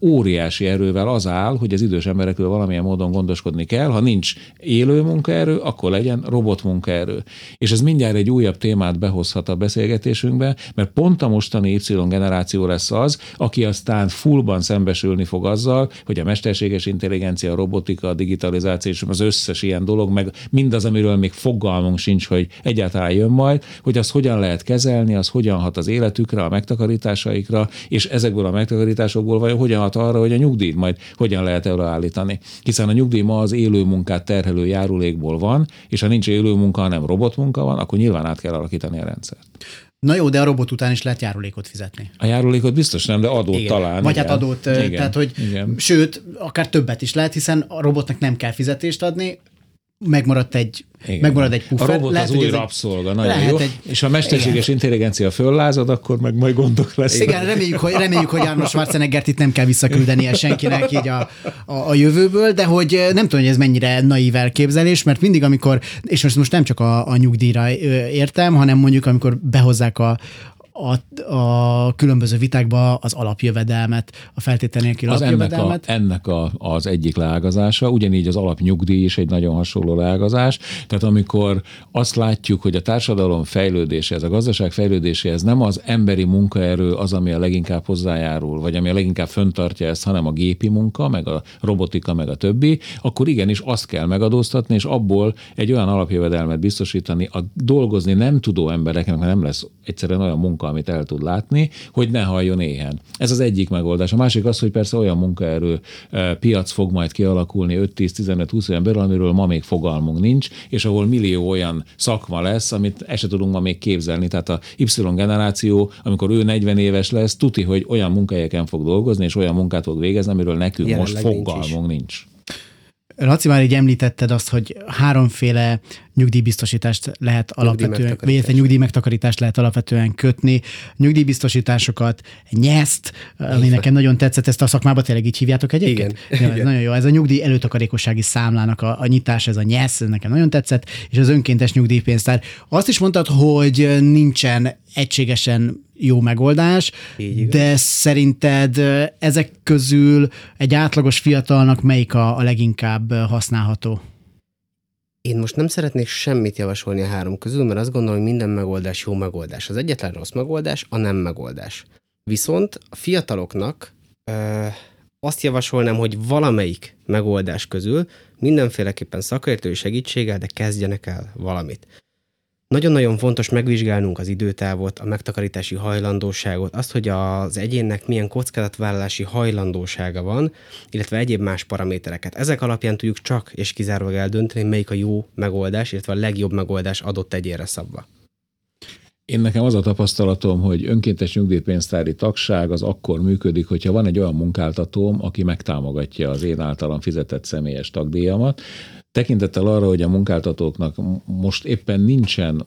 óriási 0.00 0.66
erővel 0.66 1.08
az 1.08 1.26
áll, 1.26 1.56
hogy 1.58 1.72
az 1.74 1.82
idős 1.82 2.06
emberekről 2.06 2.48
valamilyen 2.48 2.82
módon 2.82 3.10
gondoskodni 3.10 3.64
kell. 3.64 3.88
Ha 3.88 4.00
nincs 4.00 4.34
élő 4.60 5.02
munkaerő, 5.02 5.56
akkor 5.56 5.90
legyen 5.90 6.24
robot 6.28 6.62
munkaerő. 6.62 7.22
És 7.58 7.72
ez 7.72 7.80
mindjárt 7.80 8.14
egy 8.14 8.30
újabb 8.30 8.56
témát 8.56 8.98
behozhat 8.98 9.48
a 9.48 9.54
beszélgetésünkbe, 9.54 10.56
mert 10.74 10.90
pont 10.90 11.22
a 11.22 11.28
mostani 11.28 11.72
Y 11.72 11.94
generáció 12.08 12.66
lesz 12.66 12.90
az, 12.90 13.18
aki 13.36 13.64
aztán 13.64 14.08
fullban 14.08 14.60
szembesülni 14.60 15.24
fog 15.24 15.46
azzal, 15.46 15.90
hogy 16.06 16.18
a 16.18 16.24
mesterséges 16.24 16.86
intelligencia, 16.86 17.52
a 17.52 17.56
robotika, 17.56 18.08
a 18.08 18.14
digitalizáció 18.14 18.92
és 18.92 19.02
az 19.08 19.20
összes 19.20 19.62
ilyen 19.62 19.84
dolog, 19.84 19.97
meg 20.06 20.30
mindaz, 20.50 20.84
amiről 20.84 21.16
még 21.16 21.32
fogalmunk 21.32 21.98
sincs, 21.98 22.26
hogy 22.26 22.46
egyáltalán 22.62 23.10
jön 23.10 23.30
majd, 23.30 23.64
hogy 23.82 23.98
az 23.98 24.10
hogyan 24.10 24.38
lehet 24.38 24.62
kezelni, 24.62 25.14
az 25.14 25.28
hogyan 25.28 25.58
hat 25.58 25.76
az 25.76 25.86
életükre, 25.86 26.44
a 26.44 26.48
megtakarításaikra, 26.48 27.68
és 27.88 28.06
ezekből 28.06 28.46
a 28.46 28.50
megtakarításokból 28.50 29.38
vajon 29.38 29.58
hogyan 29.58 29.80
hat 29.80 29.96
arra, 29.96 30.18
hogy 30.18 30.32
a 30.32 30.36
nyugdíjt 30.36 30.76
majd 30.76 30.96
hogyan 31.14 31.44
lehet 31.44 31.66
előállítani. 31.66 32.38
Hiszen 32.62 32.88
a 32.88 32.92
nyugdíj 32.92 33.22
ma 33.22 33.38
az 33.38 33.52
élő 33.52 33.84
munkát 33.84 34.24
terhelő 34.24 34.66
járulékból 34.66 35.38
van, 35.38 35.66
és 35.88 36.00
ha 36.00 36.06
nincs 36.06 36.28
élő 36.28 36.54
munka, 36.54 36.80
hanem 36.80 37.06
robotmunka 37.06 37.64
van, 37.64 37.78
akkor 37.78 37.98
nyilván 37.98 38.26
át 38.26 38.40
kell 38.40 38.52
alakítani 38.52 39.00
a 39.00 39.04
rendszert. 39.04 39.46
Na 40.00 40.14
jó, 40.14 40.28
de 40.28 40.40
a 40.40 40.44
robot 40.44 40.70
után 40.70 40.92
is 40.92 41.02
lehet 41.02 41.20
járulékot 41.20 41.68
fizetni. 41.68 42.10
A 42.18 42.26
járulékot 42.26 42.74
biztos 42.74 43.06
nem, 43.06 43.20
de 43.20 43.28
adót 43.28 43.54
igen. 43.54 43.66
talán. 43.66 44.02
Vagy 44.02 44.12
igen. 44.12 44.26
hát 44.26 44.36
adót, 44.36 44.66
igen. 44.66 44.90
tehát 44.90 45.14
hogy 45.14 45.32
igen. 45.38 45.74
sőt, 45.76 46.22
akár 46.38 46.68
többet 46.68 47.02
is 47.02 47.14
lehet, 47.14 47.32
hiszen 47.32 47.64
a 47.68 47.80
robotnak 47.80 48.18
nem 48.18 48.36
kell 48.36 48.52
fizetést 48.52 49.02
adni, 49.02 49.38
megmaradt 50.06 50.54
egy, 50.54 50.84
Igen. 51.06 51.20
megmarad 51.20 51.52
egy 51.52 51.66
puffer. 51.66 51.88
A 51.90 51.92
robot 51.92 52.12
Lehet, 52.12 52.28
az 52.28 52.34
új 52.34 52.50
rabszolga, 52.50 53.12
nagyon 53.14 53.26
lehet 53.36 53.50
jó. 53.50 53.56
egy- 53.56 53.78
És 53.82 54.00
ha 54.00 54.06
a 54.06 54.10
mesterséges 54.10 54.68
intelligencia 54.68 55.30
föllázad, 55.30 55.88
akkor 55.88 56.18
meg 56.20 56.34
majd 56.34 56.54
gondok 56.54 56.94
lesznek. 56.94 57.28
Igen, 57.28 57.44
reméljük, 57.44 57.78
hogy, 57.78 57.92
reméljük, 57.92 58.30
hogy 58.30 58.40
Arnold 58.40 58.68
Schwarzeneggert 58.68 59.26
itt 59.26 59.38
nem 59.38 59.52
kell 59.52 59.64
visszaküldenie 59.64 60.34
senkinek 60.34 60.92
így 60.92 61.08
a, 61.08 61.28
a, 61.66 61.88
a 61.88 61.94
jövőből, 61.94 62.52
de 62.52 62.64
hogy 62.64 62.94
eh, 62.94 63.12
nem 63.12 63.22
tudom, 63.28 63.40
hogy 63.40 63.50
ez 63.50 63.56
mennyire 63.56 64.00
naív 64.00 64.34
elképzelés, 64.34 65.02
mert 65.02 65.20
mindig, 65.20 65.42
amikor, 65.42 65.80
és 66.02 66.22
most, 66.22 66.36
most 66.36 66.52
nem 66.52 66.64
csak 66.64 66.80
a, 66.80 67.06
a 67.08 67.16
nyugdíjra 67.16 67.70
értem, 68.10 68.54
hanem 68.54 68.78
mondjuk, 68.78 69.06
amikor 69.06 69.36
behozzák 69.42 69.98
a, 69.98 70.18
a, 70.78 71.34
a 71.34 71.94
különböző 71.94 72.36
vitákba 72.38 72.94
az 72.94 73.12
alapjövedelmet, 73.12 74.12
a 74.34 74.40
feltétel 74.40 74.82
nélkül 74.82 75.10
Az 75.10 75.20
ennek, 75.22 75.32
a, 75.32 75.36
alapjövedelmet. 75.36 75.86
ennek 75.86 76.26
a, 76.26 76.52
az 76.58 76.86
egyik 76.86 77.16
leágazása, 77.16 77.88
ugyanígy 77.88 78.26
az 78.26 78.36
alapnyugdíj 78.36 79.04
is 79.04 79.18
egy 79.18 79.28
nagyon 79.28 79.54
hasonló 79.54 79.94
leágazás. 79.94 80.58
Tehát 80.86 81.04
amikor 81.04 81.62
azt 81.92 82.14
látjuk, 82.14 82.62
hogy 82.62 82.76
a 82.76 82.82
társadalom 82.82 83.44
fejlődése, 83.44 84.14
ez 84.14 84.22
a 84.22 84.28
gazdaság 84.28 84.72
fejlődése, 84.72 85.30
ez 85.30 85.42
nem 85.42 85.60
az 85.60 85.80
emberi 85.84 86.24
munkaerő 86.24 86.92
az, 86.92 87.12
ami 87.12 87.32
a 87.32 87.38
leginkább 87.38 87.86
hozzájárul, 87.86 88.60
vagy 88.60 88.76
ami 88.76 88.88
a 88.88 88.94
leginkább 88.94 89.28
föntartja 89.28 89.86
ezt, 89.86 90.04
hanem 90.04 90.26
a 90.26 90.32
gépi 90.32 90.68
munka, 90.68 91.08
meg 91.08 91.28
a 91.28 91.42
robotika, 91.60 92.14
meg 92.14 92.28
a 92.28 92.34
többi, 92.34 92.78
akkor 93.02 93.28
igenis 93.28 93.60
azt 93.60 93.86
kell 93.86 94.06
megadóztatni, 94.06 94.74
és 94.74 94.84
abból 94.84 95.34
egy 95.54 95.72
olyan 95.72 95.88
alapjövedelmet 95.88 96.60
biztosítani 96.60 97.28
a 97.32 97.38
dolgozni 97.54 98.12
nem 98.12 98.40
tudó 98.40 98.70
embereknek, 98.70 99.16
mert 99.16 99.30
nem 99.30 99.42
lesz 99.42 99.66
egyszerűen 99.84 100.20
olyan 100.20 100.38
munka, 100.38 100.67
amit 100.68 100.88
el 100.88 101.04
tud 101.04 101.22
látni, 101.22 101.70
hogy 101.92 102.10
ne 102.10 102.22
halljon 102.22 102.60
éhen. 102.60 103.00
Ez 103.16 103.30
az 103.30 103.40
egyik 103.40 103.68
megoldás. 103.68 104.12
A 104.12 104.16
másik 104.16 104.44
az, 104.44 104.58
hogy 104.58 104.70
persze 104.70 104.96
olyan 104.96 105.18
munkaerő 105.18 105.80
eh, 106.10 106.34
piac 106.34 106.70
fog 106.70 106.92
majd 106.92 107.12
kialakulni 107.12 107.78
5-10-15-20 107.96 108.70
éven 108.70 108.82
belül, 108.82 109.00
amiről 109.00 109.32
ma 109.32 109.46
még 109.46 109.62
fogalmunk 109.62 110.20
nincs, 110.20 110.48
és 110.68 110.84
ahol 110.84 111.06
millió 111.06 111.48
olyan 111.48 111.84
szakma 111.96 112.40
lesz, 112.40 112.72
amit 112.72 113.02
el 113.02 113.16
se 113.16 113.28
tudunk 113.28 113.52
ma 113.52 113.60
még 113.60 113.78
képzelni. 113.78 114.28
Tehát 114.28 114.48
a 114.48 114.60
Y 114.76 114.84
generáció, 115.14 115.90
amikor 116.02 116.30
ő 116.30 116.42
40 116.42 116.78
éves 116.78 117.10
lesz, 117.10 117.36
tuti, 117.36 117.62
hogy 117.62 117.84
olyan 117.88 118.12
munkahelyeken 118.12 118.66
fog 118.66 118.84
dolgozni, 118.84 119.24
és 119.24 119.36
olyan 119.36 119.54
munkát 119.54 119.84
fog 119.84 120.00
végezni, 120.00 120.32
amiről 120.32 120.56
nekünk 120.56 120.88
Jelenleg 120.88 121.14
most 121.14 121.24
nincs 121.24 121.44
fogalmunk 121.44 121.86
nincs. 121.86 122.26
Laci, 123.16 123.48
már 123.48 123.62
így 123.62 123.74
említetted 123.74 124.30
azt, 124.30 124.50
hogy 124.50 124.76
háromféle 124.86 125.80
nyugdíjbiztosítást 126.18 127.12
lehet 127.18 127.50
alapvetően, 127.50 128.16
vagy 128.20 128.32
illetve 128.32 128.52
nyugdíjmegtakarítást 128.52 129.40
lehet 129.40 129.58
alapvetően 129.58 130.14
kötni. 130.14 130.60
Nyugdíjbiztosításokat, 130.96 132.20
nyeszt, 132.50 133.12
ami 133.36 133.68
nekem 133.68 133.92
nagyon 133.92 134.16
tetszett, 134.16 134.46
ezt 134.46 134.62
a 134.62 134.66
szakmában 134.66 135.04
tényleg 135.04 135.26
így 135.26 135.36
hívjátok 135.36 135.72
egyébként? 135.72 136.18
Igen. 136.30 136.40
Ja, 136.40 136.48
ez 136.48 136.54
Igen. 136.54 136.66
nagyon 136.66 136.80
jó. 136.80 136.92
Ez 136.92 137.04
a 137.04 137.10
nyugdíj 137.10 137.42
előtakarékossági 137.42 138.22
számlának 138.22 138.80
a, 138.80 139.00
a 139.00 139.06
nyitás, 139.06 139.46
ez 139.46 139.56
a 139.56 139.62
nyesz, 139.62 140.00
ez 140.00 140.08
nekem 140.08 140.30
nagyon 140.30 140.50
tetszett, 140.50 140.90
és 141.10 141.18
az 141.18 141.28
önkéntes 141.28 141.72
nyugdíjpénztár. 141.72 142.42
Azt 142.68 142.88
is 142.88 142.98
mondtad, 142.98 143.26
hogy 143.26 143.96
nincsen 144.00 144.76
egységesen 144.94 145.86
jó 145.96 146.20
megoldás, 146.20 146.92
Így 147.16 147.38
igaz. 147.38 147.50
de 147.50 147.76
szerinted 147.76 148.80
ezek 149.18 149.50
közül 149.62 150.28
egy 150.56 150.74
átlagos 150.74 151.18
fiatalnak 151.18 151.82
melyik 151.82 152.14
a, 152.14 152.36
a 152.36 152.42
leginkább 152.42 153.12
használható? 153.12 154.00
Én 155.20 155.38
most 155.38 155.56
nem 155.56 155.66
szeretnék 155.66 156.06
semmit 156.06 156.58
javasolni 156.58 157.02
a 157.02 157.06
három 157.06 157.38
közül, 157.38 157.64
mert 157.64 157.80
azt 157.80 157.92
gondolom, 157.92 158.16
hogy 158.16 158.28
minden 158.30 158.48
megoldás 158.48 159.04
jó 159.06 159.14
megoldás. 159.14 159.68
Az 159.68 159.76
egyetlen 159.76 160.12
rossz 160.12 160.32
megoldás 160.32 160.86
a 160.88 160.96
nem 160.96 161.16
megoldás. 161.16 161.84
Viszont 162.22 162.78
a 162.88 162.96
fiataloknak 162.96 163.92
ö, 164.30 164.66
azt 165.20 165.42
javasolnám, 165.42 165.96
hogy 165.96 166.26
valamelyik 166.26 166.96
megoldás 167.06 167.66
közül 167.66 168.08
mindenféleképpen 168.38 169.20
szakértői 169.20 169.74
segítséggel, 169.74 170.38
de 170.38 170.46
kezdjenek 170.46 171.06
el 171.06 171.32
valamit. 171.36 171.86
Nagyon-nagyon 172.74 173.16
fontos 173.16 173.48
megvizsgálnunk 173.48 174.18
az 174.18 174.28
időtávot, 174.28 174.98
a 174.98 175.04
megtakarítási 175.04 175.74
hajlandóságot, 175.74 176.74
azt, 176.74 176.92
hogy 176.92 177.08
az 177.08 177.58
egyénnek 177.58 178.06
milyen 178.06 178.28
kockázatvállalási 178.28 179.22
hajlandósága 179.22 180.22
van, 180.22 180.52
illetve 180.90 181.16
egyéb 181.16 181.40
más 181.40 181.64
paramétereket. 181.64 182.34
Ezek 182.34 182.62
alapján 182.62 182.96
tudjuk 182.96 183.18
csak 183.18 183.52
és 183.54 183.72
kizárólag 183.72 184.14
eldönteni, 184.14 184.68
melyik 184.68 184.90
a 184.90 184.94
jó 184.94 185.26
megoldás, 185.34 185.92
illetve 185.92 186.12
a 186.12 186.16
legjobb 186.16 186.52
megoldás 186.52 187.00
adott 187.00 187.34
egyénre 187.34 187.66
szabva. 187.66 188.06
Én 189.24 189.40
nekem 189.40 189.64
az 189.64 189.74
a 189.74 189.80
tapasztalatom, 189.80 190.60
hogy 190.60 190.86
önkéntes 190.86 191.34
nyugdíjpénztári 191.34 192.14
tagság 192.14 192.70
az 192.70 192.82
akkor 192.82 193.22
működik, 193.22 193.66
hogyha 193.66 193.92
van 193.92 194.06
egy 194.06 194.18
olyan 194.18 194.34
munkáltatóm, 194.34 195.24
aki 195.24 195.42
megtámogatja 195.42 196.30
az 196.30 196.42
én 196.42 196.60
általam 196.60 197.00
fizetett 197.00 197.44
személyes 197.44 197.90
tagdíjamat. 197.90 198.60
Tekintettel 199.12 199.66
arra, 199.66 199.86
hogy 199.86 200.02
a 200.02 200.08
munkáltatóknak 200.08 200.96
most 201.24 201.64
éppen 201.64 202.00
nincsen 202.00 202.66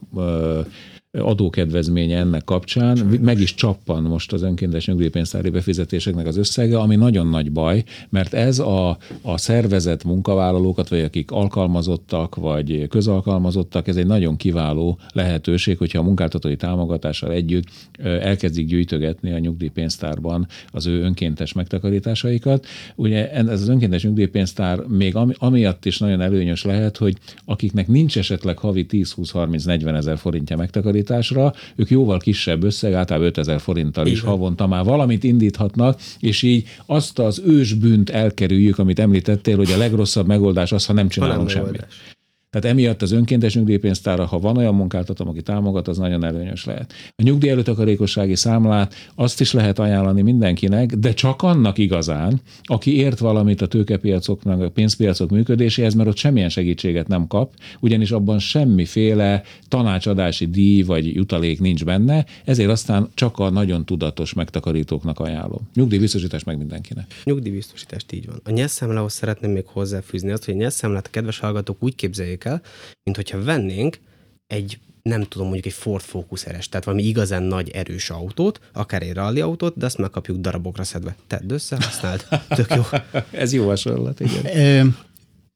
adókedvezménye 1.20 2.18
ennek 2.18 2.43
kapcsán, 2.43 2.97
meg 3.22 3.39
is 3.39 3.53
csappan 3.53 4.03
most 4.03 4.34
az 4.34 4.41
önkéntes 4.41 4.86
nyugdíjpénztári 4.86 5.49
befizetéseknek 5.49 6.28
az 6.28 6.38
összege, 6.38 6.80
ami 6.80 6.95
nagyon 6.95 7.28
nagy 7.28 7.51
baj, 7.51 7.84
mert 8.09 8.34
ez 8.34 8.59
a, 8.59 8.97
a 9.22 9.38
szervezett 9.38 10.03
munkavállalókat, 10.03 10.89
vagy 10.89 10.99
akik 10.99 11.32
alkalmazottak, 11.32 12.36
vagy 12.36 12.88
közalkalmazottak, 12.88 13.88
ez 13.88 13.95
egy 13.95 14.05
nagyon 14.05 14.36
kiváló 14.36 14.99
lehetőség, 15.14 15.78
hogyha 15.78 15.99
a 15.99 16.03
munkáltatói 16.03 16.55
támogatással 16.55 17.32
együtt 17.32 17.66
elkezdik 18.01 18.68
gyűjtögetni 18.68 19.32
a 19.32 19.39
nyugdíjpénztárban 19.39 20.47
az 20.72 20.88
ő 20.88 21.01
önkéntes 21.01 21.53
megtakarításaikat. 21.53 22.66
Ugye 22.95 23.32
ez 23.32 23.62
az 23.62 23.70
önkéntes 23.70 24.03
nyugdíjpénztár 24.03 24.80
még 24.80 25.16
ami, 25.16 25.34
amiatt 25.38 25.86
is 25.86 25.97
nagyon 25.97 26.22
előnyös 26.22 26.64
lehet, 26.64 26.97
hogy 26.97 27.18
akiknek 27.45 27.88
nincs 27.88 28.18
esetleg 28.18 28.57
havi 28.57 28.86
10-20-30-40 28.89 29.95
ezer 29.95 30.18
forintja 30.18 30.57
megtakarításra, 31.02 31.54
ők 31.76 31.89
jóval 31.89 32.20
kisebb 32.20 32.64
összeg, 32.64 32.93
általában 32.93 33.28
5 33.28 33.38
ezer 33.38 33.60
forinttal 33.60 34.08
is 34.08 34.22
havonta 34.22 34.68
már 34.68 34.84
valamit 34.84 35.24
indíthatnak, 35.24 35.99
és 36.20 36.41
így 36.41 36.68
azt 36.86 37.20
az 37.20 37.41
ősbűnt 37.45 38.10
elkerüljük, 38.10 38.80
amit 38.80 38.99
említettél, 38.99 39.58
hogy 39.58 39.72
a 39.72 39.78
legrosszabb 39.78 40.28
megoldás 40.28 40.72
az, 40.72 40.86
ha 40.86 40.93
nem 40.93 41.08
csinálunk 41.08 41.49
semmit. 41.49 41.72
megoldás. 41.72 42.21
Tehát 42.52 42.78
emiatt 42.78 43.02
az 43.02 43.12
önkéntes 43.12 43.56
nyugdíjpénztára, 43.56 44.26
ha 44.26 44.39
van 44.39 44.58
olyan 44.58 44.76
munkáltatóm, 44.76 45.28
aki 45.28 45.41
támogat, 45.41 45.88
az 45.88 45.97
nagyon 45.97 46.24
előnyös 46.24 46.66
lehet. 46.66 46.93
A 47.16 47.22
nyugdíj 47.24 47.49
előtakarékossági 47.49 48.36
számlát 48.36 48.93
azt 49.16 49.41
is 49.41 49.54
lehet 49.54 49.80
ajánlani 49.80 50.22
mindenkinek, 50.22 50.95
de 50.95 51.14
csak 51.14 51.41
annak 51.41 51.78
igazán, 51.78 52.41
aki 52.64 52.97
ért 52.97 53.20
valamit 53.20 53.62
a 53.62 53.68
tőkepiacoknak, 53.68 54.62
a 54.62 54.70
pénzpiacok 54.70 55.30
működéséhez, 55.30 55.93
mert 55.93 56.10
ott 56.10 56.18
semmilyen 56.18 56.49
segítséget 56.49 57.08
nem 57.08 57.28
kap, 57.28 57.54
ugyanis 57.80 58.12
abban 58.12 58.39
semmiféle 58.39 59.43
tanácsadási 59.68 60.45
díj 60.45 60.82
vagy 60.82 61.16
jutalék 61.16 61.60
nincs 61.60 61.86
benne, 61.86 62.26
ezért 62.45 62.70
aztán 62.70 63.10
csak 63.14 63.39
a 63.39 63.49
nagyon 63.49 63.86
tudatos 63.86 64.34
megtakarítóknak 64.34 65.20
ajánlom. 65.20 65.70
Nyugdíjbiztosítás 65.74 66.43
meg 66.43 66.58
mindenkinek. 66.58 67.06
Nyugdíjbiztosítást 67.24 68.12
így 68.12 68.26
van. 68.26 68.41
A 68.43 68.52
nyelszámlához 68.52 69.14
szeretném 69.14 69.52
még 69.52 69.66
hozzáfűzni 69.66 70.32
azt, 70.32 70.45
hogy 70.45 70.54
a 70.54 70.58
nyelszámlát 70.58 71.06
a 71.06 71.10
kedves 71.10 71.39
hallgatók 71.39 71.84
úgy 71.84 71.95
képzeljék 71.95 72.39
el, 72.46 72.62
mint 73.04 73.16
hogyha 73.16 73.44
vennénk 73.44 74.00
egy 74.48 74.80
nem 75.02 75.24
tudom, 75.24 75.48
mondjuk 75.48 75.66
egy 75.66 75.80
Ford 75.80 76.04
Focus 76.04 76.46
RS, 76.46 76.70
tehát 76.70 76.86
valami 76.86 77.04
igazán 77.04 77.44
nagy 77.44 77.70
erős 77.70 78.10
autót, 78.10 78.60
akár 78.74 79.02
egy 79.02 79.14
rally 79.14 79.39
autót, 79.39 79.78
de 79.78 79.86
azt 79.86 79.98
megkapjuk 79.98 80.38
darabokra 80.38 80.84
szedve. 80.84 81.16
Tedd 81.28 81.52
össze, 81.52 81.76
használd. 81.76 82.28
Tök 82.48 82.74
jó. 82.76 82.82
Ez 83.32 83.54
jó 83.54 83.68
hasonlat, 83.68 84.20
igen. 84.20 84.58
Ö, 84.58 84.88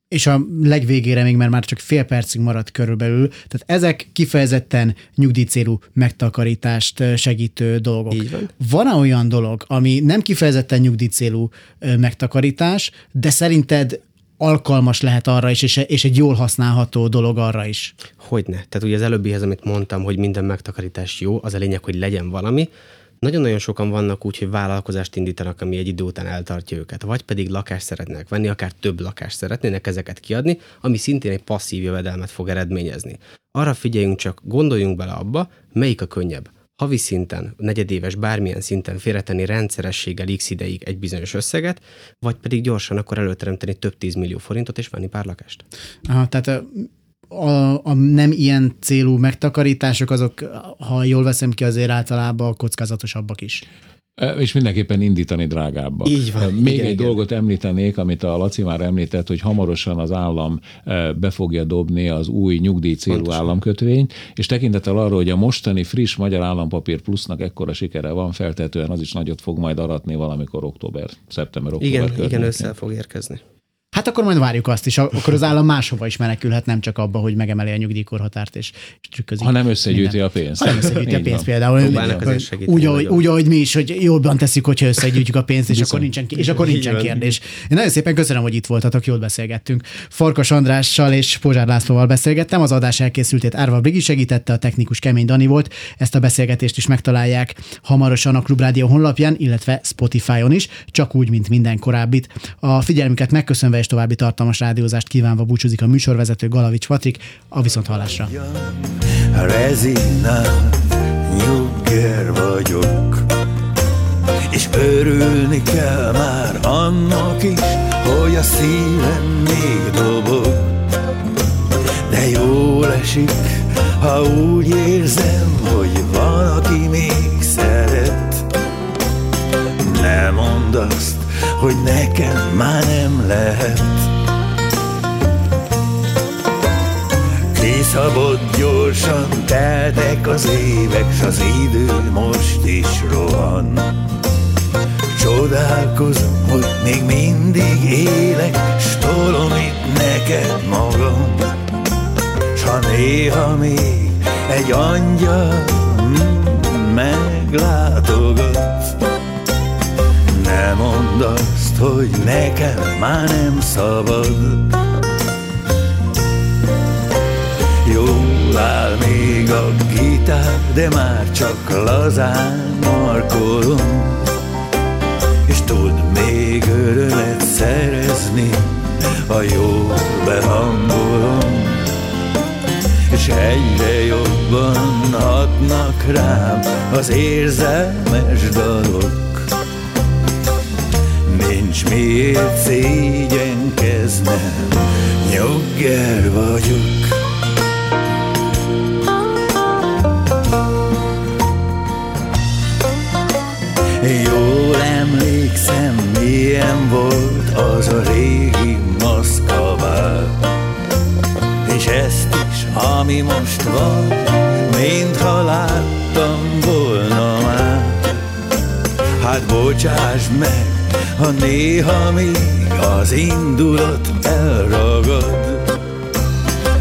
és 0.08 0.28
a 0.28 0.46
legvégére 0.62 1.24
még, 1.24 1.36
mert 1.36 1.52
már 1.52 1.66
csak 1.66 1.80
fél 1.80 2.04
percig 2.04 2.42
maradt 2.42 2.72
körülbelül, 2.72 3.28
tehát 3.28 3.64
ezek 3.66 4.08
kifejezetten 4.14 4.96
nyugdíjcélú 5.16 5.80
megtakarítást 5.94 7.04
segítő 7.16 7.78
dolgok. 7.78 8.14
Így 8.14 8.32
van. 8.32 8.50
Van-e 8.70 8.94
olyan 8.94 9.30
dolog, 9.30 9.64
ami 9.68 10.00
nem 10.00 10.22
kifejezetten 10.22 10.80
nyugdíjcélú 10.80 11.50
megtakarítás, 11.80 12.92
de 13.12 13.30
szerinted 13.30 14.00
alkalmas 14.38 15.02
lehet 15.02 15.28
arra 15.28 15.50
is, 15.50 15.62
és, 15.62 15.78
egy 15.78 16.18
jól 16.18 16.34
használható 16.34 17.08
dolog 17.08 17.38
arra 17.38 17.66
is? 17.66 17.96
Hogyne. 18.18 18.66
Tehát 18.70 18.84
ugye 18.84 18.96
az 18.96 19.02
előbbihez, 19.02 19.42
amit 19.42 19.64
mondtam, 19.64 20.04
hogy 20.04 20.18
minden 20.18 20.46
megtakarítás 20.46 21.20
jó, 21.20 21.40
az 21.44 21.54
a 21.54 21.58
lényeg, 21.58 21.84
hogy 21.84 21.96
legyen 21.96 22.30
valami. 22.30 22.70
Nagyon-nagyon 23.20 23.60
sokan 23.60 23.90
vannak 23.90 24.26
úgy, 24.26 24.38
hogy 24.38 24.50
vállalkozást 24.50 25.16
indítanak, 25.16 25.62
ami 25.62 25.78
egy 25.78 25.88
idő 25.88 26.04
után 26.04 26.28
eltartja 26.28 26.78
őket, 26.78 27.02
vagy 27.02 27.22
pedig 27.22 27.50
lakást 27.50 27.86
szeretnének 27.86 28.30
venni, 28.30 28.48
akár 28.48 28.72
több 28.72 29.00
lakást 29.00 29.38
szeretnének 29.38 29.88
ezeket 29.88 30.20
kiadni, 30.20 30.60
ami 30.82 30.98
szintén 30.98 31.32
egy 31.32 31.44
passzív 31.44 31.84
jövedelmet 31.84 32.32
fog 32.32 32.50
eredményezni. 32.50 33.18
Arra 33.52 33.74
figyeljünk 33.74 34.18
csak, 34.18 34.42
gondoljunk 34.44 34.96
bele 34.98 35.12
abba, 35.12 35.50
melyik 35.74 36.02
a 36.02 36.06
könnyebb. 36.06 36.50
Havi 36.76 36.98
szinten, 36.98 37.54
negyedéves, 37.58 38.16
bármilyen 38.16 38.62
szinten 38.62 38.98
félretenni 38.98 39.46
rendszerességgel 39.46 40.36
x 40.36 40.50
ideig 40.50 40.84
egy 40.84 40.98
bizonyos 40.98 41.34
összeget, 41.34 41.82
vagy 42.20 42.36
pedig 42.36 42.62
gyorsan 42.64 42.98
akkor 42.98 43.18
előteremteni 43.18 43.74
több 43.74 43.98
tízmillió 43.98 44.38
forintot 44.38 44.78
és 44.78 44.88
venni 44.88 45.08
pár 45.08 45.26
lakást. 45.26 45.66
Aha, 46.04 46.28
tehát 46.28 46.64
a, 47.28 47.80
a 47.84 47.94
nem 47.94 48.32
ilyen 48.32 48.76
célú 48.80 49.18
megtakarítások, 49.18 50.10
azok, 50.10 50.40
ha 50.80 51.04
jól 51.04 51.24
veszem 51.24 51.52
ki, 51.52 51.64
azért 51.64 51.90
általában 51.90 52.56
kockázatosabbak 52.56 53.42
is. 53.42 53.64
És 54.38 54.54
mindenképpen 54.54 55.02
indítani 55.02 55.46
drágábba. 55.46 56.06
Így 56.08 56.34
van. 56.34 56.54
Még 56.54 56.74
igen, 56.74 56.86
egy 56.86 56.92
igen. 56.92 57.06
dolgot 57.06 57.32
említenék, 57.32 57.98
amit 57.98 58.24
a 58.24 58.38
Laci 58.38 58.64
már 58.64 58.82
említett, 58.82 59.28
hogy 59.28 59.40
hamarosan 59.40 60.00
az 60.00 60.12
állam 60.12 60.60
be 61.16 61.30
fogja 61.30 61.64
dobni 61.64 62.10
az 62.10 62.28
új 62.28 62.58
nyugdíj 62.58 62.94
célú 62.94 63.16
Pontosan. 63.16 63.42
államkötvényt, 63.42 64.14
és 64.34 64.46
tekintettel 64.46 64.98
arra, 64.98 65.16
hogy 65.16 65.30
a 65.30 65.36
mostani 65.36 65.84
friss 65.84 66.16
magyar 66.16 66.44
állampapír 66.44 67.02
plusznak 67.02 67.42
ekkora 67.42 67.74
sikere 67.74 68.12
van, 68.12 68.32
feltetően 68.32 68.90
az 68.90 69.02
is 69.02 69.12
nagyot 69.12 69.42
fog 69.42 69.58
majd 69.58 69.80
aratni 69.80 70.16
valamikor 70.16 70.64
október, 70.64 71.10
szeptember, 71.28 71.74
október 71.74 72.04
Igen, 72.04 72.24
igen, 72.26 72.44
össze 72.44 72.74
fog 72.74 72.92
érkezni. 72.92 73.40
Hát 73.96 74.08
akkor 74.08 74.24
majd 74.24 74.38
várjuk 74.38 74.68
azt 74.68 74.86
is. 74.86 74.98
Akkor 74.98 75.34
az 75.34 75.44
állam 75.44 75.66
máshova 75.66 76.06
is 76.06 76.18
menekülhet, 76.18 76.66
nem 76.66 76.80
csak 76.80 76.98
abba, 76.98 77.20
hogy 77.20 77.36
megemeli 77.36 77.72
a 77.72 77.76
nyugdíjkorhatárt 77.76 78.56
és, 78.56 78.72
és 79.02 79.08
trükközik. 79.08 79.46
Ha 79.46 79.52
nem 79.52 79.68
összegyűjti 79.68 80.18
minden. 80.18 80.26
a 80.26 80.30
pénzt. 80.30 80.62
Ha 80.62 80.66
nem 80.66 80.78
összegyűjti 80.78 81.16
a 81.16 81.22
pénzt 81.22 81.46
van. 81.46 81.46
például. 81.46 81.82
Úgy, 82.66 82.86
ahogy, 82.86 83.06
úgy, 83.06 83.26
ahogy 83.26 83.48
mi 83.48 83.56
is, 83.56 83.74
hogy 83.74 83.98
jobban 84.00 84.38
teszik, 84.38 84.66
hogyha 84.66 84.86
összegyűjtjük 84.86 85.36
a 85.36 85.44
pénzt, 85.44 85.70
és 85.70 85.82
akkor 85.82 86.00
nincsen, 86.00 86.26
és 86.30 86.48
akkor 86.48 86.68
nincsen 86.68 86.98
kérdés. 86.98 87.40
Én 87.40 87.68
nagyon 87.70 87.90
szépen 87.90 88.16
köszönöm, 88.16 88.42
hogy 88.42 88.56
itt 88.56 88.66
voltatok, 88.66 89.06
jól 89.06 89.18
beszélgettünk. 89.18 89.84
Farkas 90.10 90.52
Andrással 90.52 91.14
és 91.14 91.38
Pozsár 91.38 91.68
Lászlóval 91.68 92.06
beszélgettem, 92.06 92.62
az 92.62 92.72
adás 92.72 93.00
elkészültét 93.00 93.56
Árva 93.56 93.82
Brigi 93.82 94.00
segítette, 94.00 94.54
a 94.54 94.58
technikus 94.58 95.00
Kemény 95.00 95.26
Dani 95.26 95.46
volt. 95.46 95.74
Ezt 95.98 96.16
a 96.16 96.20
beszélgetést 96.20 96.78
is 96.78 96.88
megtalálják 96.88 97.56
hamarosan 97.84 98.36
a 98.36 98.42
Klubrádió 98.42 98.88
honlapján, 98.88 99.36
illetve 99.38 99.80
Spotify-on 99.84 100.52
is, 100.52 100.68
csak 100.88 101.16
úgy, 101.16 101.30
mint 101.30 101.50
minden 101.50 101.80
korábbit. 101.80 102.30
A 102.60 102.82
figyelmüket 102.82 103.32
megköszönve 103.32 103.84
és 103.86 103.92
további 103.92 104.16
tartalmas 104.16 104.60
rádiózást 104.60 105.08
kívánva 105.08 105.44
búcsúzik 105.44 105.82
a 105.82 105.88
műsorvezető 105.88 106.48
Galavics 106.48 106.88
Patrik, 106.88 107.18
a 107.48 107.62
viszonthallásra. 107.62 108.30
Nyugger 111.38 112.32
vagyok 112.32 113.26
És 114.52 114.70
örülni 114.74 115.62
kell 115.64 116.12
már 116.12 116.60
annak 116.64 117.44
is 117.44 117.60
Hogy 118.04 118.36
a 118.36 118.42
szívem 118.42 119.44
még 119.44 119.92
dobog. 119.94 120.54
De 122.10 122.30
jól 122.30 122.94
esik, 122.94 123.32
ha 124.00 124.22
úgy 124.22 124.68
érzem 124.68 125.60
Hogy 125.64 126.04
van, 126.12 126.62
még 126.90 127.42
szeret. 127.42 128.46
Ne 130.02 130.30
mondd 130.30 130.76
azt, 130.76 131.25
hogy 131.66 131.84
nekem 131.84 132.56
már 132.58 132.84
nem 132.84 133.28
lehet 133.28 133.84
Kiszabott 137.54 138.58
gyorsan, 138.58 139.28
teltek 139.46 140.28
az 140.28 140.50
évek, 140.50 141.14
s 141.14 141.22
az 141.22 141.42
idő 141.64 142.12
most 142.12 142.66
is 142.66 143.04
rohan. 143.12 143.80
Csodálkozom, 145.20 146.50
hogy 146.50 146.66
még 146.84 147.04
mindig 147.04 147.84
élek, 147.90 148.58
s 148.80 148.98
tolom 148.98 149.52
itt 149.52 149.98
neked 149.98 150.68
magam. 150.70 151.36
S 152.56 152.64
ha 152.64 152.80
néha 152.80 153.56
még 153.56 154.12
egy 154.50 154.72
angyal 154.72 155.64
mm, 156.02 156.94
meglátogat, 156.94 158.75
ne 160.56 160.74
mondd 160.74 161.22
azt, 161.22 161.78
hogy 161.78 162.10
nekem 162.26 162.98
már 163.00 163.30
nem 163.30 163.60
szabad. 163.60 164.36
Jól 167.94 168.58
áll 168.58 168.96
még 169.08 169.52
a 169.52 169.72
gitár, 169.94 170.60
de 170.74 170.90
már 170.90 171.32
csak 171.32 171.70
lazán 171.86 172.78
markolom. 172.84 174.14
És 175.46 175.62
tud 175.62 175.94
még 176.14 176.66
örömet 176.68 177.42
szerezni, 177.42 178.50
ha 179.28 179.42
jól 179.42 179.94
behangolom. 180.26 181.64
És 183.12 183.28
egyre 183.28 184.06
jobban 184.06 185.14
hatnak 185.20 186.04
rám 186.12 186.60
az 186.94 187.10
érzelmes 187.10 188.50
dalok 188.50 189.25
miért 191.96 192.58
szégyenkeznem, 192.58 194.68
nyugger 195.30 196.32
vagyok. 196.32 196.94
Jól 204.24 204.76
emlékszem, 204.76 206.12
milyen 206.20 206.90
volt 206.90 207.58
az 207.58 207.88
a 207.88 208.02
régi 208.12 208.78
maszkabál 209.00 210.40
És 211.76 211.86
ezt 211.86 212.36
is, 212.52 212.66
ami 212.74 213.22
most 213.22 213.64
van, 213.64 214.06
mintha 214.78 215.44
láttam 215.44 216.60
volna 216.66 217.40
már. 217.42 217.84
Hát 219.24 219.46
bocsáss 219.46 220.28
meg, 220.40 220.65
ha 221.18 221.30
néha 221.30 222.12
még 222.12 222.72
az 223.00 223.12
indulat 223.12 224.10
elragad 224.24 225.80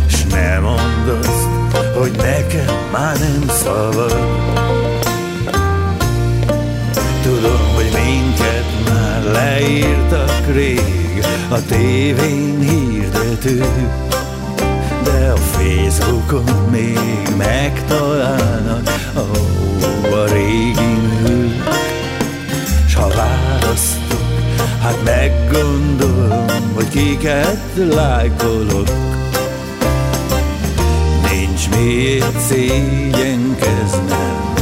S 0.09 0.25
ne 0.31 0.59
mondd 0.59 1.09
azt, 1.21 1.77
hogy 1.99 2.13
nekem 2.17 2.75
már 2.93 3.19
nem 3.19 3.49
szabad 3.49 4.45
Tudom, 7.23 7.75
hogy 7.75 7.91
minket 8.05 8.65
már 8.89 9.23
leírtak 9.33 10.55
rég 10.55 11.25
a 11.49 11.65
tévén 11.69 12.61
hirdetők, 12.61 13.89
de 15.05 15.33
a 15.33 15.37
Facebookon 15.37 16.69
még 16.71 17.37
megtalálnak 17.37 18.91
ó, 19.17 19.21
a 20.15 20.25
régi 20.33 20.99
nők. 21.23 21.69
S 22.89 22.95
ha 22.95 23.09
választok, 23.09 24.24
hát 24.85 25.05
meggondolom, 25.05 26.73
hogy 26.75 26.89
kiket 26.89 27.77
lájkolok. 27.77 28.89
Nincs 31.31 31.69
miért 31.69 32.41
szégyenkeznem, 32.41 34.55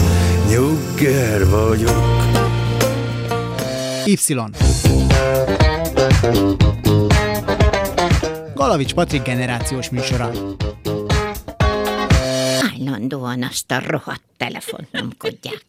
nyugger 0.49 1.49
vagyok. 1.49 2.21
Y. 4.05 4.17
Galavics 8.55 8.95
Patrik 8.95 9.23
generációs 9.23 9.91
műsora. 9.91 10.31
Állandóan 12.75 13.43
azt 13.43 13.71
a 13.71 13.81
rohadt 13.87 14.23
telefont 14.37 14.93
nyomkodják. 14.93 15.65